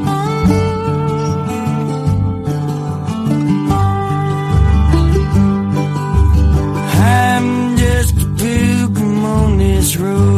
This 9.89 10.38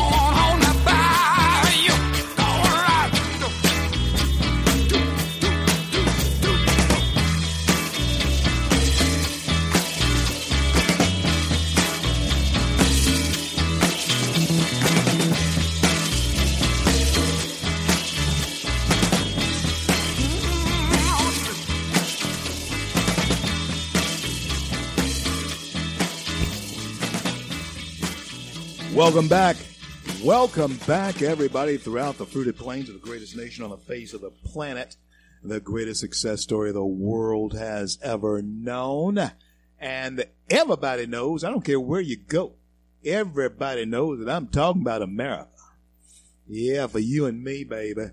Welcome 29.11 29.27
back. 29.27 29.57
Welcome 30.23 30.77
back, 30.87 31.21
everybody, 31.21 31.75
throughout 31.75 32.17
the 32.17 32.25
fruited 32.25 32.55
plains 32.55 32.87
of 32.87 32.95
the 32.95 33.05
greatest 33.05 33.35
nation 33.35 33.61
on 33.61 33.69
the 33.69 33.77
face 33.77 34.13
of 34.13 34.21
the 34.21 34.31
planet, 34.31 34.95
the 35.43 35.59
greatest 35.59 35.99
success 35.99 36.39
story 36.39 36.71
the 36.71 36.85
world 36.85 37.51
has 37.51 37.99
ever 38.01 38.41
known. 38.41 39.19
And 39.77 40.23
everybody 40.49 41.07
knows, 41.07 41.43
I 41.43 41.49
don't 41.49 41.65
care 41.65 41.77
where 41.77 41.99
you 41.99 42.15
go, 42.15 42.53
everybody 43.03 43.83
knows 43.83 44.19
that 44.19 44.29
I'm 44.29 44.47
talking 44.47 44.81
about 44.81 45.01
America. 45.01 45.49
Yeah, 46.47 46.87
for 46.87 46.99
you 46.99 47.25
and 47.25 47.43
me, 47.43 47.65
baby. 47.65 48.11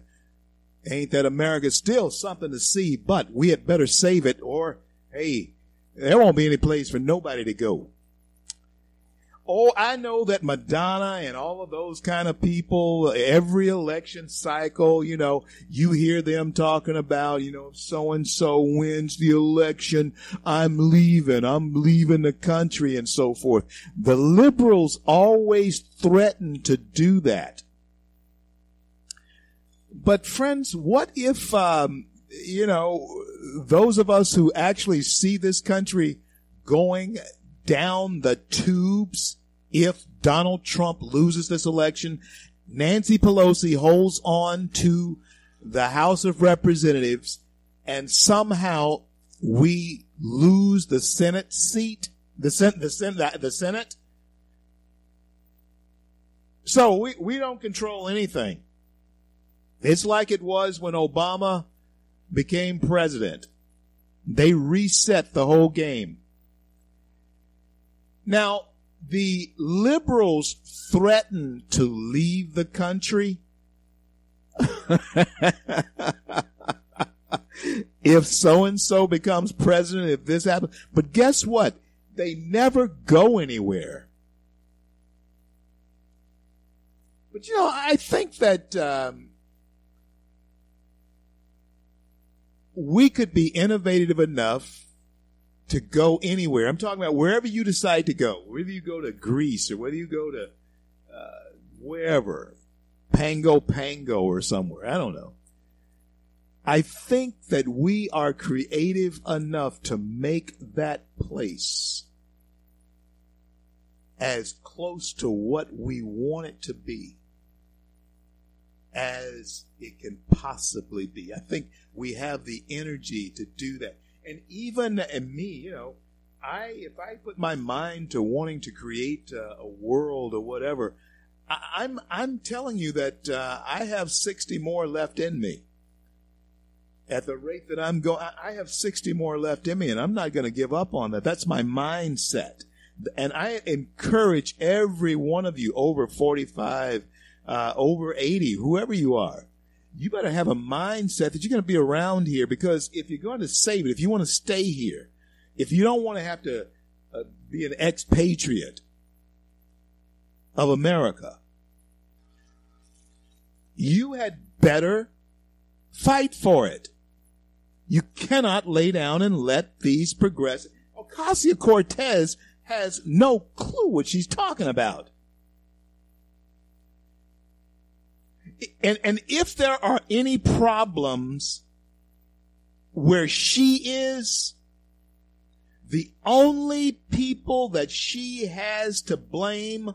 Ain't 0.91 1.13
that 1.13 1.27
America 1.27 1.71
still 1.71 2.11
something 2.11 2.51
to 2.51 2.59
see, 2.59 2.97
but 2.97 3.33
we 3.33 3.51
had 3.51 3.69
better 3.69 3.87
save 3.87 4.27
it 4.27 4.41
or, 4.43 4.79
hey, 5.13 5.55
there 5.95 6.19
won't 6.19 6.37
be 6.37 6.47
any 6.47 6.57
place 6.57 6.91
for 6.91 6.99
nobody 6.99 7.45
to 7.45 7.55
go. 7.55 7.91
Oh, 9.51 9.73
I 9.75 9.97
know 9.97 10.25
that 10.25 10.43
Madonna 10.43 11.27
and 11.27 11.35
all 11.35 11.63
of 11.63 11.71
those 11.71 12.03
kind 12.03 12.29
of 12.29 12.39
people, 12.39 13.15
every 13.17 13.69
election 13.69 14.29
cycle, 14.29 15.03
you 15.03 15.17
know, 15.17 15.47
you 15.71 15.93
hear 15.93 16.21
them 16.21 16.53
talking 16.53 16.99
about, 16.99 17.41
you 17.41 17.51
know, 17.51 17.71
so 17.73 18.13
and 18.13 18.29
so 18.29 18.61
wins 18.61 19.17
the 19.17 19.31
election, 19.31 20.13
I'm 20.45 20.77
leaving, 20.91 21.47
I'm 21.47 21.73
leaving 21.73 22.23
the 22.23 22.35
country 22.35 22.95
and 22.97 23.09
so 23.09 23.33
forth. 23.33 23.65
The 23.97 24.17
liberals 24.17 25.01
always 25.07 25.81
threaten 25.81 26.61
to 26.65 26.77
do 26.77 27.19
that. 27.21 27.63
But 29.91 30.27
friends, 30.27 30.77
what 30.77 31.11
if, 31.17 31.55
um, 31.55 32.09
you 32.29 32.67
know, 32.67 33.25
those 33.57 33.97
of 33.97 34.11
us 34.11 34.35
who 34.35 34.53
actually 34.53 35.01
see 35.01 35.39
this 35.39 35.63
country 35.63 36.19
going 36.67 37.17
down 37.69 38.21
the 38.21 38.37
tubes 38.37 39.37
if 39.71 40.07
Donald 40.23 40.65
Trump 40.65 41.03
loses 41.03 41.49
this 41.49 41.67
election. 41.67 42.19
Nancy 42.67 43.19
Pelosi 43.19 43.77
holds 43.77 44.21
on 44.25 44.69
to 44.69 45.19
the 45.61 45.91
House 45.91 46.25
of 46.25 46.41
Representatives 46.41 47.41
and 47.87 48.11
somehow 48.11 49.03
we 49.43 50.07
lose 50.19 50.87
the 50.87 51.01
Senate 51.01 51.53
seat, 51.53 52.09
the 52.39 52.51
Senate, 52.51 52.81
the 52.81 53.39
the 53.39 53.51
Senate. 53.51 53.97
So 56.65 56.97
we, 56.97 57.15
we 57.21 57.39
don't 57.39 57.61
control 57.61 58.09
anything. 58.09 58.63
It's 59.83 60.05
like 60.05 60.31
it 60.31 60.43
was 60.43 60.81
when 60.81 60.95
Obama 60.95 61.67
became 62.33 62.79
president. 62.79 63.47
They 64.27 64.53
reset 64.55 65.35
the 65.35 65.47
whole 65.47 65.69
game. 65.69 66.19
Now, 68.29 68.67
the 69.09 69.53
liberals 69.57 70.57
threaten 70.93 71.63
to 71.71 71.85
leave 71.85 72.53
the 72.55 72.67
country 72.67 73.39
if 78.03 78.27
so 78.27 78.67
and 78.67 78.79
so 78.79 79.07
becomes 79.07 79.53
president, 79.53 80.11
if 80.11 80.27
this 80.27 80.45
happens. 80.45 80.77
But 80.93 81.15
guess 81.15 81.47
what? 81.47 81.81
They 82.17 82.35
never 82.35 82.87
go 82.87 83.39
anywhere. 83.39 84.09
But 87.33 87.49
you 87.49 87.57
know, 87.57 87.71
I 87.73 87.97
think 87.97 88.37
that 88.37 88.77
um, 88.77 89.31
we 92.75 93.09
could 93.09 93.33
be 93.33 93.47
innovative 93.47 94.21
enough 94.21 94.85
to 95.69 95.81
go 95.81 96.19
anywhere. 96.23 96.67
I'm 96.67 96.77
talking 96.77 97.03
about 97.03 97.15
wherever 97.15 97.47
you 97.47 97.63
decide 97.65 98.07
to 98.07 98.15
go, 98.15 98.43
whether 98.47 98.71
you 98.71 98.81
go 98.81 99.01
to 99.01 99.13
Greece 99.13 99.71
or 99.71 99.77
whether 99.77 99.97
you 99.97 100.07
go 100.07 100.31
to 100.31 100.51
uh, 101.15 101.53
wherever, 101.81 102.55
Pango 103.13 103.61
Pango 103.61 104.23
or 104.23 104.41
somewhere. 104.41 104.87
I 104.87 104.95
don't 104.95 105.15
know. 105.15 105.35
I 106.65 106.83
think 106.83 107.47
that 107.49 107.69
we 107.69 108.11
are 108.11 108.33
creative 108.33 109.21
enough 109.27 109.81
to 109.85 109.97
make 109.97 110.75
that 110.75 111.07
place 111.19 112.05
as 114.19 114.53
close 114.63 115.13
to 115.15 115.31
what 115.31 115.73
we 115.73 116.03
want 116.03 116.47
it 116.47 116.63
to 116.63 116.75
be 116.75 117.17
as 118.93 119.65
it 119.81 120.01
can 120.01 120.19
possibly 120.31 121.07
be. 121.07 121.33
I 121.35 121.39
think 121.39 121.69
we 121.95 122.15
have 122.15 122.45
the 122.45 122.65
energy 122.69 123.31
to 123.37 123.45
do 123.45 123.79
that 123.79 123.99
and 124.29 124.43
even 124.49 125.03
me, 125.35 125.45
you 125.45 125.71
know, 125.71 125.95
I 126.43 126.75
if 126.77 126.99
I 126.99 127.15
put 127.17 127.39
my 127.39 127.55
mind 127.55 128.11
to 128.13 128.23
wanting 128.23 128.61
to 128.63 128.71
create 128.71 129.33
a, 129.33 129.67
world 129.67 130.35
or 130.35 130.41
whatever, 130.41 130.95
I, 131.49 131.85
am 131.85 131.99
I'm, 131.99 132.01
I'm 132.11 132.39
telling 132.39 132.77
you 132.77 132.93
that 132.93 133.29
uh, 133.29 133.63
I 133.67 133.85
have 133.85 134.11
sixty 134.11 134.59
more 134.59 134.87
left 134.87 135.19
in 135.19 135.41
me. 135.41 135.63
At 137.09 137.25
the 137.25 137.39
rate 137.39 137.69
that 137.69 137.81
I'm 137.81 138.01
going, 138.01 138.25
I 138.43 138.53
have 138.53 138.71
sixty 138.71 139.13
more 139.13 139.39
left 139.39 139.67
in 139.67 139.79
me, 139.79 139.89
and 139.91 139.99
I'm 139.99 140.15
not 140.15 140.33
going 140.33 140.45
to 140.45 140.51
give 140.51 140.73
up 140.73 140.95
on 140.95 141.11
that. 141.13 141.25
That's 141.25 141.47
my 141.47 141.63
mindset, 141.63 142.65
and 143.17 143.33
I 143.33 143.61
encourage 143.67 144.55
every 144.61 145.17
one 145.17 145.47
of 145.47 145.59
you 145.59 145.73
over 145.75 146.07
forty 146.07 146.45
five, 146.45 147.05
uh, 147.47 147.73
over 147.77 148.15
eighty, 148.15 148.55
whoever 148.55 148.93
you 148.93 149.17
are 149.17 149.48
you 149.99 150.11
better 150.11 150.31
have 150.31 150.49
a 150.49 150.55
mindset 150.55 151.33
that 151.33 151.43
you're 151.43 151.51
going 151.51 151.63
to 151.63 151.67
be 151.67 151.77
around 151.77 152.29
here 152.29 152.47
because 152.47 152.89
if 152.93 153.11
you're 153.11 153.19
going 153.19 153.41
to 153.41 153.49
save 153.49 153.87
it, 153.87 153.91
if 153.91 154.01
you 154.01 154.09
want 154.09 154.23
to 154.23 154.27
stay 154.27 154.63
here, 154.63 155.11
if 155.57 155.73
you 155.73 155.83
don't 155.83 156.03
want 156.03 156.19
to 156.19 156.25
have 156.25 156.43
to 156.43 156.67
uh, 157.13 157.25
be 157.51 157.67
an 157.67 157.75
expatriate 157.81 158.81
of 160.55 160.69
America, 160.71 161.41
you 163.75 164.13
had 164.13 164.39
better 164.61 165.11
fight 165.93 166.35
for 166.35 166.67
it. 166.67 166.89
You 167.89 168.03
cannot 168.15 168.69
lay 168.69 168.93
down 168.93 169.23
and 169.23 169.37
let 169.37 169.81
these 169.81 170.15
progress. 170.15 170.69
Ocasio 170.97 171.59
Cortez 171.59 172.37
has 172.65 173.01
no 173.05 173.41
clue 173.41 173.89
what 173.89 174.07
she's 174.07 174.27
talking 174.27 174.69
about. 174.69 175.11
And, 178.83 178.99
and 179.05 179.21
if 179.29 179.55
there 179.57 179.83
are 179.85 180.01
any 180.11 180.39
problems 180.39 181.63
where 182.93 183.29
she 183.29 183.77
is, 183.85 184.55
the 185.89 186.11
only 186.25 186.93
people 187.11 187.71
that 187.71 187.91
she 187.91 188.47
has 188.47 189.03
to 189.03 189.17
blame 189.17 189.95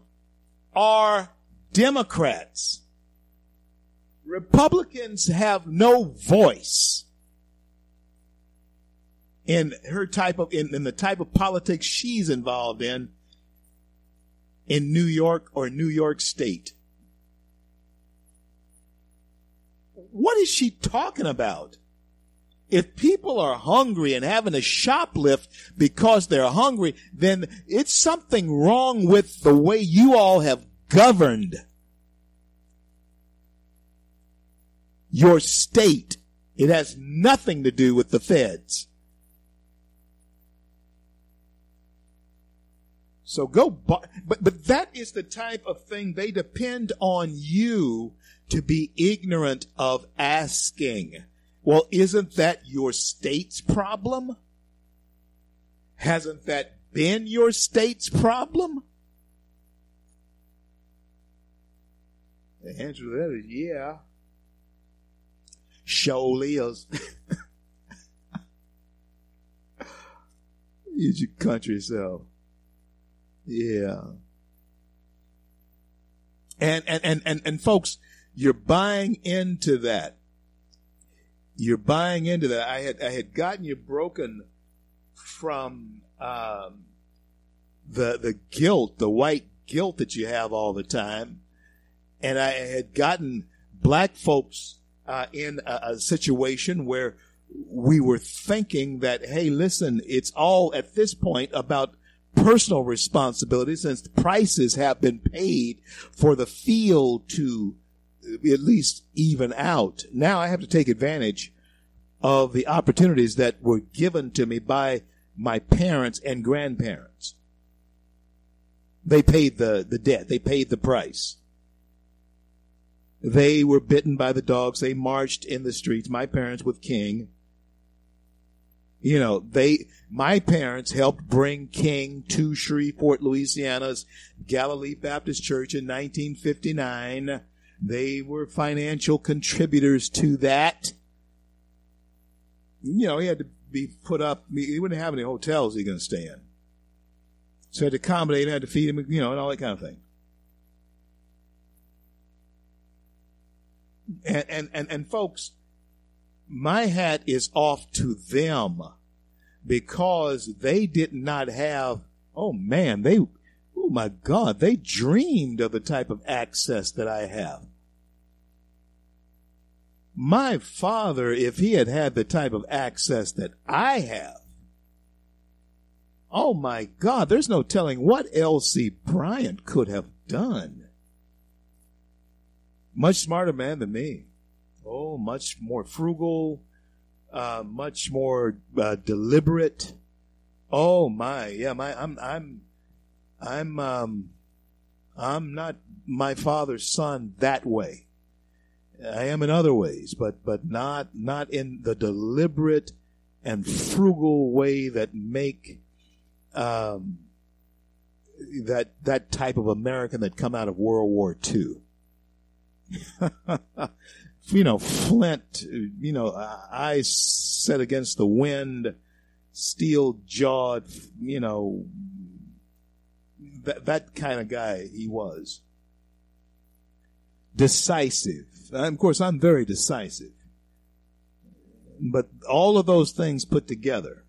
are 0.76 1.30
Democrats. 1.72 2.82
Republicans 4.26 5.28
have 5.28 5.68
no 5.68 6.04
voice 6.04 7.06
in 9.46 9.74
her 9.90 10.08
type 10.08 10.40
of 10.40 10.54
in, 10.54 10.74
in, 10.74 10.84
the 10.84 10.92
type 10.92 11.20
of 11.20 11.34
politics 11.34 11.86
she's 11.86 12.30
involved 12.30 12.82
in 12.82 13.10
in 14.68 14.94
New 14.94 15.04
York 15.04 15.50
or 15.54 15.70
New 15.70 15.88
York 15.88 16.22
State. 16.22 16.73
What 20.14 20.38
is 20.38 20.50
she 20.50 20.70
talking 20.70 21.26
about? 21.26 21.78
If 22.70 22.96
people 22.96 23.40
are 23.40 23.56
hungry 23.56 24.14
and 24.14 24.24
having 24.24 24.54
a 24.54 24.60
shoplift 24.60 25.48
because 25.78 26.28
they're 26.28 26.50
hungry, 26.50 26.96
then 27.12 27.46
it's 27.68 27.94
something 27.94 28.52
wrong 28.52 29.06
with 29.06 29.42
the 29.42 29.56
way 29.56 29.80
you 29.80 30.16
all 30.16 30.42
have 30.42 30.66
governed 30.90 31.56
your 35.12 35.40
state. 35.40 36.18
It 36.56 36.70
has 36.70 36.96
nothing 36.98 37.64
to 37.64 37.72
do 37.72 37.96
with 37.96 38.12
the 38.12 38.20
feds. 38.20 38.88
So 43.24 43.48
go, 43.48 43.72
buy, 43.72 44.06
but 44.28 44.44
but 44.44 44.66
that 44.66 44.90
is 44.94 45.12
the 45.12 45.24
type 45.24 45.66
of 45.66 45.84
thing 45.86 46.14
they 46.14 46.30
depend 46.30 46.92
on 47.00 47.32
you 47.34 48.14
to 48.54 48.62
be 48.62 48.92
ignorant 48.96 49.66
of 49.80 50.06
asking. 50.16 51.24
Well, 51.64 51.88
isn't 51.90 52.36
that 52.36 52.62
your 52.66 52.94
state's 52.94 53.62
problem? 53.62 54.38
Hasn't 55.96 56.46
that 56.46 56.78
been 56.92 57.26
your 57.26 57.52
state's 57.52 58.10
problem? 58.10 58.84
The 62.62 62.80
answer 62.80 63.02
to 63.02 63.10
that 63.10 63.32
is 63.40 63.48
yeah. 63.48 63.98
Surely 65.84 66.58
is. 66.58 66.86
Use 70.96 71.22
your 71.22 71.32
country 71.40 71.82
self. 71.82 72.22
Yeah. 73.48 74.02
And, 76.60 76.84
and, 76.88 77.04
and, 77.04 77.22
and, 77.26 77.42
and 77.46 77.60
folks, 77.60 77.98
you're 78.36 78.54
buying 78.54 79.16
into 79.24 79.78
that. 79.80 80.18
You're 81.56 81.78
buying 81.78 82.26
into 82.26 82.48
that. 82.48 82.68
I 82.68 82.80
had, 82.80 83.02
I 83.02 83.12
had 83.12 83.34
gotten 83.34 83.64
you 83.64 83.76
broken 83.76 84.44
from, 85.14 86.02
um, 86.20 86.86
the, 87.88 88.18
the 88.18 88.40
guilt, 88.50 88.98
the 88.98 89.10
white 89.10 89.46
guilt 89.68 89.98
that 89.98 90.16
you 90.16 90.28
have 90.28 90.52
all 90.52 90.74
the 90.74 90.84
time. 90.84 91.42
And 92.22 92.40
I 92.40 92.52
had 92.52 92.94
gotten 92.94 93.48
black 93.74 94.16
folks, 94.16 94.80
uh, 95.08 95.26
in 95.34 95.60
a, 95.66 95.80
a 95.92 96.00
situation 96.00 96.86
where 96.86 97.18
we 97.68 98.00
were 98.00 98.18
thinking 98.18 99.00
that, 99.00 99.26
hey, 99.26 99.50
listen, 99.50 100.02
it's 100.06 100.32
all 100.32 100.74
at 100.74 100.96
this 100.96 101.14
point 101.14 101.52
about 101.54 101.96
personal 102.36 102.84
responsibility 102.84 103.76
since 103.76 104.08
prices 104.08 104.76
have 104.76 105.00
been 105.00 105.20
paid 105.20 105.80
for 106.12 106.36
the 106.36 106.48
field 106.48 107.30
to 107.30 107.76
at 108.26 108.60
least 108.60 109.04
even 109.16 109.54
out. 109.54 110.04
Now 110.14 110.40
I 110.40 110.48
have 110.48 110.62
to 110.62 110.68
take 110.68 110.88
advantage 110.88 111.54
of 112.22 112.54
the 112.54 112.68
opportunities 112.68 113.36
that 113.36 113.62
were 113.62 113.80
given 113.80 114.32
to 114.32 114.46
me 114.46 114.60
by 114.60 115.04
my 115.36 115.60
parents 115.60 116.20
and 116.26 116.44
grandparents. 116.44 117.36
They 119.06 119.22
paid 119.22 119.58
the, 119.58 119.86
the 119.88 120.00
debt. 120.00 120.30
They 120.30 120.40
paid 120.40 120.70
the 120.70 120.78
price. 120.78 121.38
They 123.22 123.64
were 123.64 123.80
bitten 123.80 124.16
by 124.16 124.34
the 124.34 124.42
dogs. 124.42 124.80
They 124.80 124.94
marched 124.94 125.46
in 125.46 125.64
the 125.64 125.74
streets. 125.74 126.10
My 126.10 126.26
parents 126.26 126.64
with 126.64 126.82
King. 126.82 127.30
You 129.02 129.20
know, 129.20 129.40
they, 129.40 129.88
my 130.10 130.40
parents 130.40 130.92
helped 130.92 131.28
bring 131.28 131.68
King 131.68 132.24
to 132.30 132.56
Shreveport, 132.56 133.22
Louisiana's 133.22 134.06
Galilee 134.48 134.96
Baptist 134.96 135.44
Church 135.44 135.74
in 135.74 135.86
1959. 135.86 137.42
They 137.82 138.22
were 138.22 138.46
financial 138.46 139.18
contributors 139.18 140.10
to 140.12 140.38
that. 140.38 140.94
You 142.82 143.08
know, 143.08 143.18
he 143.18 143.28
had 143.28 143.40
to 143.40 143.46
be 143.72 143.88
put 144.04 144.22
up, 144.22 144.46
he 144.54 144.80
wouldn't 144.80 145.00
have 145.00 145.14
any 145.14 145.24
hotels 145.24 145.76
he 145.76 145.84
going 145.84 145.98
to 145.98 146.04
stay 146.04 146.26
in. 146.26 146.42
So 147.72 147.80
he 147.80 147.86
had 147.86 147.92
to 147.92 147.98
accommodate, 147.98 148.48
had 148.48 148.62
to 148.62 148.68
feed 148.68 148.90
him, 148.90 149.06
you 149.10 149.20
know, 149.20 149.32
and 149.32 149.40
all 149.40 149.50
that 149.50 149.58
kind 149.58 149.72
of 149.72 149.80
thing. 149.80 149.98
And, 154.26 154.46
and, 154.48 154.70
and, 154.74 154.92
and 154.92 155.08
folks, 155.08 155.52
my 156.48 156.86
hat 156.86 157.24
is 157.26 157.50
off 157.54 157.92
to 157.94 158.14
them 158.14 158.82
because 159.66 160.58
they 160.60 160.86
did 160.86 161.14
not 161.14 161.48
have, 161.48 162.02
oh 162.36 162.54
man, 162.54 163.02
they, 163.02 163.20
my 163.94 164.10
God, 164.10 164.60
they 164.60 164.76
dreamed 164.76 165.62
of 165.62 165.72
the 165.72 165.80
type 165.80 166.10
of 166.10 166.24
access 166.26 166.90
that 166.92 167.08
I 167.08 167.28
have. 167.28 167.68
My 170.16 170.58
father, 170.58 171.32
if 171.32 171.58
he 171.58 171.74
had 171.74 171.88
had 171.88 172.16
the 172.16 172.24
type 172.24 172.54
of 172.54 172.66
access 172.70 173.32
that 173.34 173.52
I 173.68 174.00
have, 174.00 174.40
oh 176.32 176.56
my 176.56 176.86
God, 176.86 177.30
there's 177.30 177.48
no 177.48 177.62
telling 177.62 178.02
what 178.02 178.26
L.C. 178.34 178.90
Bryant 179.06 179.64
could 179.64 179.88
have 179.90 180.06
done. 180.28 180.88
Much 182.96 183.18
smarter 183.18 183.54
man 183.54 183.78
than 183.78 183.92
me. 183.92 184.26
Oh, 184.84 185.20
much 185.20 185.58
more 185.62 185.84
frugal, 185.84 186.64
uh, 187.32 187.64
much 187.64 188.10
more 188.12 188.58
uh, 188.76 188.96
deliberate. 188.96 189.94
Oh 190.72 191.10
my, 191.10 191.48
yeah, 191.48 191.74
my, 191.74 192.00
I'm, 192.00 192.18
I'm, 192.20 192.62
I'm, 193.46 193.80
um, 193.80 194.30
I'm 195.18 195.54
not 195.54 195.76
my 196.06 196.36
father's 196.36 196.88
son 196.88 197.34
that 197.40 197.66
way. 197.66 198.08
I 199.06 199.26
am 199.26 199.44
in 199.44 199.50
other 199.50 199.74
ways, 199.74 200.14
but 200.14 200.46
but 200.46 200.66
not 200.66 201.10
not 201.14 201.50
in 201.50 201.80
the 201.82 201.96
deliberate 201.96 202.92
and 203.44 203.68
frugal 203.68 204.52
way 204.52 204.88
that 204.90 205.14
make 205.14 205.80
um, 206.54 207.20
that 208.64 208.94
that 209.04 209.32
type 209.32 209.58
of 209.58 209.68
American 209.68 210.22
that 210.22 210.38
come 210.38 210.56
out 210.56 210.68
of 210.68 210.78
World 210.78 211.10
War 211.10 211.38
II. 211.46 211.76
you 214.48 214.64
know, 214.64 214.78
flint, 214.78 215.64
you 216.00 216.14
know, 216.14 216.34
eyes 216.72 217.14
set 217.14 217.82
against 217.82 218.18
the 218.18 218.28
wind, 218.28 218.94
steel 219.52 220.20
jawed, 220.26 220.86
you 221.20 221.40
know, 221.40 221.86
that, 223.64 223.86
that 223.86 224.16
kind 224.16 224.40
of 224.40 224.48
guy 224.48 224.88
he 224.88 225.08
was. 225.08 225.62
Decisive. 227.56 228.46
And 228.72 228.96
of 228.96 229.00
course, 229.00 229.22
I'm 229.22 229.40
very 229.40 229.66
decisive. 229.66 230.32
But 232.00 232.30
all 232.50 232.78
of 232.78 232.86
those 232.86 233.12
things 233.12 233.46
put 233.46 233.68
together, 233.68 234.26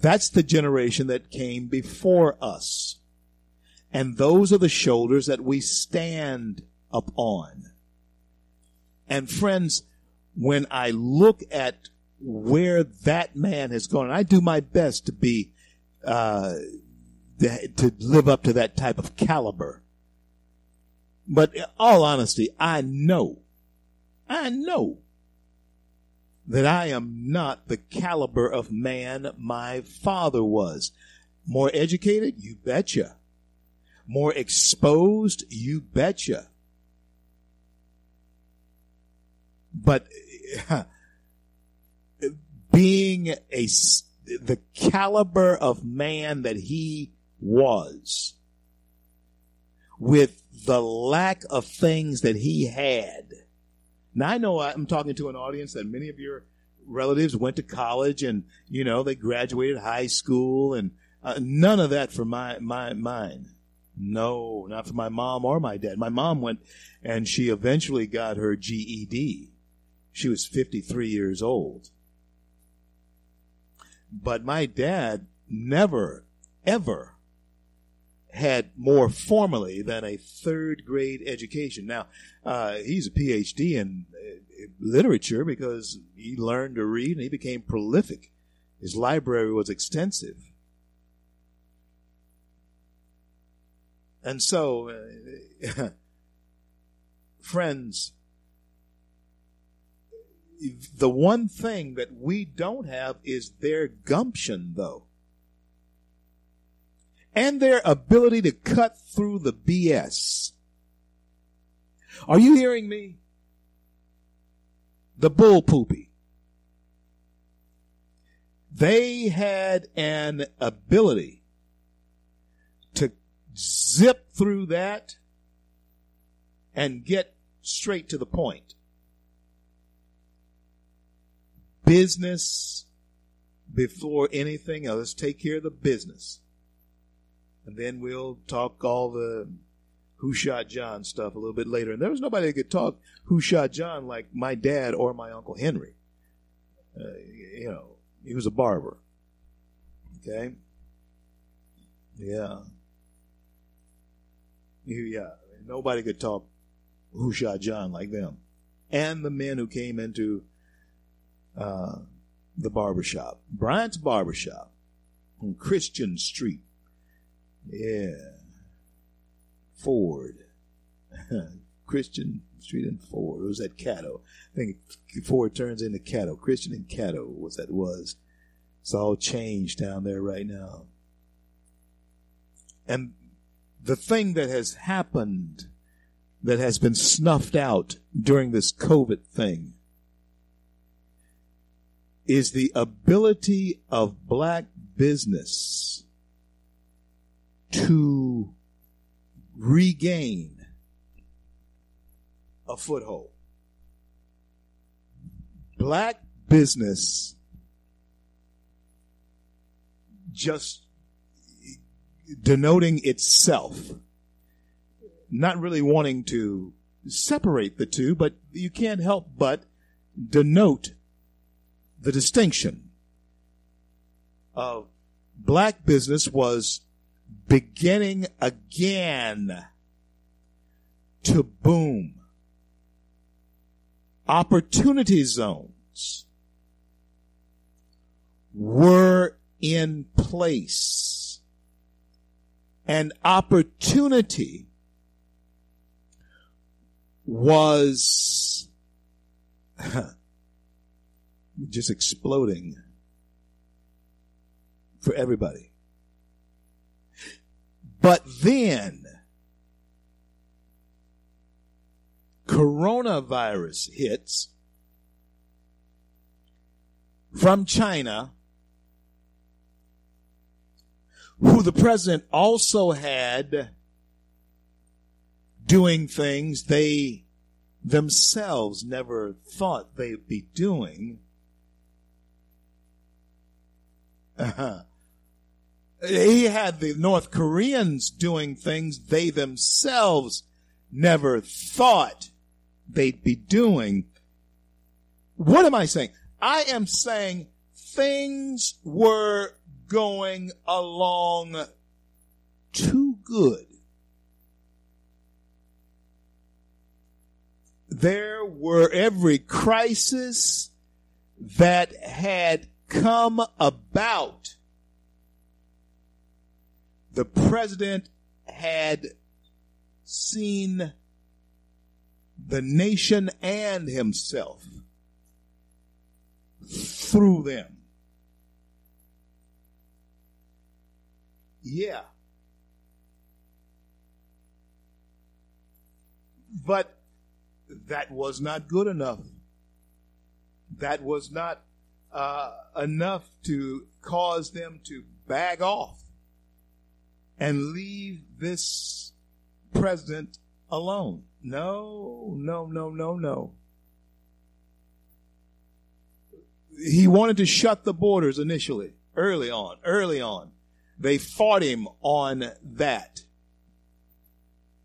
that's 0.00 0.28
the 0.28 0.42
generation 0.42 1.06
that 1.08 1.30
came 1.30 1.66
before 1.66 2.36
us. 2.40 3.00
And 3.92 4.16
those 4.16 4.52
are 4.52 4.58
the 4.58 4.68
shoulders 4.68 5.26
that 5.26 5.40
we 5.40 5.60
stand 5.60 6.62
upon. 6.92 7.70
And 9.08 9.30
friends, 9.30 9.82
when 10.34 10.66
I 10.70 10.90
look 10.90 11.42
at 11.50 11.88
where 12.20 12.84
that 12.84 13.36
man 13.36 13.70
has 13.70 13.86
gone, 13.86 14.06
and 14.06 14.14
I 14.14 14.22
do 14.22 14.40
my 14.40 14.60
best 14.60 15.06
to 15.06 15.12
be, 15.12 15.52
uh, 16.04 16.54
to 17.40 17.92
live 17.98 18.28
up 18.28 18.42
to 18.44 18.52
that 18.54 18.76
type 18.76 18.98
of 18.98 19.16
caliber. 19.16 19.82
But 21.28 21.54
in 21.54 21.64
all 21.78 22.04
honesty, 22.04 22.50
I 22.58 22.82
know, 22.82 23.40
I 24.28 24.48
know 24.50 24.98
that 26.46 26.64
I 26.64 26.86
am 26.86 27.30
not 27.32 27.68
the 27.68 27.76
caliber 27.76 28.48
of 28.48 28.70
man 28.70 29.32
my 29.36 29.80
father 29.80 30.42
was. 30.42 30.92
More 31.46 31.70
educated? 31.74 32.34
You 32.38 32.56
betcha. 32.56 33.16
More 34.06 34.32
exposed? 34.32 35.44
You 35.48 35.80
betcha. 35.80 36.48
but 39.76 40.06
being 42.72 43.28
a 43.52 43.68
the 44.24 44.58
caliber 44.74 45.54
of 45.54 45.84
man 45.84 46.42
that 46.42 46.56
he 46.56 47.12
was. 47.40 48.34
With 49.98 50.42
the 50.66 50.82
lack 50.82 51.42
of 51.50 51.64
things 51.64 52.22
that 52.22 52.36
he 52.36 52.66
had. 52.66 53.32
Now 54.14 54.30
i 54.30 54.38
know 54.38 54.60
i'm 54.60 54.86
talking 54.86 55.14
to 55.14 55.28
an 55.28 55.36
audience 55.36 55.74
that 55.74 55.86
many 55.86 56.08
of 56.08 56.18
your 56.18 56.44
relatives 56.86 57.36
went 57.36 57.56
to 57.56 57.62
college 57.62 58.22
and 58.22 58.44
you 58.68 58.84
know 58.84 59.02
they 59.02 59.14
graduated 59.14 59.78
high 59.78 60.06
school 60.06 60.74
and 60.74 60.92
uh, 61.22 61.38
none 61.40 61.80
of 61.80 61.90
that 61.90 62.12
for 62.12 62.24
my 62.24 62.58
my 62.58 62.94
mine. 62.94 63.46
No 63.96 64.66
not 64.68 64.86
for 64.86 64.94
my 64.94 65.08
mom 65.08 65.44
or 65.44 65.60
my 65.60 65.76
dad. 65.76 65.98
My 65.98 66.08
mom 66.08 66.40
went 66.40 66.60
and 67.02 67.28
she 67.28 67.48
eventually 67.48 68.06
got 68.06 68.36
her 68.36 68.56
ged 68.56 69.50
she 70.12 70.30
was 70.30 70.46
53 70.46 71.08
years 71.08 71.42
old. 71.42 71.90
But 74.10 74.44
my 74.46 74.64
dad 74.64 75.26
never, 75.46 76.24
ever 76.64 77.15
had 78.36 78.70
more 78.76 79.08
formally 79.08 79.82
than 79.82 80.04
a 80.04 80.16
third 80.16 80.84
grade 80.84 81.22
education. 81.26 81.86
Now, 81.86 82.06
uh, 82.44 82.74
he's 82.74 83.06
a 83.06 83.10
PhD 83.10 83.72
in 83.72 84.06
literature 84.78 85.44
because 85.44 85.98
he 86.14 86.36
learned 86.36 86.76
to 86.76 86.84
read 86.84 87.12
and 87.12 87.22
he 87.22 87.28
became 87.28 87.62
prolific. 87.62 88.30
His 88.80 88.94
library 88.94 89.52
was 89.52 89.68
extensive. 89.68 90.36
And 94.22 94.42
so, 94.42 94.90
uh, 95.78 95.88
friends, 97.40 98.12
the 100.96 101.10
one 101.10 101.48
thing 101.48 101.94
that 101.94 102.12
we 102.12 102.44
don't 102.44 102.88
have 102.88 103.16
is 103.24 103.52
their 103.60 103.86
gumption, 103.88 104.72
though. 104.76 105.05
And 107.36 107.60
their 107.60 107.82
ability 107.84 108.40
to 108.40 108.50
cut 108.50 108.98
through 108.98 109.38
the 109.38 109.52
BS. 109.52 110.52
Are 112.26 112.38
you 112.38 112.56
hearing 112.56 112.88
me? 112.88 113.18
The 115.18 115.28
bull 115.28 115.60
poopy. 115.60 116.10
They 118.72 119.28
had 119.28 119.88
an 119.96 120.46
ability 120.58 121.42
to 122.94 123.12
zip 123.56 124.32
through 124.34 124.66
that 124.66 125.16
and 126.74 127.04
get 127.04 127.36
straight 127.60 128.08
to 128.08 128.18
the 128.18 128.26
point. 128.26 128.74
Business 131.84 132.86
before 133.72 134.28
anything 134.32 134.86
else. 134.86 135.12
Take 135.14 135.38
care 135.42 135.58
of 135.58 135.62
the 135.62 135.70
business. 135.70 136.40
And 137.66 137.76
then 137.76 138.00
we'll 138.00 138.38
talk 138.46 138.82
all 138.84 139.10
the 139.10 139.48
who 140.16 140.32
shot 140.32 140.68
John 140.68 141.04
stuff 141.04 141.34
a 141.34 141.38
little 141.38 141.54
bit 141.54 141.66
later. 141.66 141.92
And 141.92 142.00
there 142.00 142.10
was 142.10 142.20
nobody 142.20 142.46
that 142.46 142.52
could 142.54 142.70
talk 142.70 142.98
who 143.24 143.40
shot 143.40 143.72
John 143.72 144.06
like 144.06 144.28
my 144.32 144.54
dad 144.54 144.94
or 144.94 145.12
my 145.12 145.30
Uncle 145.30 145.56
Henry. 145.56 145.94
Uh, 146.98 147.18
you 147.34 147.68
know, 147.68 147.96
he 148.24 148.34
was 148.34 148.46
a 148.46 148.50
barber. 148.50 148.96
Okay? 150.20 150.54
Yeah. 152.18 152.60
Yeah. 154.86 155.30
Nobody 155.66 156.02
could 156.02 156.20
talk 156.20 156.46
who 157.12 157.32
shot 157.32 157.60
John 157.60 157.92
like 157.92 158.10
them. 158.10 158.38
And 158.90 159.24
the 159.24 159.30
men 159.30 159.58
who 159.58 159.66
came 159.66 159.98
into 159.98 160.44
uh, 161.58 161.96
the 162.56 162.70
barbershop. 162.70 163.40
Bryant's 163.50 163.96
Barbershop 163.96 164.72
on 165.42 165.54
Christian 165.54 166.16
Street. 166.16 166.60
Yeah. 167.68 168.14
Ford. 169.74 170.38
Christian 171.86 172.42
Street 172.58 172.86
and 172.86 173.00
Ford. 173.00 173.44
It 173.44 173.46
was 173.46 173.60
at 173.60 173.76
Caddo. 173.76 174.20
I 174.52 174.56
think 174.56 174.76
Ford 175.24 175.54
turns 175.54 175.82
into 175.82 175.98
Caddo. 175.98 176.38
Christian 176.38 176.72
and 176.72 176.88
Caddo 176.88 177.26
was 177.26 177.56
that 177.56 177.70
was. 177.70 178.16
It's 178.82 178.94
all 178.94 179.16
changed 179.16 179.78
down 179.78 180.04
there 180.04 180.22
right 180.22 180.46
now. 180.46 180.86
And 182.86 183.12
the 183.82 183.96
thing 183.96 184.34
that 184.34 184.48
has 184.48 184.74
happened 184.74 185.66
that 186.42 186.58
has 186.58 186.78
been 186.78 186.94
snuffed 186.94 187.56
out 187.56 187.96
during 188.18 188.52
this 188.52 188.72
COVID 188.72 189.24
thing 189.26 189.74
is 192.26 192.50
the 192.50 192.72
ability 192.74 193.80
of 193.90 194.26
black 194.26 194.66
business 194.96 196.04
to 197.76 198.52
regain 199.56 200.66
a 202.68 202.76
foothold. 202.76 203.30
Black 205.78 206.22
business 206.48 207.36
just 210.32 210.84
denoting 212.42 213.00
itself, 213.04 213.78
not 215.30 215.58
really 215.58 215.82
wanting 215.82 216.24
to 216.24 216.72
separate 217.06 217.78
the 217.78 217.86
two, 217.86 218.14
but 218.14 218.34
you 218.52 218.70
can't 218.70 219.00
help 219.00 219.28
but 219.36 219.64
denote 220.28 220.92
the 222.00 222.12
distinction 222.12 222.90
of 224.54 224.86
black 225.36 225.84
business 225.84 226.28
was 226.28 226.80
beginning 227.48 228.26
again 228.40 229.66
to 231.24 231.42
boom. 231.42 232.14
Opportunity 234.28 235.24
zones 235.24 236.26
were 238.54 239.36
in 239.60 240.06
place. 240.16 241.40
And 242.86 243.12
opportunity 243.24 244.68
was 247.24 248.68
just 251.68 251.90
exploding 251.90 252.76
for 255.00 255.14
everybody. 255.14 255.72
But 258.06 258.22
then, 258.40 259.04
coronavirus 262.46 263.92
hits 263.94 264.50
from 267.34 267.64
China, 267.64 268.30
who 271.40 271.64
the 271.64 271.72
president 271.72 272.22
also 272.32 272.92
had 272.92 273.70
doing 275.66 276.06
things 276.06 276.66
they 276.66 277.24
themselves 277.82 278.84
never 278.84 279.34
thought 279.44 279.96
they'd 279.96 280.28
be 280.28 280.42
doing. 280.54 281.18
Uh-huh. 284.38 284.82
He 286.04 286.44
had 286.44 286.80
the 286.80 286.94
North 286.94 287.30
Koreans 287.30 288.10
doing 288.10 288.54
things 288.54 288.98
they 289.06 289.30
themselves 289.30 290.42
never 290.92 291.40
thought 291.40 292.30
they'd 292.88 293.22
be 293.22 293.34
doing. 293.34 294.06
What 295.36 295.64
am 295.64 295.74
I 295.74 295.86
saying? 295.86 296.10
I 296.40 296.62
am 296.68 296.86
saying 296.86 297.48
things 297.74 298.74
were 298.84 299.54
going 299.88 300.52
along 300.66 301.56
too 302.72 303.18
good. 303.24 303.66
There 307.88 308.44
were 308.44 308.90
every 308.90 309.38
crisis 309.38 310.70
that 311.58 311.96
had 312.04 312.68
come 312.88 313.40
about. 313.58 314.55
The 317.16 317.24
president 317.24 318.10
had 318.44 319.06
seen 320.04 320.92
the 322.46 322.60
nation 322.60 323.30
and 323.40 323.88
himself 323.88 324.62
through 326.68 327.44
them. 327.44 327.78
Yeah. 331.62 332.02
But 336.66 336.98
that 337.86 338.10
was 338.10 338.42
not 338.42 338.68
good 338.68 338.88
enough. 338.88 339.20
That 340.76 341.02
was 341.02 341.30
not 341.30 341.62
uh, 342.12 342.52
enough 342.76 343.30
to 343.44 343.86
cause 344.02 344.50
them 344.50 344.80
to 344.84 345.02
bag 345.26 345.62
off 345.62 346.02
and 347.38 347.72
leave 347.72 348.22
this 348.38 349.12
president 349.74 350.38
alone. 350.70 351.24
No, 351.42 352.34
no, 352.36 352.66
no, 352.66 352.90
no, 352.90 353.16
no. 353.16 353.52
He 356.78 357.06
wanted 357.06 357.36
to 357.38 357.46
shut 357.46 357.84
the 357.84 357.94
borders 357.94 358.38
initially, 358.38 358.94
early 359.16 359.50
on, 359.50 359.78
early 359.84 360.20
on. 360.20 360.52
They 360.98 361.18
fought 361.18 361.62
him 361.62 361.88
on 362.00 362.52
that, 362.62 363.20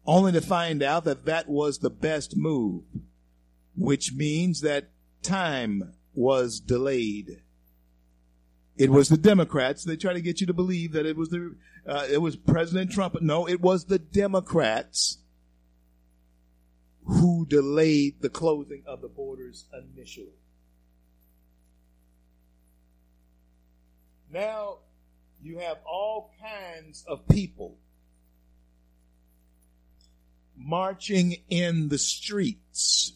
only 0.05 0.33
to 0.33 0.41
find 0.41 0.83
out 0.83 1.03
that 1.05 1.25
that 1.25 1.47
was 1.47 1.79
the 1.79 1.89
best 1.89 2.35
move, 2.35 2.83
which 3.75 4.13
means 4.13 4.61
that 4.61 4.89
time 5.21 5.93
was 6.13 6.59
delayed. 6.59 7.41
It 8.81 8.89
was 8.89 9.09
the 9.09 9.17
Democrats. 9.17 9.83
They 9.83 9.95
try 9.95 10.13
to 10.13 10.21
get 10.21 10.41
you 10.41 10.47
to 10.47 10.55
believe 10.55 10.93
that 10.93 11.05
it 11.05 11.15
was 11.15 11.29
the 11.29 11.55
uh, 11.85 12.07
it 12.09 12.17
was 12.17 12.35
President 12.35 12.91
Trump. 12.91 13.15
No, 13.21 13.47
it 13.47 13.61
was 13.61 13.85
the 13.85 13.99
Democrats 13.99 15.19
who 17.05 17.45
delayed 17.45 18.21
the 18.21 18.29
closing 18.29 18.81
of 18.87 19.01
the 19.01 19.07
borders 19.07 19.65
initially. 19.71 20.33
Now 24.31 24.79
you 25.43 25.59
have 25.59 25.77
all 25.85 26.31
kinds 26.41 27.05
of 27.07 27.27
people 27.27 27.77
marching 30.57 31.35
in 31.49 31.89
the 31.89 31.99
streets 31.99 33.13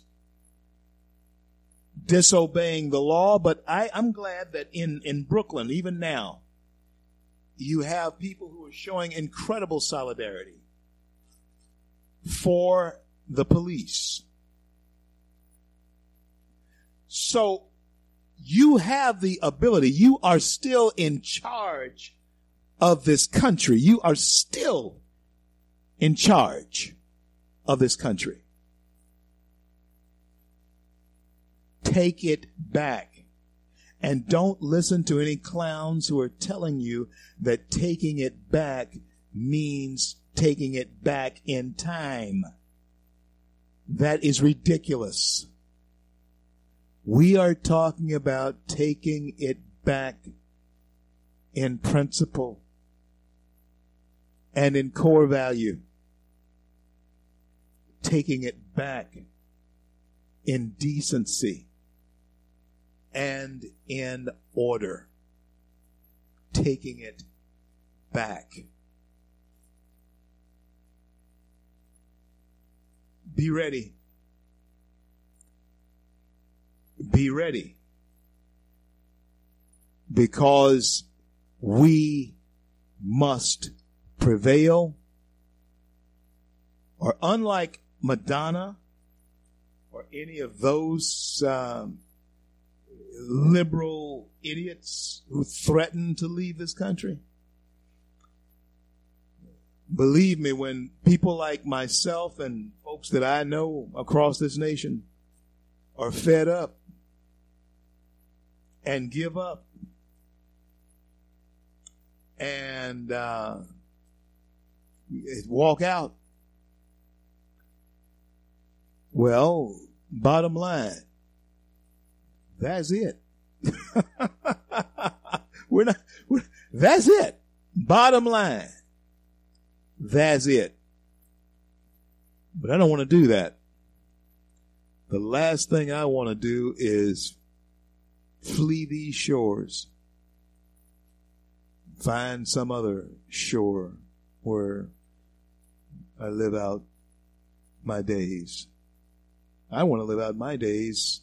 disobeying 2.05 2.89
the 2.89 3.01
law, 3.01 3.39
but 3.39 3.63
I, 3.67 3.89
I'm 3.93 4.11
glad 4.11 4.53
that 4.53 4.69
in, 4.71 5.01
in 5.03 5.23
Brooklyn, 5.23 5.71
even 5.71 5.99
now, 5.99 6.41
you 7.57 7.81
have 7.81 8.19
people 8.19 8.49
who 8.49 8.65
are 8.65 8.71
showing 8.71 9.11
incredible 9.11 9.79
solidarity 9.79 10.61
for 12.29 12.99
the 13.27 13.45
police. 13.45 14.23
So 17.07 17.63
you 18.37 18.77
have 18.77 19.21
the 19.21 19.39
ability, 19.41 19.89
you 19.89 20.19
are 20.21 20.39
still 20.39 20.91
in 20.97 21.21
charge 21.21 22.15
of 22.79 23.05
this 23.05 23.25
country. 23.25 23.79
You 23.79 24.01
are 24.01 24.15
still 24.15 25.01
in 25.97 26.15
charge 26.15 26.95
of 27.65 27.79
this 27.79 27.95
country. 27.95 28.44
Take 31.85 32.25
it 32.25 32.47
back. 32.57 33.23
And 34.01 34.27
don't 34.27 34.61
listen 34.61 35.03
to 35.05 35.19
any 35.19 35.37
clowns 35.37 36.07
who 36.07 36.19
are 36.19 36.29
telling 36.29 36.79
you 36.79 37.09
that 37.39 37.71
taking 37.71 38.19
it 38.19 38.51
back 38.51 38.93
means 39.33 40.17
taking 40.35 40.73
it 40.73 41.03
back 41.03 41.41
in 41.45 41.73
time. 41.73 42.43
That 43.87 44.23
is 44.23 44.41
ridiculous. 44.41 45.47
We 47.05 47.37
are 47.37 47.53
talking 47.53 48.13
about 48.13 48.67
taking 48.67 49.33
it 49.37 49.59
back 49.85 50.25
in 51.53 51.77
principle 51.77 52.61
and 54.53 54.75
in 54.75 54.91
core 54.91 55.27
value. 55.27 55.79
Taking 58.01 58.43
it 58.43 58.75
back 58.75 59.17
in 60.45 60.75
decency 60.77 61.64
and 63.15 63.65
in 63.87 64.27
order. 64.53 65.07
Taking 66.53 66.99
it 66.99 67.23
back. 68.13 68.53
Be 73.33 73.49
ready. 73.49 73.93
Be 77.11 77.29
ready. 77.29 77.77
Because 80.11 81.03
we 81.59 82.35
must 83.01 83.71
prevail. 84.19 84.95
Or 86.99 87.17
unlike 87.21 87.81
Madonna 88.01 88.77
or 89.91 90.05
any 90.13 90.39
of 90.39 90.59
those 90.59 91.43
um, 91.45 91.99
liberal 93.19 94.29
idiots 94.43 95.23
who 95.29 95.43
threaten 95.43 96.15
to 96.15 96.27
leave 96.27 96.57
this 96.57 96.73
country. 96.73 97.19
Believe 99.93 100.39
me, 100.39 100.51
when 100.51 100.91
people 101.05 101.35
like 101.35 101.65
myself 101.65 102.39
and 102.39 102.71
folks 102.83 103.09
that 103.09 103.23
I 103.23 103.43
know 103.43 103.89
across 103.95 104.39
this 104.39 104.57
nation 104.57 105.03
are 105.97 106.11
fed 106.11 106.47
up 106.47 106.77
and 108.83 109.11
give 109.11 109.37
up 109.37 109.65
and 112.39 113.11
uh, 113.11 113.57
walk 115.47 115.81
out, 115.81 116.15
well, 119.11 119.79
bottom 120.11 120.55
line, 120.55 120.93
that's 122.59 122.91
it. 122.91 123.19
we're 125.69 125.85
not. 125.85 125.97
We're, 126.27 126.43
that's 126.71 127.07
it. 127.07 127.39
Bottom 127.75 128.25
line. 128.25 128.69
That's 129.99 130.47
it. 130.47 130.77
But 132.53 132.71
I 132.71 132.77
don't 132.77 132.89
want 132.89 133.01
to 133.01 133.05
do 133.05 133.27
that. 133.27 133.57
The 135.09 135.19
last 135.19 135.69
thing 135.69 135.91
I 135.91 136.05
want 136.05 136.29
to 136.29 136.35
do 136.35 136.73
is 136.77 137.37
flee 138.41 138.85
these 138.85 139.15
shores, 139.15 139.87
find 141.99 142.47
some 142.47 142.71
other 142.71 143.07
shore 143.29 143.93
where 144.41 144.87
I 146.19 146.27
live 146.27 146.55
out 146.55 146.83
my 147.83 148.01
days. 148.01 148.67
I 149.71 149.83
want 149.83 150.01
to 150.01 150.05
live 150.05 150.19
out 150.19 150.35
my 150.35 150.55
days 150.55 151.21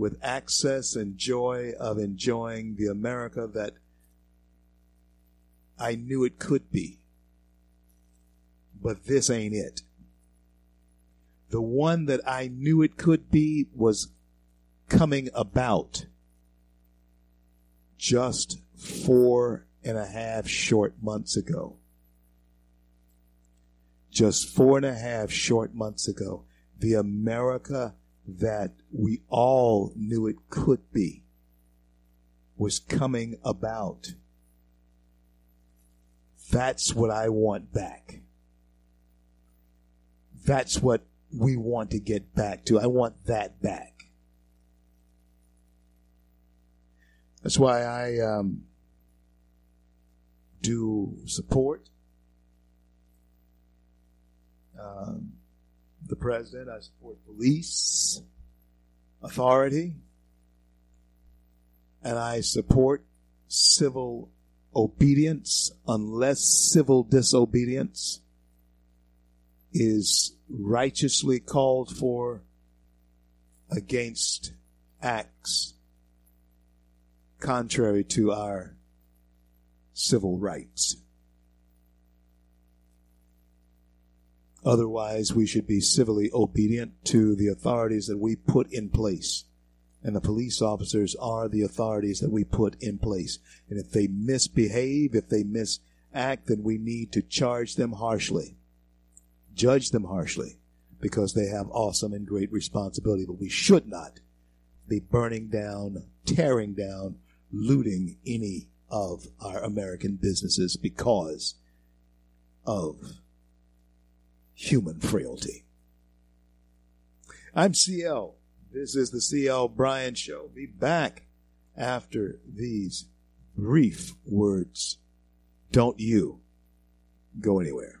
with 0.00 0.18
access 0.22 0.96
and 0.96 1.18
joy 1.18 1.72
of 1.78 1.98
enjoying 1.98 2.74
the 2.76 2.86
America 2.86 3.46
that 3.46 3.74
I 5.78 5.94
knew 5.94 6.24
it 6.24 6.38
could 6.38 6.72
be. 6.72 7.00
But 8.82 9.04
this 9.04 9.28
ain't 9.28 9.54
it. 9.54 9.82
The 11.50 11.60
one 11.60 12.06
that 12.06 12.20
I 12.26 12.48
knew 12.48 12.80
it 12.80 12.96
could 12.96 13.30
be 13.30 13.66
was 13.74 14.08
coming 14.88 15.28
about 15.34 16.06
just 17.98 18.62
four 18.74 19.66
and 19.84 19.98
a 19.98 20.06
half 20.06 20.48
short 20.48 20.94
months 21.02 21.36
ago. 21.36 21.76
Just 24.10 24.48
four 24.48 24.78
and 24.78 24.86
a 24.86 24.94
half 24.94 25.30
short 25.30 25.74
months 25.74 26.08
ago. 26.08 26.44
The 26.78 26.94
America 26.94 27.96
that 28.26 28.72
we 28.92 29.22
all 29.28 29.92
knew 29.96 30.26
it 30.26 30.36
could 30.48 30.92
be 30.92 31.24
was 32.56 32.78
coming 32.78 33.36
about. 33.44 34.14
That's 36.50 36.94
what 36.94 37.10
I 37.10 37.28
want 37.28 37.72
back. 37.72 38.20
That's 40.44 40.80
what 40.80 41.06
we 41.32 41.56
want 41.56 41.90
to 41.92 42.00
get 42.00 42.34
back 42.34 42.64
to. 42.66 42.78
I 42.78 42.86
want 42.86 43.26
that 43.26 43.62
back. 43.62 44.04
That's 47.42 47.58
why 47.58 47.82
I 47.82 48.18
um, 48.18 48.64
do 50.60 51.16
support 51.26 51.88
um, 54.78 55.32
the 56.10 56.16
president. 56.16 56.68
I 56.68 56.80
support 56.80 57.24
police 57.24 58.20
authority, 59.22 59.94
and 62.02 62.18
I 62.18 62.40
support 62.40 63.04
civil 63.48 64.30
obedience 64.74 65.70
unless 65.86 66.40
civil 66.40 67.02
disobedience 67.02 68.20
is 69.72 70.36
righteously 70.48 71.40
called 71.40 71.96
for 71.96 72.42
against 73.70 74.52
acts 75.00 75.74
contrary 77.40 78.04
to 78.04 78.32
our 78.32 78.74
civil 79.94 80.38
rights. 80.38 80.96
Otherwise, 84.64 85.34
we 85.34 85.46
should 85.46 85.66
be 85.66 85.80
civilly 85.80 86.30
obedient 86.34 86.92
to 87.04 87.34
the 87.34 87.48
authorities 87.48 88.06
that 88.06 88.18
we 88.18 88.36
put 88.36 88.70
in 88.72 88.90
place. 88.90 89.44
And 90.02 90.14
the 90.16 90.20
police 90.20 90.62
officers 90.62 91.14
are 91.16 91.48
the 91.48 91.62
authorities 91.62 92.20
that 92.20 92.30
we 92.30 92.44
put 92.44 92.76
in 92.82 92.98
place. 92.98 93.38
And 93.68 93.78
if 93.78 93.90
they 93.90 94.06
misbehave, 94.06 95.14
if 95.14 95.28
they 95.28 95.44
misact, 95.44 96.46
then 96.46 96.62
we 96.62 96.78
need 96.78 97.12
to 97.12 97.22
charge 97.22 97.76
them 97.76 97.92
harshly, 97.92 98.56
judge 99.54 99.90
them 99.90 100.04
harshly, 100.04 100.58
because 101.00 101.34
they 101.34 101.46
have 101.46 101.68
awesome 101.70 102.12
and 102.12 102.26
great 102.26 102.52
responsibility. 102.52 103.24
But 103.26 103.40
we 103.40 103.48
should 103.48 103.86
not 103.86 104.20
be 104.88 105.00
burning 105.00 105.48
down, 105.48 106.04
tearing 106.26 106.74
down, 106.74 107.16
looting 107.52 108.16
any 108.26 108.68
of 108.90 109.26
our 109.40 109.62
American 109.62 110.16
businesses 110.16 110.76
because 110.76 111.54
of 112.66 112.96
human 114.60 115.00
frailty. 115.00 115.64
I'm 117.54 117.72
CL. 117.72 118.36
This 118.70 118.94
is 118.94 119.10
the 119.10 119.20
CL 119.20 119.68
Bryant 119.68 120.18
Show. 120.18 120.50
Be 120.54 120.66
back 120.66 121.22
after 121.76 122.38
these 122.46 123.06
brief 123.56 124.12
words. 124.26 124.98
Don't 125.72 125.98
you 125.98 126.40
go 127.40 127.58
anywhere. 127.58 128.00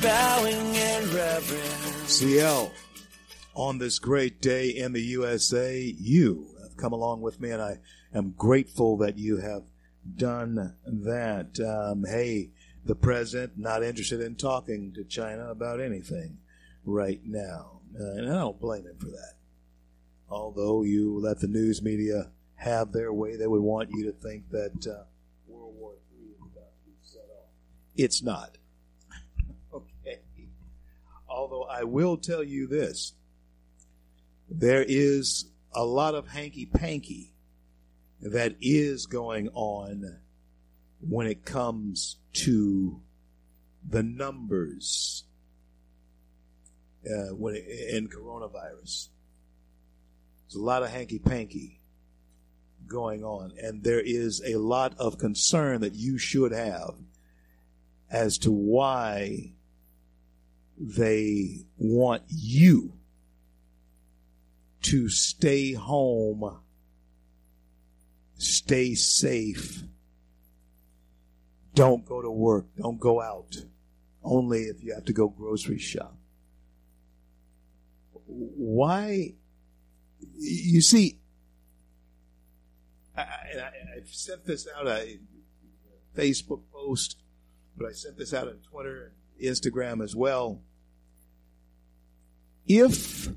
Bowing 0.00 0.74
in 0.74 1.14
reverence. 1.14 2.12
CL, 2.12 2.72
on 3.54 3.78
this 3.78 3.98
great 3.98 4.40
day 4.40 4.70
in 4.70 4.92
the 4.92 5.00
USA, 5.00 5.80
you 5.98 6.48
have 6.62 6.76
come 6.76 6.92
along 6.92 7.20
with 7.20 7.40
me, 7.40 7.50
and 7.50 7.60
I 7.60 7.78
am 8.14 8.34
grateful 8.36 8.96
that 8.98 9.18
you 9.18 9.38
have 9.38 9.64
done 10.16 10.74
that. 10.86 11.60
Um, 11.60 12.04
hey, 12.04 12.50
the 12.84 12.94
president 12.94 13.58
not 13.58 13.82
interested 13.82 14.20
in 14.20 14.36
talking 14.36 14.92
to 14.94 15.04
China 15.04 15.50
about 15.50 15.80
anything 15.80 16.38
right 16.84 17.20
now, 17.24 17.80
uh, 17.98 18.12
and 18.12 18.30
I 18.30 18.34
don't 18.34 18.60
blame 18.60 18.86
him 18.86 18.96
for 18.98 19.10
that. 19.10 19.34
Although 20.28 20.82
you 20.82 21.18
let 21.20 21.40
the 21.40 21.46
news 21.46 21.82
media 21.82 22.30
have 22.56 22.92
their 22.92 23.12
way, 23.12 23.36
they 23.36 23.46
would 23.46 23.62
want 23.62 23.90
you 23.92 24.04
to 24.06 24.12
think 24.12 24.50
that 24.50 24.86
uh, 24.86 25.04
World 25.46 25.74
War 25.76 25.92
III 26.10 26.30
is 26.30 26.40
about 26.40 26.72
to 26.72 26.86
be 26.86 26.96
set 27.02 27.22
off. 27.38 27.50
It's 27.96 28.22
not. 28.22 28.56
Although 31.32 31.64
I 31.64 31.84
will 31.84 32.18
tell 32.18 32.44
you 32.44 32.66
this 32.66 33.14
there 34.50 34.84
is 34.86 35.46
a 35.72 35.84
lot 35.84 36.14
of 36.14 36.28
hanky 36.28 36.66
panky 36.66 37.32
that 38.20 38.56
is 38.60 39.06
going 39.06 39.48
on 39.54 40.18
when 41.00 41.26
it 41.26 41.44
comes 41.44 42.16
to 42.34 43.00
the 43.88 44.02
numbers 44.02 45.24
uh, 47.06 47.34
when 47.34 47.54
it, 47.56 47.64
in 47.94 48.08
coronavirus. 48.08 49.08
There's 50.46 50.54
a 50.56 50.62
lot 50.62 50.82
of 50.82 50.90
hanky 50.90 51.18
panky 51.18 51.80
going 52.86 53.24
on, 53.24 53.52
and 53.60 53.82
there 53.82 54.00
is 54.00 54.42
a 54.44 54.56
lot 54.56 54.94
of 54.98 55.18
concern 55.18 55.80
that 55.80 55.94
you 55.94 56.18
should 56.18 56.52
have 56.52 56.94
as 58.10 58.36
to 58.38 58.52
why 58.52 59.54
they 60.84 61.64
want 61.76 62.24
you 62.26 62.94
to 64.82 65.08
stay 65.08 65.74
home, 65.74 66.58
stay 68.36 68.94
safe, 68.94 69.84
don't 71.74 72.04
go 72.04 72.20
to 72.20 72.30
work, 72.30 72.66
don't 72.76 72.98
go 72.98 73.22
out, 73.22 73.56
only 74.24 74.62
if 74.62 74.82
you 74.82 74.92
have 74.92 75.04
to 75.04 75.12
go 75.12 75.28
grocery 75.28 75.78
shop. 75.78 76.16
Why? 78.26 79.34
You 80.36 80.80
see, 80.80 81.20
I, 83.16 83.24
I've 83.96 84.08
sent 84.08 84.46
this 84.46 84.66
out 84.76 84.88
a 84.88 85.20
Facebook 86.16 86.62
post, 86.72 87.18
but 87.76 87.86
I 87.86 87.92
sent 87.92 88.18
this 88.18 88.34
out 88.34 88.48
on 88.48 88.56
Twitter 88.68 89.12
and 89.38 89.48
Instagram 89.48 90.02
as 90.02 90.16
well. 90.16 90.60
If 92.66 93.28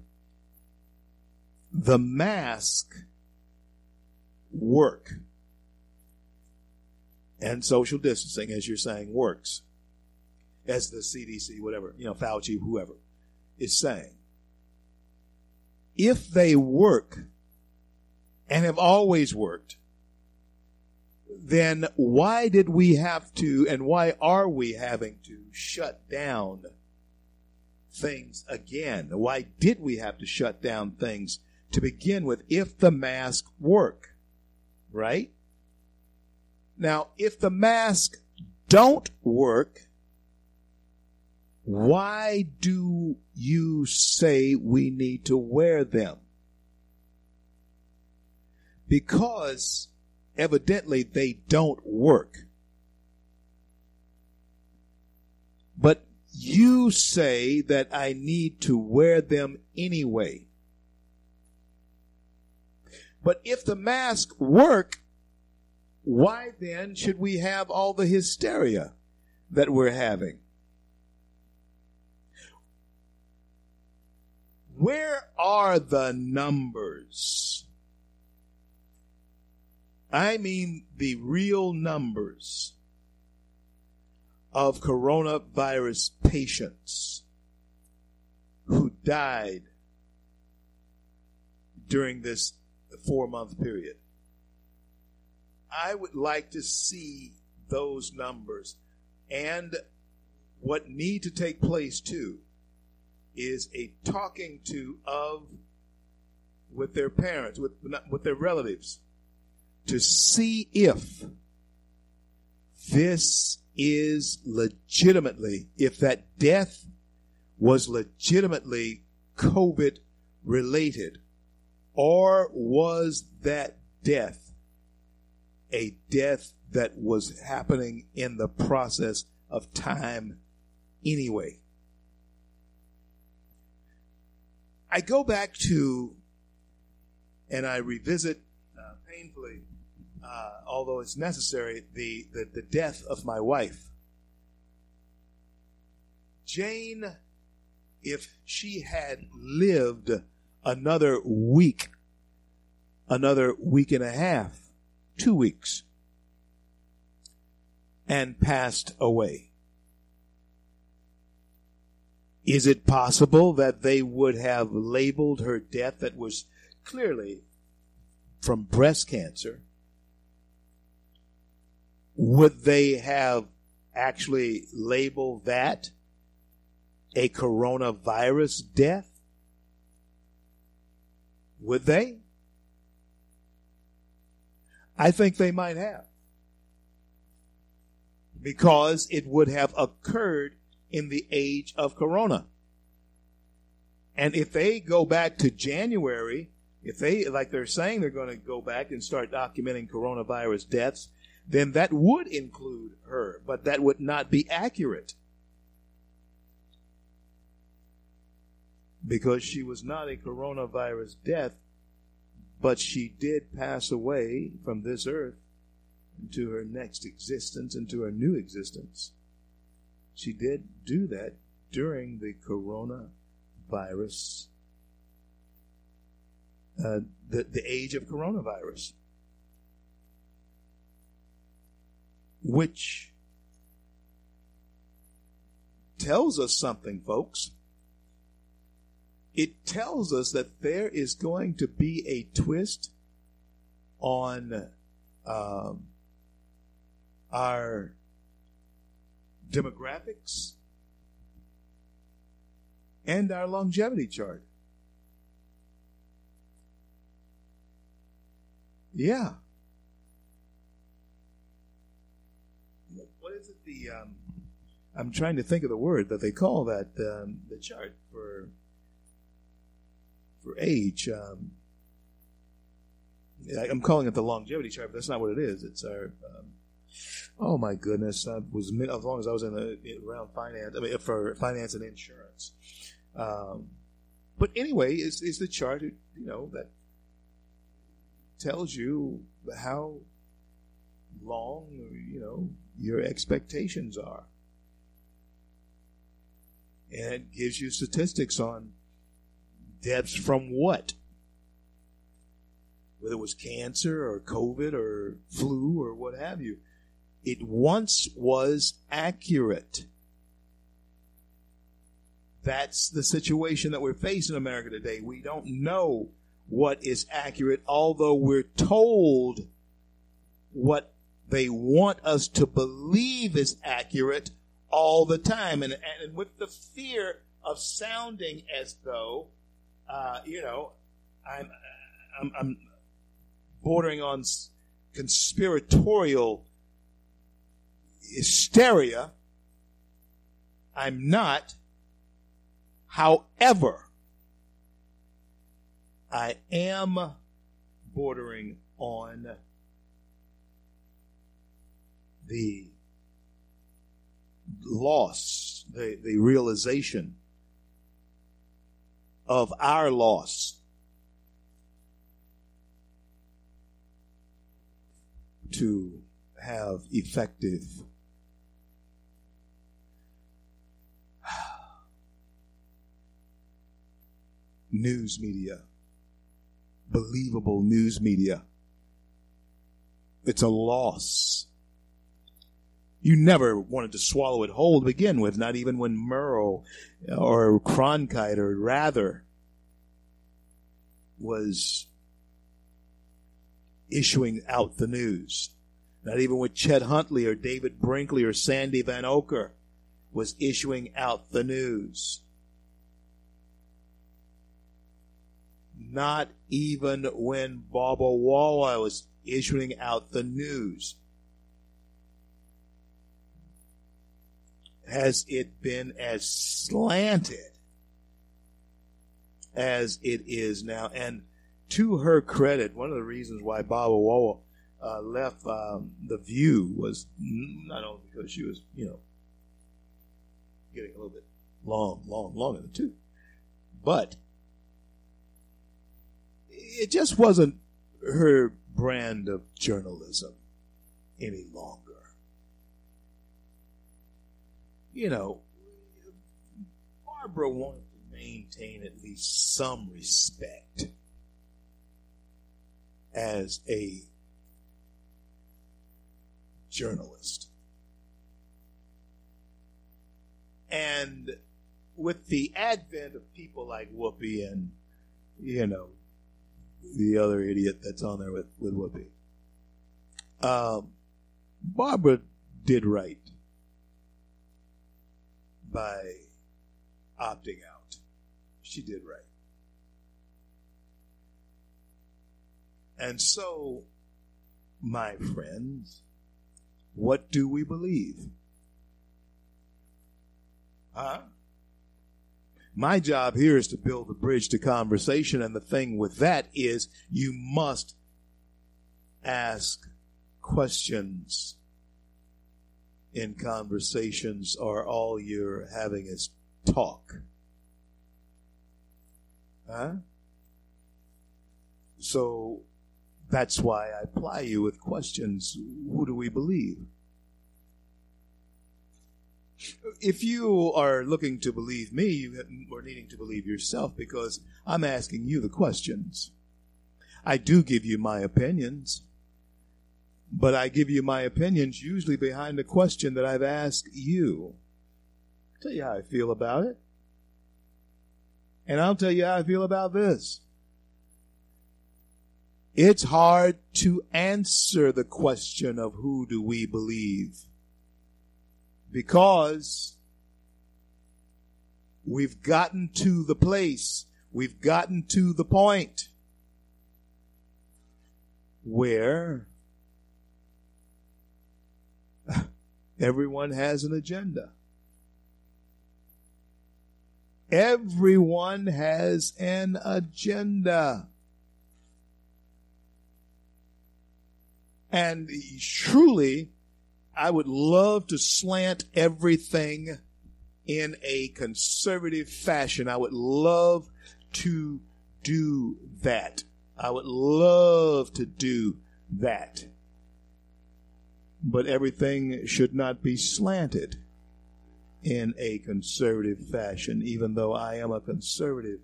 the 1.71 1.97
mask 1.97 2.95
work 4.51 5.13
and 7.41 7.63
social 7.63 7.99
distancing, 7.99 8.51
as 8.51 8.67
you're 8.67 8.77
saying, 8.77 9.13
works, 9.13 9.61
as 10.67 10.89
the 10.89 10.97
CDC, 10.97 11.59
whatever, 11.59 11.93
you 11.97 12.05
know, 12.05 12.13
Fauci, 12.13 12.59
whoever, 12.59 12.95
is 13.57 13.77
saying, 13.77 14.15
if 15.97 16.29
they 16.29 16.55
work 16.55 17.19
and 18.49 18.65
have 18.65 18.77
always 18.77 19.33
worked, 19.33 19.77
then 21.29 21.85
why 21.95 22.47
did 22.47 22.69
we 22.69 22.95
have 22.95 23.33
to 23.35 23.67
and 23.69 23.85
why 23.85 24.13
are 24.21 24.49
we 24.49 24.73
having 24.73 25.19
to 25.23 25.43
shut 25.51 26.09
down 26.09 26.63
things 27.95 28.45
again? 28.47 29.09
Why 29.11 29.47
did 29.59 29.79
we 29.79 29.97
have 29.97 30.17
to 30.19 30.25
shut 30.25 30.61
down 30.61 30.91
things 30.91 31.39
to 31.71 31.81
begin 31.81 32.25
with 32.25 32.43
if 32.49 32.77
the 32.77 32.91
mask 32.91 33.45
work? 33.59 34.09
Right? 34.91 35.31
Now, 36.77 37.07
if 37.17 37.39
the 37.39 37.49
mask 37.49 38.17
don't 38.67 39.09
work, 39.23 39.81
why 41.63 42.45
do 42.59 43.17
you 43.33 43.85
say 43.85 44.55
we 44.55 44.89
need 44.89 45.25
to 45.25 45.37
wear 45.37 45.83
them? 45.83 46.17
Because 48.87 49.87
evidently 50.37 51.03
they 51.03 51.39
don't 51.47 51.79
work. 51.85 52.37
But 55.77 56.05
you 56.37 56.91
say 56.91 57.61
that 57.61 57.89
I 57.91 58.13
need 58.13 58.61
to 58.61 58.77
wear 58.77 59.21
them 59.21 59.57
anyway. 59.77 60.45
But 63.23 63.41
if 63.43 63.65
the 63.65 63.75
mask 63.75 64.39
work, 64.39 65.01
why 66.03 66.51
then 66.59 66.93
should 66.93 67.17
we 67.17 67.37
have 67.37 67.69
all 67.71 67.93
the 67.93 68.05
hysteria 68.05 68.93
that 69.49 69.71
we're 69.71 69.91
having? 69.91 70.39
Where 74.77 75.29
are 75.39 75.79
the 75.79 76.13
numbers? 76.13 77.65
I 80.11 80.37
mean 80.37 80.85
the 80.95 81.15
real 81.15 81.73
numbers 81.73 82.74
of 84.55 84.79
coronavirus 84.79 86.11
patients 86.23 87.23
who 88.67 88.89
died 89.03 89.63
during 91.89 92.21
this 92.21 92.53
four 93.05 93.27
month 93.27 93.61
period. 93.61 93.97
I 95.69 95.93
would 95.93 96.15
like 96.15 96.51
to 96.51 96.63
see 96.63 97.33
those 97.67 98.13
numbers 98.13 98.77
and 99.29 99.75
what 100.61 100.87
need 100.87 101.23
to 101.23 101.31
take 101.31 101.59
place 101.61 101.99
too 101.99 102.39
is 103.35 103.67
a 103.75 103.91
talking 104.05 104.61
to 104.63 104.97
of 105.05 105.47
with 106.73 106.93
their 106.93 107.09
parents 107.09 107.59
with 107.59 107.73
with 108.09 108.23
their 108.23 108.35
relatives 108.35 109.01
to 109.87 109.99
see 109.99 110.69
if 110.71 111.25
this 112.89 113.57
is 113.77 114.39
legitimately 114.45 115.67
if 115.77 115.97
that 115.99 116.37
death 116.37 116.85
was 117.57 117.87
legitimately 117.87 119.03
covid 119.35 119.97
related 120.43 121.17
or 121.93 122.49
was 122.53 123.25
that 123.41 123.77
death 124.03 124.45
a 125.73 125.95
death 126.09 126.53
that 126.71 126.97
was 126.97 127.39
happening 127.41 128.07
in 128.15 128.37
the 128.37 128.47
process 128.47 129.25
of 129.49 129.73
time 129.73 130.39
anyway? 131.05 131.59
I 134.89 135.01
go 135.01 135.23
back 135.23 135.53
to 135.69 136.15
and 137.49 137.67
I 137.67 137.77
revisit 137.77 138.41
uh, 138.77 138.93
painfully, 139.09 139.61
uh, 140.25 140.51
although 140.67 140.99
it's 140.99 141.17
necessary, 141.17 141.83
the, 141.93 142.25
the, 142.33 142.47
the 142.53 142.61
death 142.61 143.03
of 143.05 143.25
my 143.25 143.39
wife. 143.39 143.89
Jane, 146.45 147.17
if 148.03 148.37
she 148.45 148.81
had 148.81 149.25
lived 149.33 150.11
another 150.63 151.19
week, 151.23 151.89
another 153.09 153.53
week 153.59 153.91
and 153.91 154.03
a 154.03 154.11
half, 154.11 154.59
two 155.17 155.35
weeks, 155.35 155.83
and 158.07 158.39
passed 158.39 158.93
away. 158.99 159.51
Is 162.45 162.67
it 162.67 162.85
possible 162.85 163.53
that 163.53 163.81
they 163.81 164.03
would 164.03 164.35
have 164.35 164.71
labeled 164.71 165.41
her 165.41 165.59
death 165.59 165.99
that 165.99 166.15
was 166.15 166.45
clearly 166.83 167.41
from 168.41 168.63
breast 168.63 169.07
cancer? 169.07 169.61
Would 172.15 172.63
they 172.63 172.97
have 172.97 173.45
actually 173.93 174.63
labeled 174.73 175.45
that 175.45 175.89
a 177.15 177.29
coronavirus 177.29 178.61
death? 178.73 179.09
Would 181.61 181.85
they? 181.85 182.19
I 184.97 185.11
think 185.11 185.37
they 185.37 185.51
might 185.51 185.77
have. 185.77 186.05
Because 188.41 189.07
it 189.09 189.25
would 189.25 189.49
have 189.49 189.73
occurred 189.77 190.55
in 190.91 191.09
the 191.09 191.25
age 191.31 191.73
of 191.77 191.95
Corona. 191.95 192.45
And 194.15 194.35
if 194.35 194.53
they 194.53 194.79
go 194.79 195.05
back 195.05 195.37
to 195.39 195.51
January, 195.51 196.49
if 196.83 196.97
they, 196.99 197.25
like 197.25 197.51
they're 197.51 197.65
saying 197.65 197.99
they're 197.99 198.09
going 198.09 198.29
to 198.29 198.37
go 198.37 198.61
back 198.61 198.91
and 198.91 199.03
start 199.03 199.31
documenting 199.31 199.89
coronavirus 199.89 200.69
deaths, 200.69 201.09
then 201.47 201.73
that 201.73 201.93
would 201.93 202.27
include 202.27 202.93
her, 203.07 203.41
but 203.45 203.65
that 203.65 203.81
would 203.81 203.99
not 203.99 204.31
be 204.31 204.49
accurate. 204.49 205.13
Because 209.07 209.43
she 209.43 209.61
was 209.61 209.83
not 209.83 210.09
a 210.09 210.15
coronavirus 210.15 211.15
death, 211.23 211.53
but 212.59 212.79
she 212.79 213.13
did 213.19 213.55
pass 213.55 213.91
away 213.91 214.53
from 214.63 214.81
this 214.81 215.05
earth 215.05 215.35
into 216.21 216.51
her 216.51 216.63
next 216.63 217.05
existence, 217.05 217.75
into 217.75 218.01
her 218.01 218.11
new 218.11 218.35
existence. 218.35 219.11
She 220.15 220.33
did 220.33 220.63
do 220.85 221.07
that 221.07 221.33
during 221.71 222.19
the 222.19 222.33
coronavirus, 222.47 224.47
uh, 226.83 227.01
the, 227.29 227.43
the 227.43 227.63
age 227.67 227.93
of 227.93 228.05
coronavirus, 228.05 228.93
which 232.45 233.11
tells 235.97 236.39
us 236.39 236.53
something, 236.53 237.01
folks. 237.01 237.49
It 239.33 239.65
tells 239.65 240.13
us 240.13 240.31
that 240.31 240.61
there 240.61 240.87
is 240.87 241.15
going 241.15 241.55
to 241.55 241.67
be 241.67 242.07
a 242.07 242.23
twist 242.39 242.91
on 243.99 244.69
um, 245.25 245.87
our 247.33 247.93
demographics 249.49 250.51
and 253.07 253.31
our 253.31 253.47
longevity 253.47 254.05
chart. 254.05 254.43
Yeah. 258.93 259.31
What 263.25 263.33
is 263.33 263.49
it? 263.49 263.54
The 263.65 263.89
um, 263.89 264.15
I'm 264.97 265.11
trying 265.11 265.35
to 265.37 265.43
think 265.43 265.63
of 265.63 265.69
the 265.69 265.77
word 265.77 266.09
that 266.09 266.21
they 266.21 266.31
call 266.31 266.65
that 266.65 266.89
um, 266.99 267.39
the 267.49 267.57
chart 267.57 267.95
for 268.11 268.49
for 270.43 270.55
age. 270.59 271.09
Um, 271.09 271.51
I'm 273.69 273.81
calling 273.81 274.07
it 274.07 274.13
the 274.13 274.23
longevity 274.23 274.69
chart, 274.69 274.89
but 274.89 274.95
that's 274.95 275.09
not 275.09 275.19
what 275.19 275.31
it 275.31 275.39
is. 275.39 275.63
It's 275.63 275.83
our 275.83 276.13
um, 276.25 276.53
Oh 277.37 277.57
my 277.57 277.75
goodness! 277.75 278.27
I 278.27 278.39
was 278.51 278.71
as 278.71 279.03
long 279.03 279.19
as 279.19 279.27
I 279.27 279.31
was 279.31 279.43
in 279.43 279.53
the 279.53 279.77
around 280.07 280.29
finance. 280.33 280.75
I 280.77 280.79
mean, 280.79 280.97
for 280.99 281.35
finance 281.35 281.73
and 281.73 281.83
insurance. 281.83 282.53
Um, 283.15 283.67
but 284.37 284.51
anyway, 284.55 284.95
is 284.95 285.21
is 285.21 285.37
the 285.37 285.47
chart 285.47 285.81
you 285.81 285.93
know 286.15 286.49
that 286.53 286.69
tells 288.39 288.73
you 288.73 289.25
how 289.57 289.97
long 291.25 291.67
you 291.71 292.19
know 292.19 292.49
your 292.77 293.01
expectations 293.01 293.97
are, 293.97 294.23
and 296.91 297.13
it 297.13 297.31
gives 297.31 297.59
you 297.59 297.69
statistics 297.69 298.39
on 298.39 298.71
deaths 299.81 300.15
from 300.15 300.51
what 300.51 300.93
whether 302.99 303.13
it 303.15 303.19
was 303.19 303.33
cancer 303.33 304.09
or 304.09 304.19
COVID 304.19 304.73
or 304.73 305.17
flu 305.29 305.83
or 305.83 305.93
what 305.93 306.17
have 306.17 306.41
you 306.41 306.57
it 307.25 307.41
once 307.41 308.07
was 308.15 308.75
accurate. 308.91 309.85
That's 312.43 312.89
the 312.89 313.03
situation 313.03 313.71
that 313.71 313.81
we're 313.81 313.95
facing 313.95 314.35
in 314.35 314.37
America 314.37 314.69
today. 314.69 315.01
We 315.01 315.21
don't 315.21 315.47
know 315.47 316.09
what 316.47 316.83
is 316.83 317.07
accurate, 317.09 317.63
although 317.67 318.13
we're 318.13 318.43
told 318.43 319.47
what 320.53 320.93
they 321.29 321.49
want 321.49 321.99
us 322.03 322.27
to 322.29 322.45
believe 322.45 323.35
is 323.35 323.57
accurate 323.63 324.31
all 324.69 325.05
the 325.05 325.17
time. 325.17 325.63
And, 325.63 325.77
and 326.01 326.15
with 326.15 326.37
the 326.37 326.47
fear 326.47 327.21
of 327.43 327.59
sounding 327.59 328.43
as 328.55 328.77
though, 328.83 329.27
uh, 329.89 330.19
you 330.25 330.41
know, 330.41 330.73
I'm, 331.29 331.49
I'm, 332.19 332.31
I'm 332.39 332.57
bordering 333.63 334.01
on 334.01 334.23
conspiratorial 334.93 336.45
hysteria. 338.01 339.11
I'm 340.75 341.09
not. 341.09 341.55
However, 342.87 343.85
I 346.11 346.37
am 346.51 346.97
bordering 347.93 348.57
on 348.77 349.35
the 352.27 352.67
loss, 354.63 355.65
the, 355.71 355.97
the 356.03 356.17
realization 356.17 357.15
of 359.27 359.53
our 359.59 359.89
loss 359.91 360.57
to 365.51 366.01
have 366.41 366.81
effective 366.91 367.63
news 374.71 375.19
media, 375.19 375.61
believable 376.91 377.61
news 377.63 378.01
media. 378.01 378.43
It's 380.25 380.41
a 380.41 380.47
loss. 380.47 381.47
You 383.05 383.15
never 383.15 383.59
wanted 383.59 383.91
to 383.91 383.99
swallow 383.99 384.41
it 384.41 384.49
whole 384.49 384.79
to 384.79 384.85
begin 384.87 385.21
with, 385.21 385.37
not 385.37 385.55
even 385.55 385.77
when 385.77 385.95
Murrow 385.95 386.63
or 387.07 387.59
Cronkite 387.59 388.39
or 388.39 388.57
Rather 388.59 389.23
was 391.19 391.85
issuing 393.91 394.41
out 394.49 394.77
the 394.77 394.87
news. 394.87 395.51
Not 396.03 396.19
even 396.19 396.37
when 396.37 396.55
Chet 396.55 396.81
Huntley 396.81 397.27
or 397.27 397.35
David 397.35 397.79
Brinkley 397.79 398.23
or 398.23 398.33
Sandy 398.33 398.81
Vanocur 398.81 399.51
was 400.11 400.35
issuing 400.39 400.89
out 400.95 401.31
the 401.31 401.43
news. 401.43 402.21
Not 405.77 406.31
even 406.49 407.03
when 407.13 407.65
Baba 407.71 408.09
Wawa 408.09 408.79
was 408.81 409.05
issuing 409.23 409.77
out 409.77 410.09
the 410.09 410.23
news. 410.23 410.95
Has 414.89 415.25
it 415.27 415.61
been 415.61 415.93
as 415.99 416.29
slanted 416.29 417.51
as 419.55 419.99
it 420.03 420.21
is 420.27 420.63
now? 420.63 420.89
And 420.93 421.23
to 421.69 421.97
her 421.97 422.21
credit, 422.21 422.75
one 422.75 422.89
of 422.89 422.95
the 422.95 423.03
reasons 423.03 423.41
why 423.41 423.61
Baba 423.61 423.95
Wawa 423.95 424.37
uh, 424.83 425.01
left 425.01 425.45
um, 425.47 425.91
the 426.07 426.17
View 426.17 426.73
was 426.77 427.07
not 427.19 427.83
only 427.83 428.01
because 428.11 428.31
she 428.31 428.43
was, 428.43 428.61
you 428.75 428.85
know, 428.85 428.99
getting 430.73 430.91
a 430.91 430.95
little 430.95 431.09
bit 431.09 431.23
long, 431.65 432.01
long, 432.05 432.35
long 432.35 432.57
in 432.57 432.61
the 432.63 432.67
tooth, 432.67 432.93
but 433.83 434.15
it 436.49 436.91
just 436.91 437.17
wasn't 437.17 437.55
her 438.01 438.53
brand 438.75 439.29
of 439.29 439.41
journalism 439.55 440.33
any 441.19 441.45
longer. 441.53 441.84
you 444.95 445.09
know, 445.09 445.41
Barbara 447.05 447.49
wanted 447.49 447.83
to 447.91 448.17
maintain 448.17 448.83
at 448.83 449.03
least 449.03 449.53
some 449.55 449.89
respect 449.91 450.87
as 453.13 453.59
a 453.69 454.01
journalist. 456.69 457.49
And 460.71 461.31
with 461.97 462.27
the 462.27 462.53
advent 462.55 463.15
of 463.15 463.33
people 463.33 463.67
like 463.67 463.91
Whoopi 463.93 464.49
and, 464.49 464.71
you 465.41 465.67
know, 465.67 465.89
the 466.95 467.17
other 467.17 467.41
idiot 467.41 467.79
that's 467.83 468.01
on 468.01 468.19
there 468.19 468.31
with, 468.31 468.47
with 468.59 468.73
Whoopi, 468.73 469.07
um, 470.41 470.91
Barbara 471.61 472.21
did 472.63 472.85
right 472.85 473.19
by 475.75 476.13
opting 477.19 477.59
out. 477.69 477.97
She 478.61 478.81
did 478.81 479.01
right. 479.03 479.19
And 482.97 483.19
so, 483.21 483.83
my 484.81 485.17
friends, 485.17 486.01
what 486.93 487.29
do 487.29 487.49
we 487.49 487.63
believe? 487.63 488.15
Huh? 490.93 491.23
My 492.73 493.01
job 493.01 493.35
here 493.35 493.57
is 493.57 493.67
to 493.67 493.77
build 493.77 494.07
the 494.07 494.13
bridge 494.13 494.47
to 494.49 494.57
conversation, 494.57 495.41
and 495.41 495.53
the 495.53 495.59
thing 495.59 495.97
with 495.97 496.17
that 496.17 496.47
is 496.53 496.87
you 497.11 497.33
must 497.33 497.95
ask 499.25 499.81
questions 500.41 501.55
in 503.15 503.33
conversations, 503.33 504.55
or 504.55 504.85
all 504.85 505.19
you're 505.19 505.67
having 505.73 506.05
is 506.05 506.29
talk. 506.65 507.21
Huh? 509.69 509.93
So 511.97 512.61
that's 513.29 513.59
why 513.59 513.89
I 513.89 514.05
ply 514.05 514.41
you 514.41 514.61
with 514.61 514.79
questions. 514.79 515.57
Who 515.89 516.05
do 516.05 516.13
we 516.13 516.29
believe? 516.29 516.77
If 520.01 520.23
you 520.23 520.71
are 520.73 521.03
looking 521.03 521.39
to 521.39 521.51
believe 521.51 521.91
me, 521.91 522.07
you 522.07 522.43
are 522.75 522.81
needing 522.81 523.07
to 523.07 523.17
believe 523.17 523.47
yourself 523.47 523.95
because 523.95 524.41
I'm 524.67 524.83
asking 524.83 525.25
you 525.25 525.41
the 525.41 525.49
questions. 525.49 526.31
I 527.25 527.37
do 527.37 527.63
give 527.63 527.85
you 527.85 527.97
my 527.97 528.19
opinions, 528.19 529.01
but 530.31 530.53
I 530.53 530.69
give 530.69 530.89
you 530.89 531.01
my 531.01 531.21
opinions 531.21 531.81
usually 531.81 532.17
behind 532.17 532.59
a 532.59 532.63
question 532.63 533.13
that 533.13 533.25
I've 533.25 533.43
asked 533.43 533.89
you. 533.93 534.55
I'll 535.55 535.61
tell 535.61 535.71
you 535.71 535.83
how 535.83 535.93
I 535.93 536.01
feel 536.01 536.31
about 536.31 536.65
it. 536.65 536.77
And 538.67 538.81
I'll 538.81 538.95
tell 538.95 539.11
you 539.11 539.25
how 539.25 539.35
I 539.37 539.43
feel 539.43 539.63
about 539.63 539.93
this. 539.93 540.41
It's 542.75 543.03
hard 543.03 543.57
to 543.75 544.03
answer 544.11 544.91
the 544.91 545.05
question 545.05 545.79
of 545.79 545.93
who 545.93 546.25
do 546.27 546.41
we 546.41 546.65
believe 546.65 547.45
because 548.91 549.97
we've 552.05 552.41
gotten 552.41 552.89
to 552.95 553.23
the 553.23 553.35
place, 553.35 554.05
we've 554.31 554.59
gotten 554.59 555.05
to 555.09 555.33
the 555.33 555.45
point 555.45 556.09
where 558.63 559.47
everyone 562.99 563.51
has 563.51 563.83
an 563.83 563.93
agenda. 563.93 564.51
Everyone 567.51 568.67
has 568.67 569.33
an 569.39 569.77
agenda. 569.83 571.07
And 574.91 575.29
truly, 575.59 576.49
I 577.15 577.29
would 577.31 577.47
love 577.47 578.07
to 578.07 578.17
slant 578.17 578.85
everything 578.93 579.99
in 580.65 580.95
a 581.03 581.29
conservative 581.29 582.29
fashion. 582.29 582.87
I 582.87 582.97
would 582.97 583.13
love 583.13 583.89
to 584.33 584.79
do 585.21 585.77
that. 586.01 586.43
I 586.77 586.91
would 586.91 587.05
love 587.05 588.13
to 588.13 588.25
do 588.25 588.77
that. 589.19 589.65
But 591.47 591.67
everything 591.67 592.47
should 592.47 592.73
not 592.73 593.03
be 593.03 593.15
slanted 593.15 593.97
in 595.03 595.35
a 595.37 595.59
conservative 595.59 596.39
fashion, 596.47 597.03
even 597.03 597.35
though 597.35 597.53
I 597.53 597.75
am 597.75 597.91
a 597.91 598.01
conservative. 598.01 598.79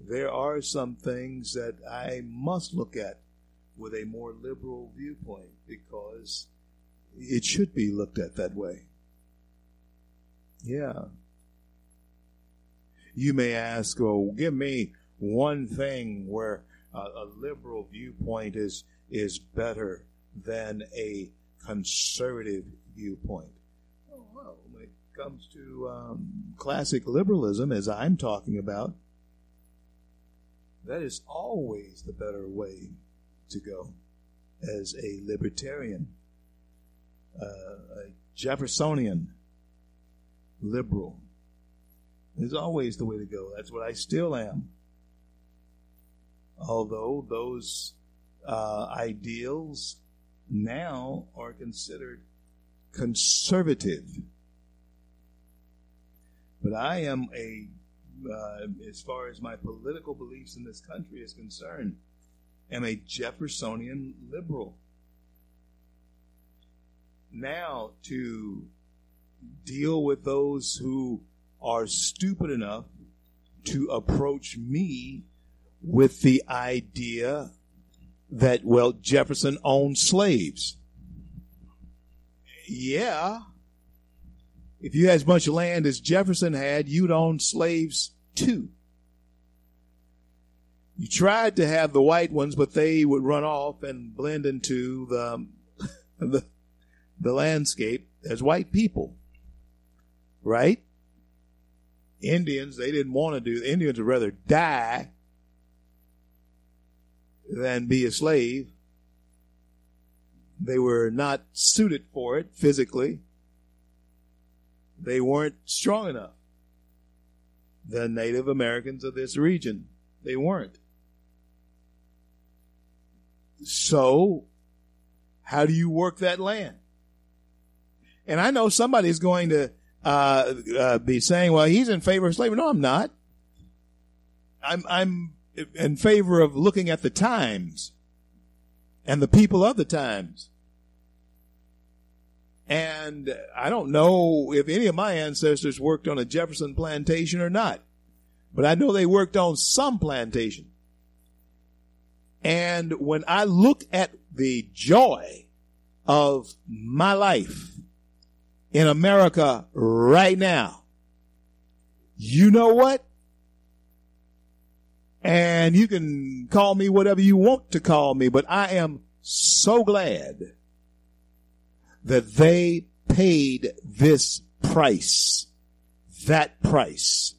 There 0.00 0.30
are 0.30 0.60
some 0.60 0.96
things 0.96 1.54
that 1.54 1.76
I 1.88 2.22
must 2.24 2.74
look 2.74 2.96
at 2.96 3.20
with 3.76 3.94
a 3.94 4.04
more 4.04 4.32
liberal 4.32 4.90
viewpoint 4.96 5.50
because 5.68 6.48
it 7.16 7.44
should 7.44 7.72
be 7.74 7.92
looked 7.92 8.18
at 8.18 8.34
that 8.34 8.56
way. 8.56 8.86
Yeah. 10.64 11.04
You 13.14 13.32
may 13.32 13.54
ask, 13.54 14.00
oh, 14.00 14.34
give 14.36 14.54
me 14.54 14.92
one 15.18 15.68
thing 15.68 16.26
where 16.28 16.64
a, 16.92 16.98
a 16.98 17.26
liberal 17.36 17.86
viewpoint 17.90 18.56
is, 18.56 18.84
is 19.10 19.38
better 19.38 20.04
than 20.44 20.82
a 20.96 21.30
conservative 21.70 22.64
viewpoint. 22.96 23.52
Oh, 24.12 24.26
well, 24.34 24.56
when 24.72 24.82
it 24.82 24.90
comes 25.16 25.46
to 25.52 25.88
um, 25.88 26.54
classic 26.56 27.06
liberalism, 27.06 27.70
as 27.70 27.88
I'm 27.88 28.16
talking 28.16 28.58
about, 28.58 28.94
that 30.84 31.00
is 31.00 31.22
always 31.28 32.02
the 32.02 32.12
better 32.12 32.48
way 32.48 32.90
to 33.50 33.60
go 33.60 33.92
as 34.62 34.96
a 35.00 35.20
libertarian, 35.24 36.08
uh, 37.40 37.46
a 37.46 38.10
Jeffersonian 38.34 39.28
liberal. 40.60 41.20
Is 42.36 42.54
always 42.54 42.96
the 42.96 43.04
way 43.04 43.18
to 43.18 43.26
go. 43.26 43.50
That's 43.54 43.70
what 43.70 43.82
I 43.82 43.92
still 43.92 44.34
am. 44.34 44.70
Although 46.58 47.26
those 47.28 47.94
uh, 48.46 48.86
ideals 48.96 49.96
now 50.50 51.26
are 51.36 51.52
considered 51.52 52.22
conservative. 52.92 54.04
But 56.62 56.74
I 56.74 57.02
am 57.04 57.28
a, 57.34 57.68
uh, 58.30 58.66
as 58.88 59.00
far 59.00 59.28
as 59.28 59.40
my 59.40 59.56
political 59.56 60.14
beliefs 60.14 60.56
in 60.56 60.64
this 60.64 60.80
country 60.80 61.20
is 61.20 61.32
concerned, 61.32 61.96
am 62.70 62.84
a 62.84 62.96
Jeffersonian 62.96 64.14
liberal. 64.30 64.76
Now, 67.32 67.92
to 68.04 68.66
deal 69.64 70.02
with 70.02 70.24
those 70.24 70.74
who 70.74 71.22
are 71.62 71.86
stupid 71.86 72.50
enough 72.50 72.86
to 73.64 73.86
approach 73.86 74.56
me 74.58 75.24
with 75.82 76.22
the 76.22 76.42
idea 76.48 77.50
that, 78.30 78.64
well, 78.64 78.92
Jefferson 78.92 79.58
owned 79.64 79.98
slaves. 79.98 80.76
Yeah. 82.68 83.40
If 84.80 84.94
you 84.94 85.06
had 85.06 85.16
as 85.16 85.26
much 85.26 85.48
land 85.48 85.86
as 85.86 86.00
Jefferson 86.00 86.54
had, 86.54 86.88
you'd 86.88 87.10
own 87.10 87.38
slaves 87.38 88.12
too. 88.34 88.68
You 90.96 91.08
tried 91.08 91.56
to 91.56 91.66
have 91.66 91.92
the 91.92 92.02
white 92.02 92.30
ones, 92.30 92.54
but 92.54 92.74
they 92.74 93.04
would 93.04 93.22
run 93.22 93.44
off 93.44 93.82
and 93.82 94.14
blend 94.14 94.46
into 94.46 95.06
the, 95.06 95.46
the, 96.18 96.44
the 97.18 97.32
landscape 97.32 98.08
as 98.28 98.42
white 98.42 98.70
people. 98.70 99.16
Right? 100.42 100.82
Indians, 102.22 102.76
they 102.76 102.90
didn't 102.90 103.12
want 103.12 103.34
to 103.34 103.40
do, 103.40 103.64
Indians 103.64 103.98
would 103.98 104.06
rather 104.06 104.30
die 104.30 105.10
than 107.50 107.86
be 107.86 108.04
a 108.04 108.10
slave. 108.10 108.70
They 110.60 110.78
were 110.78 111.10
not 111.10 111.42
suited 111.52 112.04
for 112.12 112.38
it 112.38 112.50
physically. 112.54 113.20
They 115.00 115.20
weren't 115.20 115.56
strong 115.64 116.10
enough. 116.10 116.32
The 117.88 118.08
Native 118.08 118.46
Americans 118.46 119.02
of 119.04 119.14
this 119.14 119.36
region, 119.36 119.86
they 120.22 120.36
weren't. 120.36 120.78
So, 123.62 124.44
how 125.42 125.66
do 125.66 125.72
you 125.72 125.90
work 125.90 126.18
that 126.18 126.38
land? 126.38 126.76
And 128.26 128.40
I 128.40 128.50
know 128.50 128.68
somebody's 128.68 129.18
going 129.18 129.48
to 129.48 129.72
uh, 130.04 130.54
uh, 130.78 130.98
be 130.98 131.20
saying, 131.20 131.52
"Well, 131.52 131.64
he's 131.64 131.88
in 131.88 132.00
favor 132.00 132.28
of 132.28 132.34
slavery." 132.34 132.56
No, 132.56 132.68
I'm 132.68 132.80
not. 132.80 133.10
I'm 134.62 134.84
I'm 134.88 135.32
in 135.74 135.96
favor 135.96 136.40
of 136.40 136.56
looking 136.56 136.88
at 136.88 137.02
the 137.02 137.10
times 137.10 137.92
and 139.04 139.20
the 139.20 139.28
people 139.28 139.64
of 139.64 139.76
the 139.76 139.84
times. 139.84 140.50
And 142.68 143.34
I 143.56 143.68
don't 143.68 143.90
know 143.90 144.52
if 144.52 144.68
any 144.68 144.86
of 144.86 144.94
my 144.94 145.14
ancestors 145.14 145.80
worked 145.80 146.06
on 146.06 146.18
a 146.18 146.24
Jefferson 146.24 146.74
plantation 146.74 147.40
or 147.40 147.50
not, 147.50 147.82
but 148.54 148.64
I 148.64 148.74
know 148.74 148.92
they 148.92 149.06
worked 149.06 149.36
on 149.36 149.56
some 149.56 149.98
plantation. 149.98 150.66
And 152.42 152.92
when 153.00 153.24
I 153.26 153.44
look 153.44 153.84
at 153.92 154.14
the 154.32 154.68
joy 154.72 155.46
of 156.06 156.54
my 156.68 157.12
life 157.12 157.72
in 158.72 158.86
America 158.86 159.66
right 159.74 160.38
now, 160.38 160.80
You 162.22 162.50
know 162.50 162.74
what? 162.74 163.02
And 165.22 165.76
you 165.76 165.86
can 165.86 166.48
call 166.50 166.74
me 166.74 166.88
whatever 166.88 167.20
you 167.20 167.36
want 167.36 167.70
to 167.72 167.80
call 167.80 168.14
me, 168.14 168.28
but 168.28 168.46
I 168.48 168.68
am 168.70 169.00
so 169.20 169.84
glad 169.84 170.54
that 172.02 172.34
they 172.34 172.86
paid 173.08 173.72
this 173.84 174.40
price, 174.62 175.46
that 176.26 176.62
price 176.62 177.34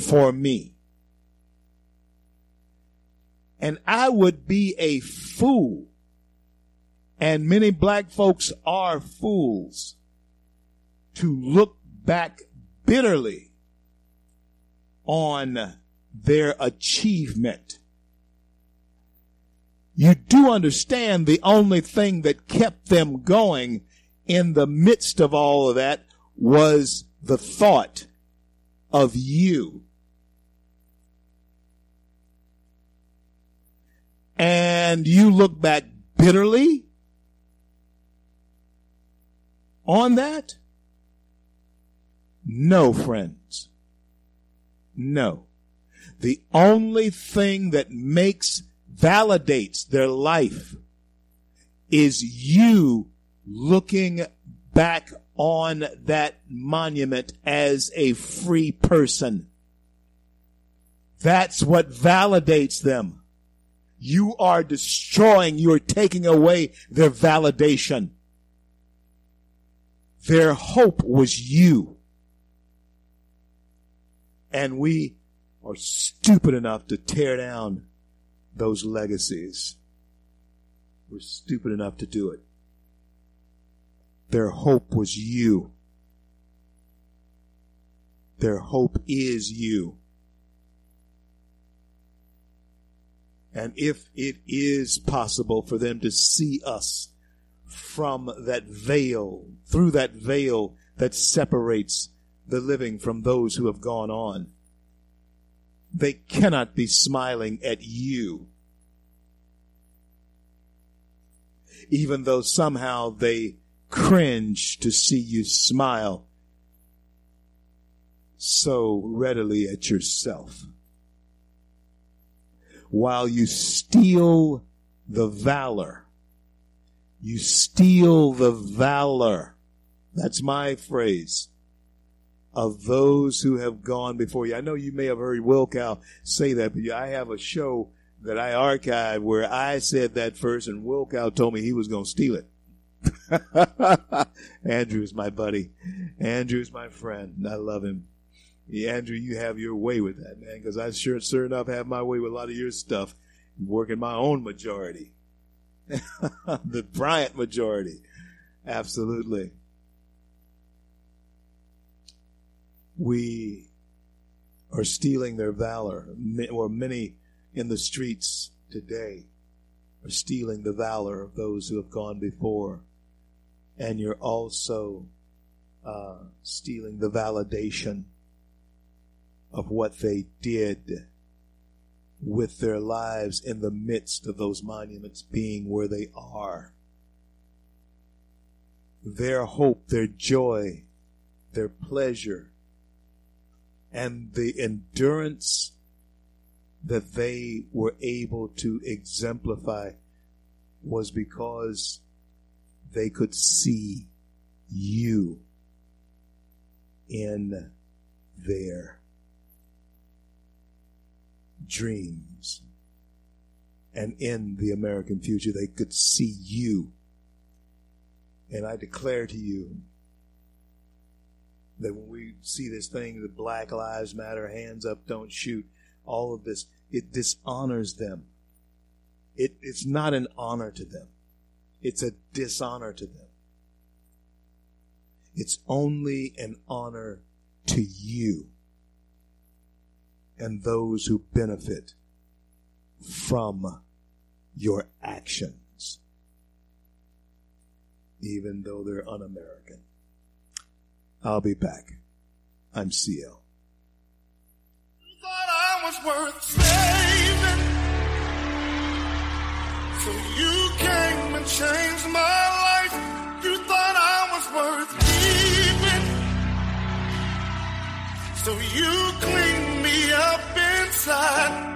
for 0.00 0.32
me. 0.32 0.72
And 3.60 3.78
I 3.86 4.08
would 4.08 4.46
be 4.46 4.74
a 4.78 5.00
fool, 5.00 5.86
and 7.20 7.48
many 7.48 7.70
black 7.70 8.10
folks 8.10 8.52
are 8.66 9.00
fools, 9.00 9.96
to 11.14 11.34
look 11.34 11.76
back 11.84 12.42
bitterly 12.84 13.50
on 15.04 15.74
their 16.24 16.54
achievement. 16.58 17.78
You 19.94 20.14
do 20.14 20.50
understand 20.50 21.26
the 21.26 21.40
only 21.42 21.80
thing 21.80 22.22
that 22.22 22.48
kept 22.48 22.88
them 22.88 23.22
going 23.22 23.82
in 24.26 24.52
the 24.52 24.66
midst 24.66 25.20
of 25.20 25.32
all 25.32 25.70
of 25.70 25.76
that 25.76 26.04
was 26.36 27.04
the 27.22 27.38
thought 27.38 28.06
of 28.92 29.16
you. 29.16 29.82
And 34.36 35.06
you 35.06 35.30
look 35.30 35.58
back 35.60 35.84
bitterly 36.18 36.84
on 39.86 40.16
that? 40.16 40.56
No, 42.44 42.92
friends. 42.92 43.68
No. 44.94 45.45
The 46.26 46.42
only 46.52 47.10
thing 47.10 47.70
that 47.70 47.92
makes, 47.92 48.64
validates 48.92 49.86
their 49.86 50.08
life 50.08 50.74
is 51.88 52.20
you 52.20 53.12
looking 53.46 54.26
back 54.74 55.12
on 55.36 55.84
that 56.02 56.40
monument 56.48 57.32
as 57.44 57.92
a 57.94 58.14
free 58.14 58.72
person. 58.72 59.46
That's 61.20 61.62
what 61.62 61.92
validates 61.92 62.82
them. 62.82 63.22
You 63.96 64.34
are 64.40 64.64
destroying, 64.64 65.58
you 65.58 65.72
are 65.74 65.78
taking 65.78 66.26
away 66.26 66.72
their 66.90 67.10
validation. 67.10 68.10
Their 70.26 70.54
hope 70.54 71.04
was 71.04 71.38
you. 71.38 71.98
And 74.50 74.78
we 74.78 75.15
are 75.66 75.74
stupid 75.76 76.54
enough 76.54 76.86
to 76.86 76.96
tear 76.96 77.36
down 77.36 77.86
those 78.54 78.84
legacies. 78.84 79.76
We're 81.10 81.20
stupid 81.20 81.72
enough 81.72 81.96
to 81.98 82.06
do 82.06 82.30
it. 82.30 82.40
Their 84.30 84.50
hope 84.50 84.94
was 84.94 85.16
you. 85.16 85.72
Their 88.38 88.58
hope 88.58 88.98
is 89.06 89.50
you. 89.50 89.98
And 93.54 93.72
if 93.76 94.08
it 94.14 94.36
is 94.46 94.98
possible 94.98 95.62
for 95.62 95.78
them 95.78 96.00
to 96.00 96.10
see 96.10 96.60
us 96.66 97.08
from 97.64 98.30
that 98.40 98.64
veil, 98.64 99.46
through 99.64 99.92
that 99.92 100.12
veil 100.12 100.76
that 100.96 101.14
separates 101.14 102.10
the 102.46 102.60
living 102.60 102.98
from 102.98 103.22
those 103.22 103.54
who 103.56 103.66
have 103.66 103.80
gone 103.80 104.10
on, 104.10 104.48
they 105.96 106.12
cannot 106.12 106.74
be 106.74 106.86
smiling 106.86 107.58
at 107.64 107.78
you. 107.80 108.48
Even 111.88 112.24
though 112.24 112.42
somehow 112.42 113.10
they 113.10 113.56
cringe 113.88 114.78
to 114.78 114.90
see 114.90 115.18
you 115.18 115.42
smile 115.44 116.26
so 118.36 119.00
readily 119.06 119.66
at 119.66 119.88
yourself. 119.88 120.64
While 122.90 123.26
you 123.26 123.46
steal 123.46 124.64
the 125.08 125.28
valor, 125.28 126.04
you 127.22 127.38
steal 127.38 128.32
the 128.32 128.52
valor. 128.52 129.56
That's 130.14 130.42
my 130.42 130.74
phrase 130.74 131.48
of 132.56 132.84
those 132.84 133.42
who 133.42 133.58
have 133.58 133.84
gone 133.84 134.16
before 134.16 134.46
you. 134.46 134.56
I 134.56 134.62
know 134.62 134.74
you 134.74 134.90
may 134.90 135.04
have 135.04 135.18
heard 135.18 135.40
Wilkow 135.40 136.00
say 136.24 136.54
that, 136.54 136.72
but 136.74 136.90
I 136.90 137.08
have 137.08 137.30
a 137.30 137.36
show 137.36 137.90
that 138.22 138.38
I 138.38 138.52
archived 138.52 139.20
where 139.20 139.52
I 139.52 139.78
said 139.78 140.14
that 140.14 140.38
first 140.38 140.66
and 140.66 140.82
Wilkow 140.82 141.34
told 141.34 141.52
me 141.52 141.60
he 141.60 141.74
was 141.74 141.86
going 141.86 142.04
to 142.04 142.10
steal 142.10 142.34
it. 142.34 142.46
Andrew's 144.64 145.12
my 145.12 145.28
buddy. 145.28 145.70
Andrew's 146.18 146.72
my 146.72 146.88
friend. 146.88 147.46
I 147.48 147.56
love 147.56 147.84
him. 147.84 148.08
Yeah, 148.68 148.94
Andrew, 148.94 149.16
you 149.16 149.36
have 149.36 149.58
your 149.58 149.76
way 149.76 150.00
with 150.00 150.16
that, 150.16 150.40
man, 150.40 150.58
because 150.58 150.78
I 150.78 150.90
sure, 150.92 151.20
sure 151.20 151.44
enough 151.44 151.68
have 151.68 151.86
my 151.86 152.02
way 152.02 152.18
with 152.20 152.32
a 152.32 152.34
lot 152.34 152.48
of 152.48 152.56
your 152.56 152.70
stuff, 152.70 153.14
working 153.62 153.98
my 153.98 154.14
own 154.14 154.42
majority. 154.42 155.12
the 155.88 156.86
Bryant 156.90 157.36
majority. 157.36 158.00
Absolutely. 158.66 159.52
We 162.98 163.70
are 164.72 164.84
stealing 164.84 165.36
their 165.36 165.52
valor, 165.52 166.08
or 166.50 166.68
many 166.68 167.16
in 167.54 167.68
the 167.68 167.78
streets 167.78 168.50
today 168.70 169.26
are 170.04 170.10
stealing 170.10 170.62
the 170.62 170.72
valor 170.72 171.22
of 171.22 171.34
those 171.34 171.68
who 171.68 171.76
have 171.76 171.90
gone 171.90 172.18
before 172.18 172.82
and 173.78 174.00
you're 174.00 174.14
also 174.14 175.06
uh, 175.84 176.18
stealing 176.42 176.98
the 176.98 177.10
validation 177.10 178.04
of 179.52 179.70
what 179.70 179.98
they 179.98 180.26
did 180.40 181.06
with 182.20 182.58
their 182.58 182.80
lives 182.80 183.40
in 183.44 183.60
the 183.60 183.70
midst 183.70 184.26
of 184.26 184.36
those 184.36 184.62
monuments 184.62 185.22
being 185.22 185.68
where 185.68 185.88
they 185.88 186.08
are. 186.14 186.72
Their 189.04 189.44
hope, 189.44 189.88
their 189.88 190.06
joy, 190.06 190.84
their 191.52 191.68
pleasure, 191.68 192.50
and 193.96 194.34
the 194.34 194.52
endurance 194.60 195.72
that 196.84 197.14
they 197.14 197.62
were 197.72 197.96
able 198.02 198.48
to 198.48 198.78
exemplify 198.84 199.90
was 200.82 201.10
because 201.10 202.00
they 202.92 203.08
could 203.08 203.34
see 203.34 204.06
you 204.68 205.40
in 207.08 207.70
their 208.36 209.00
dreams. 211.66 212.60
And 213.94 214.14
in 214.20 214.56
the 214.56 214.72
American 214.72 215.20
future, 215.20 215.52
they 215.52 215.68
could 215.68 215.94
see 215.94 216.34
you. 216.42 216.92
And 218.50 218.66
I 218.66 218.76
declare 218.76 219.26
to 219.26 219.38
you 219.38 219.78
that 221.80 221.94
when 221.94 222.08
we 222.08 222.34
see 222.42 222.68
this 222.68 222.88
thing, 222.88 223.22
the 223.22 223.28
Black 223.28 223.72
Lives 223.72 224.14
Matter, 224.14 224.48
hands 224.48 224.86
up, 224.86 225.06
don't 225.06 225.32
shoot, 225.32 225.66
all 226.04 226.34
of 226.34 226.44
this, 226.44 226.66
it 226.90 227.12
dishonors 227.12 227.94
them. 227.94 228.24
It, 229.36 229.56
it's 229.60 229.84
not 229.84 230.14
an 230.14 230.28
honor 230.38 230.70
to 230.70 230.84
them. 230.84 231.08
It's 231.82 232.02
a 232.02 232.12
dishonor 232.32 232.92
to 232.94 233.06
them. 233.06 233.28
It's 235.34 235.58
only 235.68 236.34
an 236.38 236.56
honor 236.66 237.20
to 237.66 237.82
you 237.82 238.46
and 240.38 240.62
those 240.62 241.06
who 241.06 241.22
benefit 241.32 241.94
from 243.02 243.82
your 244.56 244.88
actions, 245.02 246.00
even 248.20 248.62
though 248.62 248.82
they're 248.82 249.08
un 249.08 249.22
American. 249.22 249.80
I'll 251.24 251.40
be 251.40 251.54
back. 251.54 251.98
I'm 252.74 252.90
CL. 252.92 253.42
Thought 255.22 255.48
I 255.48 255.82
was 255.84 255.96
worth 256.04 256.42
saving. 256.42 257.60
So 260.04 260.10
you 260.40 260.70
came 260.78 261.34
and 261.34 261.46
changed 261.46 262.06
my 262.12 262.42
life. 262.66 262.94
You 263.44 263.56
thought 263.68 263.96
I 263.96 264.28
was 264.34 264.46
worth 264.58 264.92
keeping. 265.06 266.04
So 268.44 268.52
you 268.78 268.92
cleaned 269.20 269.82
me 269.82 270.12
up 270.12 270.56
inside. 270.56 271.75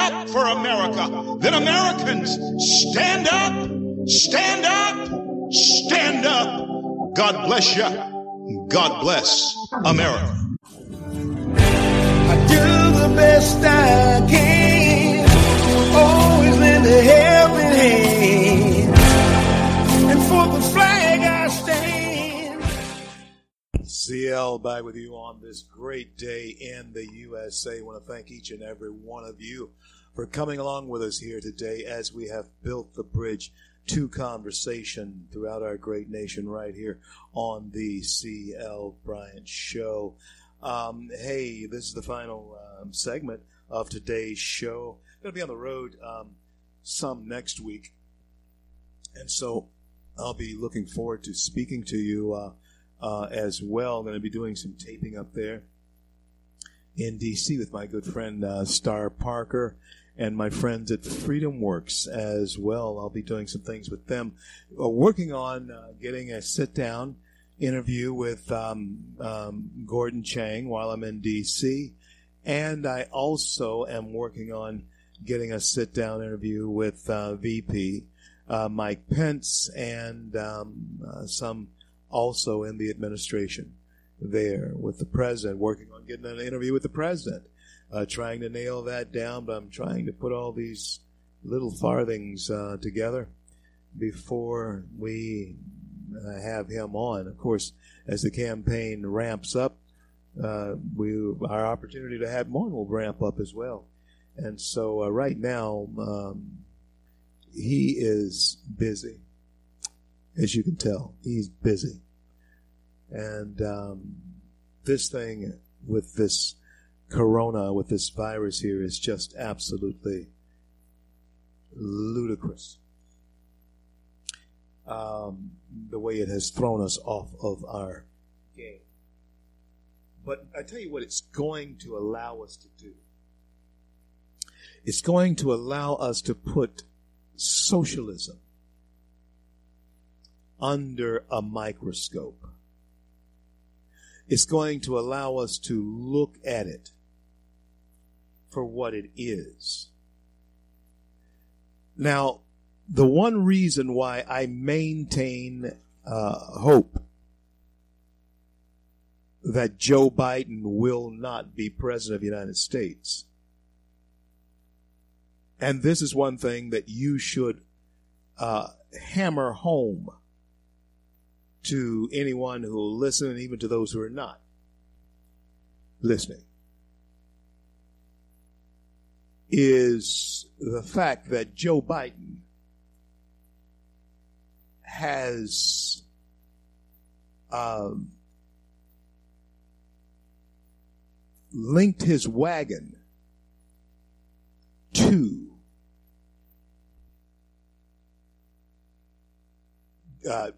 Up 0.00 0.28
for 0.30 0.46
America. 0.46 1.36
Then 1.40 1.52
Americans, 1.52 2.30
stand 2.90 3.28
up, 3.28 4.08
stand 4.08 4.64
up, 4.64 5.52
stand 5.52 6.24
up. 6.24 6.66
God 7.14 7.46
bless 7.46 7.76
you. 7.76 7.84
God 8.68 9.02
bless 9.02 9.54
America. 9.84 10.36
I 12.32 12.36
do 12.48 12.64
the 12.98 13.12
best 13.14 13.58
I 13.58 14.26
can. 14.30 15.28
Always 15.94 16.56
lend 16.58 16.86
a 16.86 17.02
helping 17.02 17.72
hand. 17.82 18.94
And 20.10 20.22
for 20.22 20.46
the 20.56 20.62
flag 20.72 20.99
CL 24.02 24.60
back 24.60 24.82
with 24.82 24.96
you 24.96 25.12
on 25.12 25.42
this 25.42 25.60
great 25.60 26.16
day 26.16 26.56
in 26.58 26.94
the 26.94 27.06
USA. 27.12 27.80
I 27.80 27.82
want 27.82 28.02
to 28.02 28.10
thank 28.10 28.30
each 28.30 28.50
and 28.50 28.62
every 28.62 28.88
one 28.88 29.24
of 29.24 29.42
you 29.42 29.72
for 30.14 30.24
coming 30.24 30.58
along 30.58 30.88
with 30.88 31.02
us 31.02 31.18
here 31.18 31.38
today 31.38 31.84
as 31.84 32.10
we 32.10 32.26
have 32.28 32.48
built 32.62 32.94
the 32.94 33.02
bridge 33.02 33.52
to 33.88 34.08
conversation 34.08 35.28
throughout 35.30 35.62
our 35.62 35.76
great 35.76 36.08
nation 36.08 36.48
right 36.48 36.74
here 36.74 36.98
on 37.34 37.72
the 37.74 38.02
CL 38.02 38.96
Bryant 39.04 39.46
Show. 39.46 40.14
Um, 40.62 41.10
hey, 41.20 41.66
this 41.66 41.84
is 41.84 41.92
the 41.92 42.00
final 42.00 42.58
um, 42.80 42.94
segment 42.94 43.42
of 43.68 43.90
today's 43.90 44.38
show. 44.38 44.96
Going 45.22 45.34
to 45.34 45.36
be 45.36 45.42
on 45.42 45.48
the 45.48 45.56
road 45.56 45.96
um, 46.02 46.36
some 46.82 47.28
next 47.28 47.60
week, 47.60 47.92
and 49.14 49.30
so 49.30 49.68
I'll 50.18 50.32
be 50.32 50.56
looking 50.56 50.86
forward 50.86 51.22
to 51.24 51.34
speaking 51.34 51.84
to 51.84 51.98
you 51.98 52.32
uh, 52.32 52.52
uh, 53.02 53.28
as 53.30 53.62
well. 53.62 54.02
Going 54.02 54.14
to 54.14 54.20
be 54.20 54.30
doing 54.30 54.56
some 54.56 54.74
taping 54.78 55.18
up 55.18 55.32
there 55.32 55.62
in 56.96 57.18
DC 57.18 57.58
with 57.58 57.72
my 57.72 57.86
good 57.86 58.04
friend 58.04 58.44
uh, 58.44 58.64
Star 58.64 59.10
Parker 59.10 59.76
and 60.16 60.36
my 60.36 60.50
friends 60.50 60.90
at 60.90 61.04
Freedom 61.04 61.60
Works 61.60 62.06
as 62.06 62.58
well. 62.58 62.98
I'll 62.98 63.08
be 63.08 63.22
doing 63.22 63.46
some 63.46 63.62
things 63.62 63.90
with 63.90 64.06
them, 64.06 64.32
uh, 64.78 64.88
working 64.88 65.32
on 65.32 65.70
uh, 65.70 65.92
getting 66.00 66.30
a 66.30 66.42
sit 66.42 66.74
down 66.74 67.16
interview 67.58 68.12
with 68.12 68.50
um, 68.52 68.98
um, 69.18 69.70
Gordon 69.86 70.22
Chang 70.22 70.68
while 70.68 70.90
I'm 70.90 71.04
in 71.04 71.20
DC, 71.20 71.92
and 72.44 72.86
I 72.86 73.02
also 73.10 73.86
am 73.86 74.12
working 74.12 74.52
on 74.52 74.84
getting 75.24 75.52
a 75.52 75.60
sit 75.60 75.94
down 75.94 76.22
interview 76.22 76.68
with 76.68 77.08
uh, 77.08 77.34
VP 77.36 78.04
uh, 78.48 78.68
Mike 78.68 79.08
Pence 79.08 79.70
and 79.76 80.34
um, 80.36 81.26
some 81.26 81.68
also 82.10 82.64
in 82.64 82.78
the 82.78 82.90
administration 82.90 83.74
there 84.20 84.72
with 84.74 84.98
the 84.98 85.06
president, 85.06 85.58
working 85.58 85.88
on 85.94 86.04
getting 86.04 86.26
an 86.26 86.40
interview 86.40 86.72
with 86.72 86.82
the 86.82 86.88
president, 86.88 87.44
uh, 87.92 88.04
trying 88.06 88.40
to 88.40 88.48
nail 88.48 88.82
that 88.82 89.12
down. 89.12 89.46
But 89.46 89.56
I'm 89.56 89.70
trying 89.70 90.06
to 90.06 90.12
put 90.12 90.32
all 90.32 90.52
these 90.52 91.00
little 91.42 91.70
farthings 91.70 92.50
uh, 92.50 92.76
together 92.80 93.28
before 93.98 94.84
we 94.98 95.56
uh, 96.14 96.40
have 96.40 96.68
him 96.68 96.94
on. 96.94 97.26
Of 97.26 97.38
course, 97.38 97.72
as 98.06 98.22
the 98.22 98.30
campaign 98.30 99.06
ramps 99.06 99.56
up, 99.56 99.78
uh, 100.42 100.74
we 100.96 101.14
our 101.48 101.66
opportunity 101.66 102.18
to 102.18 102.28
have 102.28 102.46
him 102.46 102.56
on 102.56 102.70
will 102.72 102.86
ramp 102.86 103.22
up 103.22 103.40
as 103.40 103.54
well. 103.54 103.86
And 104.36 104.60
so, 104.60 105.02
uh, 105.02 105.08
right 105.08 105.38
now, 105.38 105.88
um, 105.98 106.58
he 107.52 107.96
is 107.98 108.58
busy, 108.76 109.18
as 110.36 110.54
you 110.54 110.62
can 110.62 110.76
tell. 110.76 111.14
He's 111.22 111.48
busy, 111.48 112.00
and 113.10 113.60
um, 113.62 114.16
this 114.84 115.08
thing 115.08 115.58
with 115.86 116.14
this 116.14 116.56
corona, 117.08 117.72
with 117.72 117.88
this 117.88 118.08
virus 118.10 118.60
here, 118.60 118.82
is 118.82 118.98
just 118.98 119.34
absolutely 119.36 120.28
ludicrous 121.72 122.78
um, 124.86 125.52
the 125.88 125.98
way 125.98 126.14
it 126.14 126.28
has 126.28 126.50
thrown 126.50 126.82
us 126.82 126.98
off 127.04 127.30
of 127.42 127.64
our 127.64 128.04
game. 128.56 128.80
But 130.24 130.46
I 130.56 130.62
tell 130.62 130.80
you 130.80 130.90
what, 130.90 131.02
it's 131.02 131.20
going 131.20 131.76
to 131.78 131.96
allow 131.96 132.42
us 132.42 132.56
to 132.56 132.68
do. 132.76 132.92
It's 134.84 135.00
going 135.00 135.36
to 135.36 135.52
allow 135.52 135.94
us 135.94 136.20
to 136.22 136.34
put 136.34 136.82
socialism 137.36 138.38
under 140.60 141.24
a 141.30 141.42
microscope. 141.42 142.46
It's 144.28 144.44
going 144.44 144.80
to 144.82 144.98
allow 144.98 145.36
us 145.36 145.58
to 145.64 145.82
look 145.82 146.36
at 146.44 146.66
it 146.66 146.90
for 148.50 148.64
what 148.64 148.94
it 148.94 149.10
is. 149.16 149.88
Now, 151.96 152.40
the 152.88 153.06
one 153.06 153.44
reason 153.44 153.94
why 153.94 154.24
I 154.28 154.46
maintain 154.46 155.72
uh, 156.06 156.38
hope 156.60 157.02
that 159.42 159.78
Joe 159.78 160.10
Biden 160.10 160.62
will 160.62 161.10
not 161.10 161.56
be 161.56 161.70
president 161.70 162.16
of 162.16 162.20
the 162.20 162.26
United 162.26 162.56
States, 162.56 163.26
and 165.60 165.82
this 165.82 166.02
is 166.02 166.14
one 166.14 166.38
thing 166.38 166.70
that 166.70 166.88
you 166.88 167.18
should 167.18 167.62
uh, 168.38 168.68
hammer 169.12 169.52
home 169.52 170.08
to 171.64 172.08
anyone 172.12 172.62
who 172.62 172.74
will 172.74 172.96
listen, 172.96 173.38
even 173.38 173.58
to 173.58 173.68
those 173.68 173.92
who 173.92 174.00
are 174.00 174.10
not 174.10 174.40
listening, 176.00 176.42
is 179.50 180.46
the 180.58 180.82
fact 180.82 181.30
that 181.30 181.54
Joe 181.54 181.82
Biden 181.82 182.36
has 184.82 186.02
um, 187.50 188.12
linked 191.52 192.02
his 192.02 192.28
wagon 192.28 192.96
to 194.92 195.50
uh, 200.28 200.50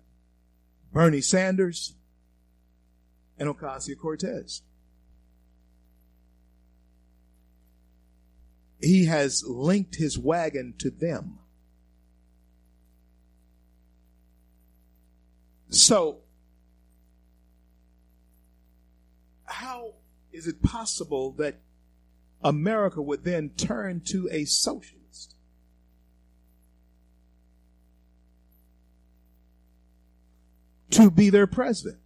Bernie 0.92 1.22
Sanders 1.22 1.94
and 3.38 3.48
Ocasio 3.48 3.98
Cortez. 3.98 4.62
He 8.80 9.06
has 9.06 9.44
linked 9.46 9.96
his 9.96 10.18
wagon 10.18 10.74
to 10.78 10.90
them. 10.90 11.38
So, 15.68 16.18
how 19.44 19.94
is 20.32 20.46
it 20.46 20.62
possible 20.62 21.30
that 21.32 21.60
America 22.42 23.00
would 23.00 23.24
then 23.24 23.50
turn 23.50 24.00
to 24.06 24.28
a 24.30 24.44
socialist? 24.44 25.01
To 30.92 31.10
be 31.10 31.30
their 31.30 31.46
president. 31.46 31.98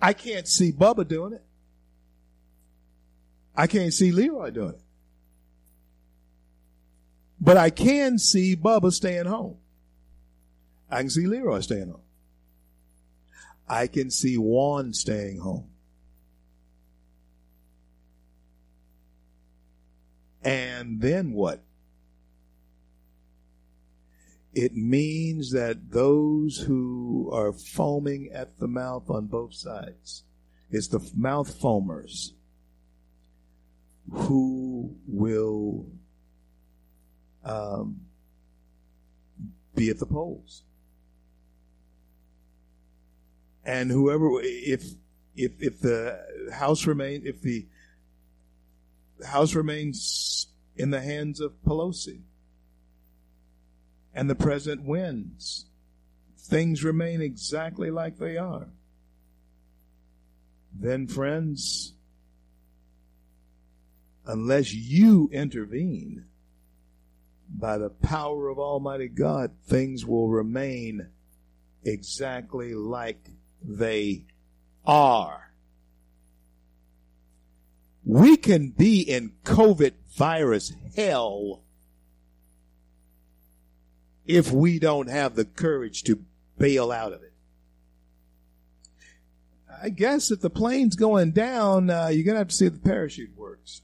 I 0.00 0.12
can't 0.12 0.46
see 0.46 0.70
Bubba 0.72 1.06
doing 1.06 1.32
it. 1.32 1.42
I 3.56 3.66
can't 3.66 3.92
see 3.92 4.12
Leroy 4.12 4.50
doing 4.50 4.74
it. 4.74 4.80
But 7.40 7.56
I 7.56 7.70
can 7.70 8.18
see 8.18 8.54
Bubba 8.54 8.92
staying 8.92 9.26
home. 9.26 9.56
I 10.90 11.00
can 11.00 11.10
see 11.10 11.26
Leroy 11.26 11.60
staying 11.60 11.88
home. 11.90 12.00
I 13.68 13.86
can 13.86 14.10
see 14.10 14.36
Juan 14.36 14.92
staying 14.92 15.38
home. 15.40 15.68
And 20.42 21.00
then 21.00 21.32
what? 21.32 21.62
It 24.60 24.74
means 24.74 25.52
that 25.52 25.92
those 25.92 26.58
who 26.58 27.30
are 27.32 27.52
foaming 27.52 28.30
at 28.32 28.58
the 28.58 28.66
mouth 28.66 29.08
on 29.08 29.26
both 29.26 29.54
sides, 29.54 30.24
it's 30.68 30.88
the 30.88 30.98
mouth 31.14 31.60
foamers 31.60 32.32
who 34.10 34.96
will 35.06 35.86
um, 37.44 38.00
be 39.76 39.90
at 39.90 40.00
the 40.00 40.06
polls. 40.06 40.64
And 43.64 43.92
whoever, 43.92 44.40
if 44.42 44.82
if 45.36 45.52
if 45.60 45.78
the 45.78 46.18
House 46.52 46.84
remain, 46.84 47.22
if 47.24 47.42
the 47.42 47.68
House 49.24 49.54
remains 49.54 50.48
in 50.74 50.90
the 50.90 51.00
hands 51.00 51.38
of 51.38 51.52
Pelosi, 51.64 52.22
and 54.14 54.28
the 54.28 54.34
president 54.34 54.84
wins, 54.84 55.66
things 56.36 56.82
remain 56.82 57.20
exactly 57.20 57.90
like 57.90 58.18
they 58.18 58.36
are. 58.36 58.68
Then, 60.72 61.06
friends, 61.06 61.94
unless 64.26 64.72
you 64.72 65.28
intervene 65.32 66.26
by 67.48 67.78
the 67.78 67.90
power 67.90 68.48
of 68.48 68.58
Almighty 68.58 69.08
God, 69.08 69.52
things 69.66 70.04
will 70.04 70.28
remain 70.28 71.08
exactly 71.84 72.74
like 72.74 73.30
they 73.62 74.24
are. 74.84 75.52
We 78.04 78.36
can 78.36 78.70
be 78.70 79.00
in 79.00 79.32
COVID 79.44 79.92
virus 80.16 80.72
hell 80.96 81.62
if 84.28 84.52
we 84.52 84.78
don't 84.78 85.08
have 85.08 85.34
the 85.34 85.44
courage 85.44 86.04
to 86.04 86.22
bail 86.58 86.92
out 86.92 87.12
of 87.12 87.22
it. 87.22 87.32
I 89.82 89.88
guess 89.88 90.30
if 90.30 90.40
the 90.40 90.50
plane's 90.50 90.96
going 90.96 91.32
down, 91.32 91.88
uh, 91.88 92.08
you're 92.08 92.24
going 92.24 92.34
to 92.34 92.40
have 92.40 92.48
to 92.48 92.54
see 92.54 92.66
if 92.66 92.74
the 92.74 92.88
parachute 92.88 93.36
works. 93.36 93.82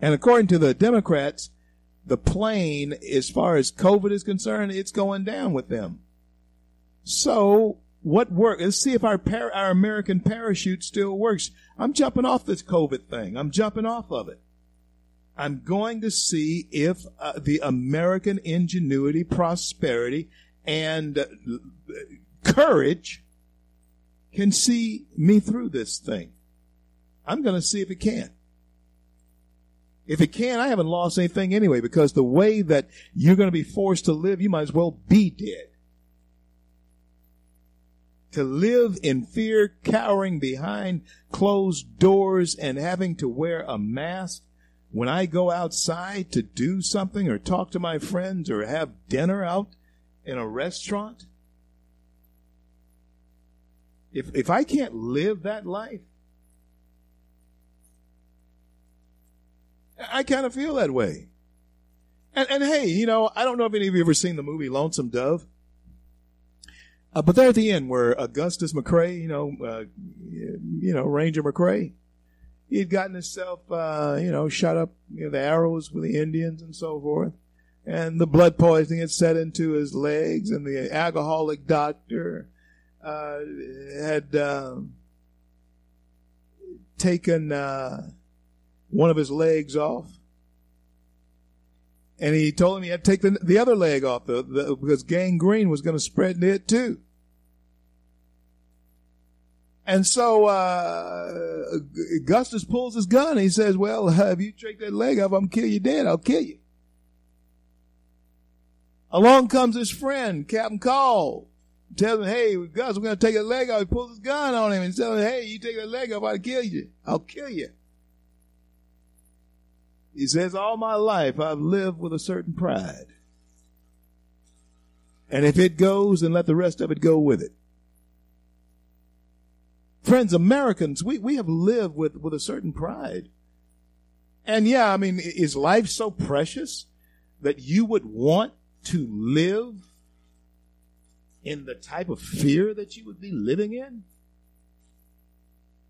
And 0.00 0.14
according 0.14 0.46
to 0.48 0.58
the 0.58 0.74
Democrats, 0.74 1.50
the 2.06 2.16
plane, 2.16 2.94
as 3.12 3.30
far 3.30 3.56
as 3.56 3.72
COVID 3.72 4.10
is 4.10 4.22
concerned, 4.22 4.72
it's 4.72 4.92
going 4.92 5.24
down 5.24 5.52
with 5.52 5.68
them. 5.68 6.00
So 7.02 7.78
what 8.02 8.30
work? 8.30 8.60
Let's 8.60 8.76
see 8.76 8.92
if 8.92 9.04
our 9.04 9.18
par- 9.18 9.52
our 9.52 9.70
American 9.70 10.20
parachute 10.20 10.84
still 10.84 11.16
works. 11.16 11.50
I'm 11.78 11.92
jumping 11.92 12.24
off 12.24 12.44
this 12.44 12.62
COVID 12.62 13.08
thing. 13.08 13.36
I'm 13.36 13.50
jumping 13.50 13.86
off 13.86 14.10
of 14.10 14.28
it. 14.28 14.40
I'm 15.36 15.62
going 15.64 16.00
to 16.02 16.10
see 16.10 16.68
if 16.70 17.04
uh, 17.18 17.38
the 17.38 17.60
American 17.62 18.38
ingenuity, 18.44 19.24
prosperity, 19.24 20.30
and 20.64 21.18
uh, 21.18 21.24
courage 22.44 23.24
can 24.32 24.52
see 24.52 25.06
me 25.16 25.40
through 25.40 25.70
this 25.70 25.98
thing. 25.98 26.32
I'm 27.26 27.42
going 27.42 27.56
to 27.56 27.62
see 27.62 27.80
if 27.80 27.90
it 27.90 28.00
can. 28.00 28.30
If 30.06 30.20
it 30.20 30.32
can, 30.32 30.60
I 30.60 30.68
haven't 30.68 30.86
lost 30.86 31.18
anything 31.18 31.54
anyway, 31.54 31.80
because 31.80 32.12
the 32.12 32.22
way 32.22 32.60
that 32.62 32.88
you're 33.14 33.36
going 33.36 33.48
to 33.48 33.52
be 33.52 33.62
forced 33.62 34.04
to 34.04 34.12
live, 34.12 34.40
you 34.40 34.50
might 34.50 34.62
as 34.62 34.72
well 34.72 34.90
be 35.08 35.30
dead. 35.30 35.68
To 38.32 38.44
live 38.44 38.98
in 39.02 39.24
fear, 39.24 39.76
cowering 39.82 40.40
behind 40.40 41.02
closed 41.32 41.98
doors, 41.98 42.54
and 42.54 42.76
having 42.76 43.16
to 43.16 43.28
wear 43.28 43.62
a 43.62 43.78
mask 43.78 44.42
when 44.94 45.08
I 45.08 45.26
go 45.26 45.50
outside 45.50 46.30
to 46.30 46.40
do 46.40 46.80
something 46.80 47.28
or 47.28 47.36
talk 47.36 47.72
to 47.72 47.80
my 47.80 47.98
friends 47.98 48.48
or 48.48 48.64
have 48.64 49.08
dinner 49.08 49.42
out 49.42 49.74
in 50.24 50.38
a 50.38 50.46
restaurant. 50.46 51.26
If, 54.12 54.32
if 54.36 54.48
I 54.48 54.62
can't 54.62 54.94
live 54.94 55.42
that 55.42 55.66
life, 55.66 56.02
I 59.98 60.22
kind 60.22 60.46
of 60.46 60.54
feel 60.54 60.74
that 60.76 60.92
way. 60.92 61.26
And, 62.36 62.48
and 62.48 62.62
hey, 62.62 62.86
you 62.86 63.06
know, 63.06 63.28
I 63.34 63.42
don't 63.42 63.58
know 63.58 63.66
if 63.66 63.74
any 63.74 63.88
of 63.88 63.96
you 63.96 64.00
ever 64.00 64.14
seen 64.14 64.36
the 64.36 64.44
movie 64.44 64.68
Lonesome 64.68 65.08
Dove. 65.08 65.44
Uh, 67.12 67.22
but 67.22 67.34
there 67.34 67.48
at 67.48 67.56
the 67.56 67.72
end 67.72 67.88
where 67.88 68.12
Augustus 68.12 68.72
McCrae, 68.72 69.20
you 69.20 69.28
know, 69.28 69.56
uh, 69.60 69.84
you 70.30 70.94
know, 70.94 71.02
Ranger 71.02 71.42
McCrae, 71.42 71.94
he 72.68 72.78
had 72.78 72.90
gotten 72.90 73.14
himself, 73.14 73.60
uh, 73.70 74.18
you 74.20 74.30
know, 74.30 74.48
shot 74.48 74.76
up 74.76 74.90
you 75.12 75.24
know, 75.24 75.30
the 75.30 75.40
arrows 75.40 75.92
with 75.92 76.04
the 76.04 76.18
Indians 76.18 76.62
and 76.62 76.74
so 76.74 77.00
forth. 77.00 77.32
And 77.86 78.20
the 78.20 78.26
blood 78.26 78.58
poisoning 78.58 79.00
had 79.00 79.10
set 79.10 79.36
into 79.36 79.72
his 79.72 79.94
legs, 79.94 80.50
and 80.50 80.66
the 80.66 80.92
alcoholic 80.92 81.66
doctor 81.66 82.48
uh, 83.04 83.40
had 83.94 84.34
um, 84.34 84.94
taken 86.96 87.52
uh, 87.52 88.08
one 88.88 89.10
of 89.10 89.16
his 89.16 89.30
legs 89.30 89.76
off. 89.76 90.08
And 92.18 92.34
he 92.34 92.52
told 92.52 92.78
him 92.78 92.84
he 92.84 92.88
had 92.88 93.04
to 93.04 93.10
take 93.10 93.20
the, 93.20 93.32
the 93.42 93.58
other 93.58 93.76
leg 93.76 94.04
off 94.04 94.24
the, 94.24 94.42
the, 94.42 94.76
because 94.76 95.02
gangrene 95.02 95.68
was 95.68 95.82
going 95.82 95.96
to 95.96 96.00
spread 96.00 96.42
it 96.42 96.66
too. 96.66 97.00
And 99.86 100.06
so 100.06 100.46
uh, 100.46 101.78
Augustus 102.16 102.64
pulls 102.64 102.94
his 102.94 103.06
gun. 103.06 103.36
He 103.36 103.50
says, 103.50 103.76
"Well, 103.76 104.08
if 104.32 104.40
you 104.40 104.52
take 104.52 104.80
that 104.80 104.92
leg 104.92 105.18
off, 105.20 105.32
I'm 105.32 105.48
kill 105.48 105.66
you 105.66 105.80
dead. 105.80 106.06
I'll 106.06 106.18
kill 106.18 106.40
you." 106.40 106.58
Along 109.10 109.46
comes 109.48 109.76
his 109.76 109.90
friend, 109.90 110.48
Captain 110.48 110.78
Call, 110.78 111.48
tells 111.96 112.20
him, 112.20 112.26
"Hey, 112.26 112.56
Gus, 112.66 112.96
we're 112.96 113.02
going 113.02 113.18
to 113.18 113.26
take 113.26 113.36
a 113.36 113.42
leg 113.42 113.68
off." 113.68 113.80
He 113.80 113.84
pulls 113.84 114.10
his 114.10 114.20
gun 114.20 114.54
on 114.54 114.72
him 114.72 114.82
and 114.82 114.96
tells 114.96 115.18
him, 115.18 115.26
"Hey, 115.26 115.44
you 115.44 115.58
take 115.58 115.76
that 115.76 115.88
leg 115.88 116.12
off, 116.12 116.22
I'll 116.22 116.38
kill 116.38 116.62
you. 116.62 116.88
I'll 117.06 117.18
kill 117.18 117.50
you." 117.50 117.68
He 120.14 120.26
says, 120.26 120.54
"All 120.54 120.78
my 120.78 120.94
life, 120.94 121.38
I've 121.38 121.58
lived 121.58 121.98
with 121.98 122.14
a 122.14 122.18
certain 122.18 122.54
pride, 122.54 123.06
and 125.28 125.44
if 125.44 125.58
it 125.58 125.76
goes, 125.76 126.22
then 126.22 126.32
let 126.32 126.46
the 126.46 126.56
rest 126.56 126.80
of 126.80 126.90
it 126.90 127.00
go 127.00 127.18
with 127.18 127.42
it." 127.42 127.52
Friends, 130.04 130.34
Americans, 130.34 131.02
we, 131.02 131.18
we 131.18 131.36
have 131.36 131.48
lived 131.48 131.96
with, 131.96 132.16
with 132.16 132.34
a 132.34 132.38
certain 132.38 132.74
pride. 132.74 133.30
And 134.44 134.68
yeah, 134.68 134.92
I 134.92 134.98
mean, 134.98 135.18
is 135.18 135.56
life 135.56 135.88
so 135.88 136.10
precious 136.10 136.84
that 137.40 137.60
you 137.60 137.86
would 137.86 138.04
want 138.04 138.52
to 138.84 139.08
live 139.10 139.76
in 141.42 141.64
the 141.64 141.74
type 141.74 142.10
of 142.10 142.20
fear 142.20 142.74
that 142.74 142.96
you 142.96 143.06
would 143.06 143.18
be 143.18 143.30
living 143.30 143.72
in? 143.72 144.04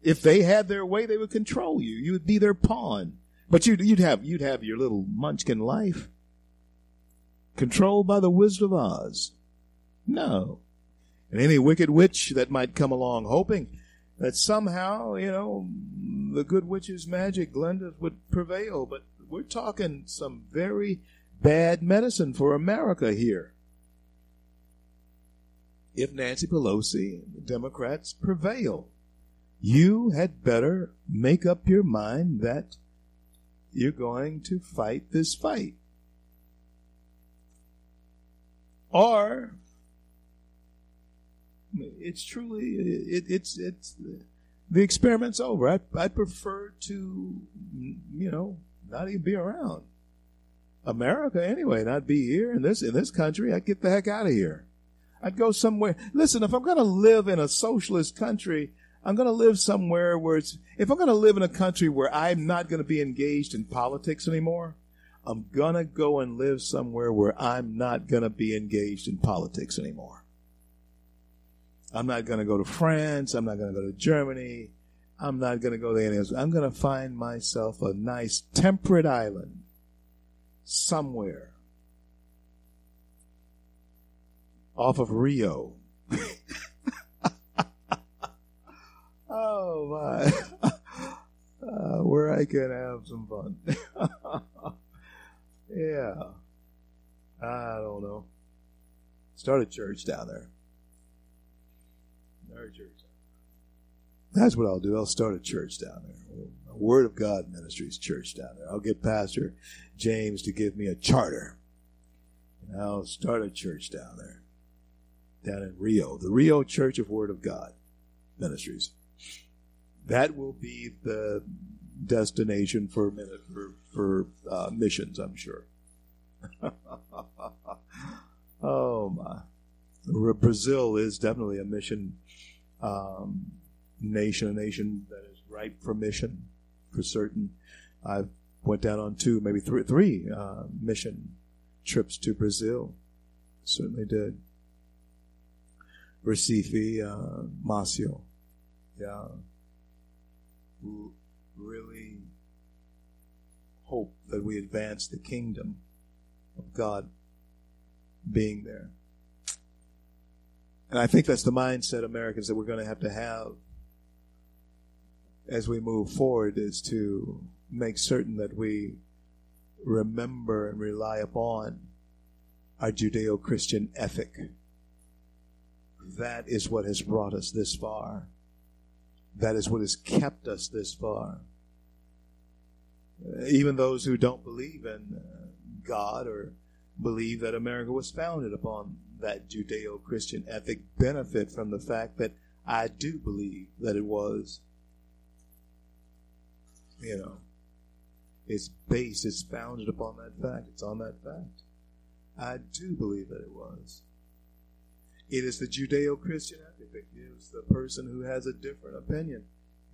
If 0.01 0.23
they 0.23 0.43
had 0.43 0.69
their 0.69 0.87
way, 0.87 1.07
they 1.07 1.17
would 1.17 1.33
control 1.33 1.83
you. 1.83 1.97
You 1.97 2.13
would 2.13 2.27
be 2.27 2.39
their 2.39 2.55
pawn. 2.55 3.15
But 3.51 3.67
you'd, 3.67 3.81
you'd 3.81 3.99
have, 3.99 4.25
you'd 4.25 4.41
have 4.43 4.63
your 4.63 4.79
little 4.79 5.07
munchkin 5.13 5.59
life 5.59 6.09
controlled 7.57 8.07
by 8.07 8.21
the 8.21 8.31
Wizard 8.31 8.67
of 8.67 8.75
Oz. 8.75 9.33
No. 10.07 10.61
And 11.33 11.41
any 11.41 11.59
wicked 11.59 11.91
witch 11.91 12.31
that 12.37 12.51
might 12.51 12.77
come 12.77 12.93
along 12.93 13.25
hoping 13.25 13.81
that 14.19 14.37
somehow, 14.37 15.15
you 15.15 15.31
know, 15.31 15.69
the 16.33 16.45
good 16.45 16.67
witch's 16.67 17.07
magic, 17.07 17.53
Glenda, 17.53 17.95
would 17.99 18.31
prevail. 18.31 18.87
But 18.87 19.03
we're 19.29 19.43
talking 19.43 20.05
some 20.07 20.45
very 20.51 21.01
bad 21.43 21.83
medicine 21.83 22.33
for 22.35 22.55
America 22.55 23.13
here. 23.13 23.53
If 25.95 26.13
Nancy 26.13 26.47
Pelosi 26.47 27.23
and 27.23 27.35
the 27.35 27.41
Democrats 27.41 28.13
prevail, 28.13 28.89
you 29.61 30.11
had 30.11 30.43
better 30.43 30.93
make 31.09 31.47
up 31.47 31.69
your 31.69 31.85
mind 31.85 32.41
that 32.41 32.77
you're 33.73 33.93
going 33.93 34.41
to 34.43 34.59
fight 34.59 35.11
this 35.11 35.35
fight. 35.35 35.75
Or 38.91 39.55
it's 41.77 42.25
truly 42.25 42.77
it, 42.77 43.25
it's 43.29 43.59
it's 43.59 43.97
the 44.71 44.83
experiment's 44.83 45.41
over. 45.41 45.69
I 45.69 45.81
I 45.97 46.09
prefer 46.09 46.73
to 46.81 47.41
you 47.73 48.31
know 48.31 48.59
not 48.89 49.09
even 49.09 49.23
be 49.23 49.35
around 49.35 49.85
America 50.87 51.47
anyway, 51.47 51.85
not 51.85 52.07
be 52.07 52.27
here 52.27 52.53
in 52.53 52.63
this 52.63 52.83
in 52.83 52.95
this 52.95 53.11
country. 53.11 53.53
I'd 53.53 53.67
get 53.67 53.83
the 53.83 53.91
heck 53.91 54.09
out 54.09 54.27
of 54.27 54.33
here. 54.33 54.67
I'd 55.23 55.37
go 55.37 55.53
somewhere. 55.53 55.97
Listen, 56.13 56.43
if 56.43 56.53
I'm 56.53 56.63
going 56.63 56.77
to 56.77 56.83
live 56.83 57.29
in 57.29 57.39
a 57.39 57.49
socialist 57.49 58.15
country, 58.15 58.73
I'm 59.03 59.15
going 59.15 59.27
to 59.27 59.33
live 59.33 59.59
somewhere 59.59 60.19
where 60.19 60.37
it's. 60.37 60.59
If 60.77 60.91
I'm 60.91 60.99
going 60.99 61.09
to 61.09 61.15
live 61.15 61.37
in 61.37 61.43
a 61.43 61.49
country 61.49 61.89
where 61.89 62.15
I'm 62.15 62.47
not 62.47 62.69
going 62.69 62.79
to 62.83 62.89
be 62.89 63.01
engaged 63.01 63.55
in 63.55 63.65
politics 63.65 64.29
anymore, 64.29 64.77
I'm 65.27 65.47
going 65.53 65.75
to 65.75 65.85
go 65.85 66.21
and 66.21 66.37
live 66.37 66.61
somewhere 66.61 67.13
where 67.13 67.41
I'm 67.41 67.79
not 67.79 68.07
going 68.07 68.23
to 68.23 68.31
be 68.31 68.55
engaged 68.55 69.09
in 69.09 69.17
politics 69.17 69.79
anymore. 69.79 70.24
I'm 71.95 72.07
not 72.07 72.25
going 72.25 72.41
to 72.41 72.45
go 72.45 72.59
to 72.59 72.65
France. 72.65 73.35
I'm 73.35 73.45
not 73.45 73.57
going 73.57 73.73
to 73.73 73.81
go 73.81 73.87
to 73.87 73.93
Germany. 73.93 74.71
I'm 75.21 75.39
not 75.39 75.61
going 75.61 75.73
to 75.73 75.79
go 75.79 75.95
to 75.95 76.05
any 76.05 76.17
else. 76.19 76.33
I'm 76.33 76.51
going 76.51 76.69
to 76.69 76.77
find 76.77 77.17
myself 77.17 77.81
a 77.83 77.95
nice 77.95 78.43
temperate 78.53 79.07
island 79.07 79.63
somewhere 80.65 81.53
off 84.77 84.99
of 84.99 85.13
Rio. 85.13 85.75
oh 89.31 89.87
my. 89.87 90.33
Uh, 91.63 91.99
where 92.03 92.33
I 92.33 92.45
can 92.45 92.71
have 92.71 93.07
some 93.07 93.27
fun. 93.27 93.57
yeah. 95.75 96.15
I 97.41 97.77
don't 97.77 98.03
know. 98.03 98.25
Start 99.37 99.63
a 99.63 99.67
church 99.67 100.05
down 100.05 100.27
there. 100.27 100.51
A 102.57 102.71
church. 102.71 103.05
That's 104.33 104.57
what 104.57 104.67
I'll 104.67 104.81
do. 104.81 104.97
I'll 104.97 105.07
start 105.07 105.35
a 105.35 105.39
church 105.39 105.79
down 105.79 106.03
there. 106.05 106.47
A 106.71 106.77
Word 106.77 107.07
of 107.07 107.15
God 107.15 107.53
Ministries 107.53 107.99
church 107.99 108.35
down 108.35 108.57
there. 108.57 108.69
I'll 108.71 108.81
get 108.81 109.03
Pastor 109.03 109.55
James 109.97 110.43
to 110.43 110.53
give 110.53 110.77
me 110.77 110.87
a 110.87 110.95
charter. 110.95 111.57
And 112.69 112.81
I'll 112.81 113.07
start 113.07 113.43
a 113.43 113.51
church 113.51 113.91
down 113.91 114.17
there. 114.17 114.43
Down 115.45 115.63
in 115.63 115.75
Rio. 115.79 116.17
The 116.19 116.31
Rio 116.31 116.63
Church 116.65 116.99
of 116.99 117.11
Word 117.11 117.31
of 117.31 117.43
God 117.43 117.75
Ministries. 118.39 118.91
That 120.07 120.37
will 120.37 120.53
be 120.53 120.91
the 121.03 121.43
destination 122.05 122.89
for 122.89 123.13
for, 123.53 123.75
for 123.93 124.27
uh, 124.51 124.71
missions, 124.73 125.19
I'm 125.19 125.37
sure. 125.37 125.67
oh 128.63 129.11
my! 129.11 129.43
Brazil 130.35 130.97
is 130.97 131.19
definitely 131.19 131.59
a 131.59 131.65
mission 131.65 132.19
um, 132.83 133.47
nation, 134.01 134.49
a 134.49 134.53
nation 134.53 135.07
that 135.11 135.25
is 135.33 135.39
ripe 135.49 135.83
for 135.83 135.95
mission, 135.95 136.49
for 136.95 137.03
certain. 137.03 137.51
I 138.05 138.23
went 138.63 138.83
down 138.83 138.99
on 138.99 139.15
two, 139.17 139.41
maybe 139.41 139.61
three, 139.61 139.83
three 139.83 140.29
uh, 140.35 140.65
mission 140.81 141.37
trips 141.85 142.19
to 142.19 142.35
Brazil. 142.35 142.95
Certainly 143.65 144.07
did. 144.07 144.39
Recife, 146.25 147.05
uh, 147.05 147.47
Maceió, 147.67 148.23
yeah. 148.99 149.27
Really 151.57 152.19
hope 153.85 154.15
that 154.29 154.43
we 154.43 154.59
advance 154.59 155.07
the 155.07 155.19
kingdom 155.19 155.77
of 156.59 156.73
God 156.73 157.09
being 158.31 158.65
there. 158.65 158.91
And 160.91 160.99
I 160.99 161.07
think 161.07 161.27
that's 161.27 161.43
the 161.43 161.53
mindset 161.53 162.05
Americans 162.05 162.49
that 162.49 162.55
we're 162.55 162.65
going 162.65 162.79
to 162.79 162.85
have 162.85 163.01
to 163.01 163.11
have 163.11 163.53
as 165.49 165.69
we 165.69 165.81
move 165.81 166.11
forward 166.11 166.57
is 166.57 166.81
to 166.81 167.41
make 167.71 167.99
certain 167.99 168.37
that 168.37 168.57
we 168.57 168.95
remember 169.85 170.69
and 170.69 170.81
rely 170.81 171.19
upon 171.19 171.81
our 172.81 172.91
Judeo 172.91 173.41
Christian 173.41 173.91
ethic. 173.95 174.33
That 176.19 176.45
is 176.49 176.69
what 176.69 176.85
has 176.85 177.03
brought 177.03 177.35
us 177.35 177.51
this 177.51 177.75
far. 177.75 178.27
That 179.37 179.57
is 179.57 179.69
what 179.69 179.81
has 179.81 179.97
kept 179.97 180.49
us 180.49 180.69
this 180.69 180.95
far. 180.95 181.39
Even 183.49 183.77
those 183.77 184.05
who 184.05 184.17
don't 184.17 184.45
believe 184.45 184.85
in 184.85 185.21
God 185.83 186.27
or 186.27 186.53
believe 187.01 187.41
that 187.41 187.55
America 187.55 187.93
was 187.93 188.11
founded 188.11 188.53
upon 188.53 188.97
that 189.21 189.49
Judeo 189.49 190.03
Christian 190.03 190.45
ethic 190.49 190.81
benefit 190.99 191.51
from 191.51 191.71
the 191.71 191.79
fact 191.79 192.19
that 192.19 192.33
I 192.67 192.89
do 192.89 193.19
believe 193.19 193.69
that 193.81 193.97
it 193.97 194.05
was. 194.05 194.61
You 197.01 197.19
know, 197.19 197.39
it's 198.47 198.69
based, 198.89 199.27
it's 199.27 199.43
founded 199.43 199.89
upon 199.89 200.17
that 200.17 200.41
fact. 200.41 200.69
It's 200.73 200.83
on 200.83 200.99
that 200.99 201.23
fact. 201.23 201.63
I 202.39 202.59
do 202.73 202.95
believe 202.95 203.29
that 203.29 203.43
it 203.43 203.53
was. 203.53 204.03
It 205.31 205.45
is 205.45 205.59
the 205.59 205.67
Judeo 205.67 206.21
Christian 206.21 206.59
ethic 206.61 206.93
that 206.93 207.15
gives 207.15 207.51
the 207.51 207.63
person 207.63 208.07
who 208.07 208.23
has 208.23 208.47
a 208.47 208.53
different 208.53 208.97
opinion 208.97 209.45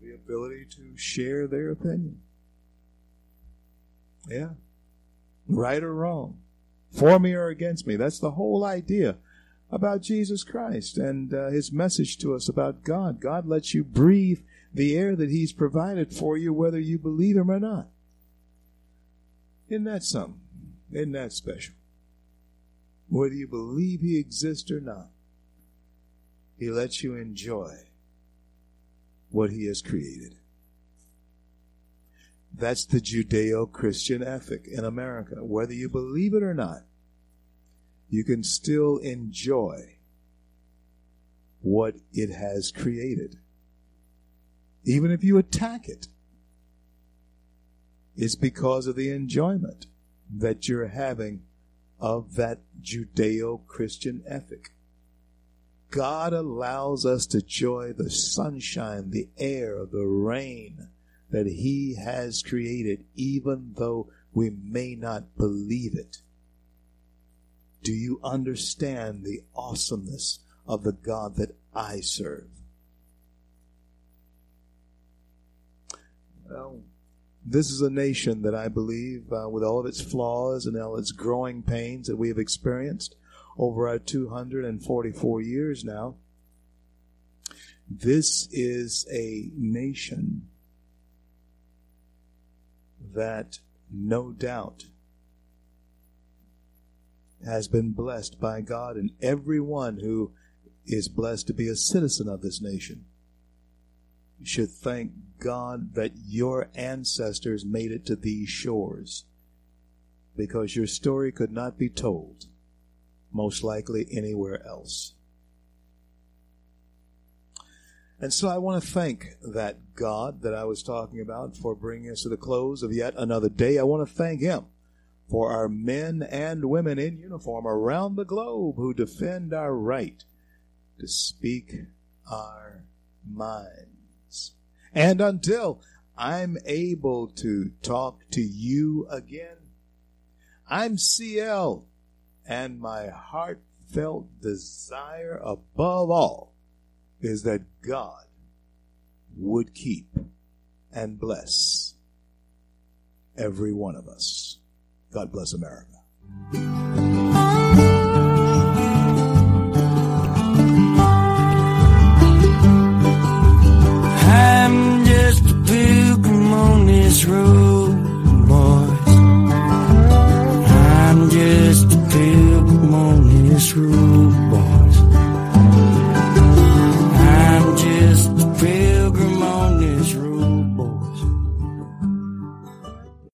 the 0.01 0.15
ability 0.15 0.67
to 0.77 0.97
share 0.97 1.47
their 1.47 1.71
opinion. 1.71 2.21
Yeah. 4.29 4.51
Right 5.47 5.83
or 5.83 5.95
wrong. 5.95 6.39
For 6.91 7.19
me 7.19 7.35
or 7.35 7.49
against 7.49 7.87
me. 7.87 7.97
That's 7.97 8.19
the 8.19 8.33
whole 8.33 8.65
idea 8.65 9.17
about 9.71 10.03
Jesus 10.03 10.43
Christ 10.43 10.99
and 10.99 11.33
uh, 11.33 11.51
his 11.51 11.73
message 11.73 12.19
to 12.19 12.35
us 12.35 12.49
about 12.49 12.83
God. 12.83 13.21
God 13.21 13.47
lets 13.47 13.75
you 13.75 13.85
breathe 13.85 14.41
the 14.75 14.97
air 14.97 15.15
that 15.17 15.31
he's 15.31 15.53
provided 15.53 16.13
for 16.13 16.37
you, 16.37 16.53
whether 16.53 16.79
you 16.79 16.99
believe 16.99 17.37
him 17.37 17.51
or 17.51 17.61
not. 17.61 17.89
Isn't 19.69 19.85
that 19.85 20.03
something? 20.03 20.41
Isn't 20.93 21.13
that 21.13 21.33
special? 21.33 21.75
Whether 23.09 23.35
you 23.35 23.47
believe 23.47 24.01
he 24.01 24.19
exists 24.19 24.71
or 24.71 24.81
not, 24.81 25.09
he 26.59 26.71
lets 26.71 27.03
you 27.03 27.15
enjoy 27.15 27.75
what 29.31 29.51
he 29.51 29.67
has 29.67 29.81
created. 29.81 30.37
That's 32.53 32.85
the 32.85 33.01
Judeo 33.01 33.71
Christian 33.71 34.23
ethic 34.23 34.67
in 34.67 34.85
America. 34.85 35.45
Whether 35.45 35.75
you 35.75 35.89
believe 35.89 36.35
it 36.35 36.43
or 36.43 36.55
not, 36.55 36.83
you 38.09 38.25
can 38.25 38.43
still 38.43 38.99
enjoy 38.99 39.99
what 41.61 41.97
it 42.13 42.31
has 42.31 42.73
created. 42.73 43.37
Even 44.85 45.11
if 45.11 45.23
you 45.23 45.39
attack 45.39 45.89
it, 45.89 46.09
it's 48.17 48.35
because 48.35 48.87
of 48.87 48.97
the 48.97 49.11
enjoyment 49.11 49.87
that 50.35 50.69
you're 50.69 50.89
having 50.89 51.43
of 51.99 52.35
that 52.35 52.61
Judeo 52.83 53.67
Christian 53.67 54.23
ethic. 54.27 54.73
God 55.91 56.33
allows 56.33 57.05
us 57.05 57.27
to 57.27 57.39
enjoy 57.39 57.93
the 57.93 58.11
sunshine, 58.11 59.11
the 59.11 59.29
air, 59.39 59.85
the 59.91 60.07
rain 60.07 60.89
that 61.31 61.47
He 61.47 61.97
has 61.97 62.43
created, 62.43 63.05
even 63.15 63.75
though 63.77 64.09
we 64.33 64.51
may 64.51 64.95
not 64.95 65.37
believe 65.37 65.97
it. 65.97 66.19
Do 67.83 67.93
you 67.93 68.21
understand 68.23 69.25
the 69.25 69.43
awesomeness 69.55 70.41
of 70.67 70.83
the 70.83 70.93
God 70.93 71.37
that 71.37 71.57
I 71.75 72.01
serve? 72.01 72.49
Well, 76.49 76.81
this 77.45 77.71
is 77.71 77.81
a 77.81 77.91
nation 77.91 78.43
that 78.43 78.55
I 78.55 78.69
believe, 78.69 79.33
uh, 79.33 79.49
with 79.49 79.63
all 79.63 79.81
of 79.81 79.87
its 79.87 80.01
flaws 80.01 80.67
and 80.67 80.77
all 80.77 80.97
its 80.97 81.13
growing 81.13 81.63
pains 81.63 82.09
that 82.09 82.17
we 82.17 82.29
have 82.29 82.39
experienced 82.39 83.17
over 83.57 83.89
our 83.89 83.99
244 83.99 85.41
years 85.41 85.85
now, 85.85 86.17
this 87.89 88.49
is 88.53 89.07
a 89.13 89.51
nation 89.57 90.49
that 93.15 93.59
no 93.91 94.33
doubt 94.33 94.85
has 97.45 97.69
been 97.69 97.93
blessed 97.93 98.41
by 98.41 98.61
God, 98.61 98.97
and 98.97 99.11
everyone 99.23 100.01
who 100.01 100.33
is 100.87 101.09
blessed 101.09 101.47
to 101.47 101.55
be 101.55 101.69
a 101.69 101.77
citizen 101.77 102.29
of 102.29 102.43
this 102.43 102.61
nation 102.61 103.05
should 104.43 104.71
thank 104.71 105.13
God 105.39 105.95
that 105.95 106.13
your 106.27 106.71
ancestors 106.75 107.65
made 107.65 107.93
it 107.93 108.07
to 108.07 108.17
these 108.17 108.49
shores 108.49 109.25
because 110.37 110.77
your 110.77 110.87
story 110.87 111.33
could 111.33 111.53
not 111.53 111.79
be 111.79 111.89
told, 111.89 112.47
most 113.33 113.63
likely 113.63 114.07
anywhere 114.11 114.65
else. 114.67 115.15
And 118.21 118.33
so 118.33 118.49
I 118.49 118.59
want 118.59 118.83
to 118.83 118.91
thank 118.91 119.37
that 119.43 119.90
God 120.01 120.41
that 120.41 120.55
I 120.55 120.65
was 120.65 120.83
talking 120.83 121.21
about 121.21 121.59
for 121.59 121.75
bringing 121.75 122.11
us 122.11 122.23
to 122.23 122.31
the 122.31 122.39
close 122.39 122.83
of 122.83 122.91
yet 122.91 123.13
another 123.19 123.51
day. 123.51 123.79
I 123.79 123.83
want 123.83 124.09
to 124.09 124.13
thank 124.13 124.41
Him 124.41 124.65
for 125.29 125.53
our 125.53 125.69
men 125.69 126.23
and 126.23 126.65
women 126.71 126.99
in 126.99 127.19
uniform 127.19 127.67
around 127.67 128.17
the 128.17 128.25
globe 128.25 128.77
who 128.77 128.95
defend 128.95 129.53
our 129.53 129.77
right 129.77 130.25
to 130.99 131.07
speak 131.07 131.75
our 132.31 132.85
minds. 133.31 134.55
And 134.95 135.21
until 135.21 135.83
I'm 136.17 136.57
able 136.65 137.29
to 137.37 137.73
talk 137.83 138.23
to 138.31 138.41
you 138.41 139.07
again, 139.11 139.59
I'm 140.69 140.97
CL, 140.97 141.85
and 142.47 142.81
my 142.81 143.09
heartfelt 143.09 144.41
desire 144.41 145.39
above 145.45 146.11
all 146.11 146.55
is 147.21 147.43
that 147.43 147.63
God 147.83 148.25
would 149.37 149.75
keep 149.75 150.09
and 150.93 151.19
bless 151.19 151.95
every 153.37 153.73
one 153.73 153.97
of 153.97 154.09
us. 154.09 154.59
God 155.13 155.33
bless 155.33 155.53
America. 155.53 157.30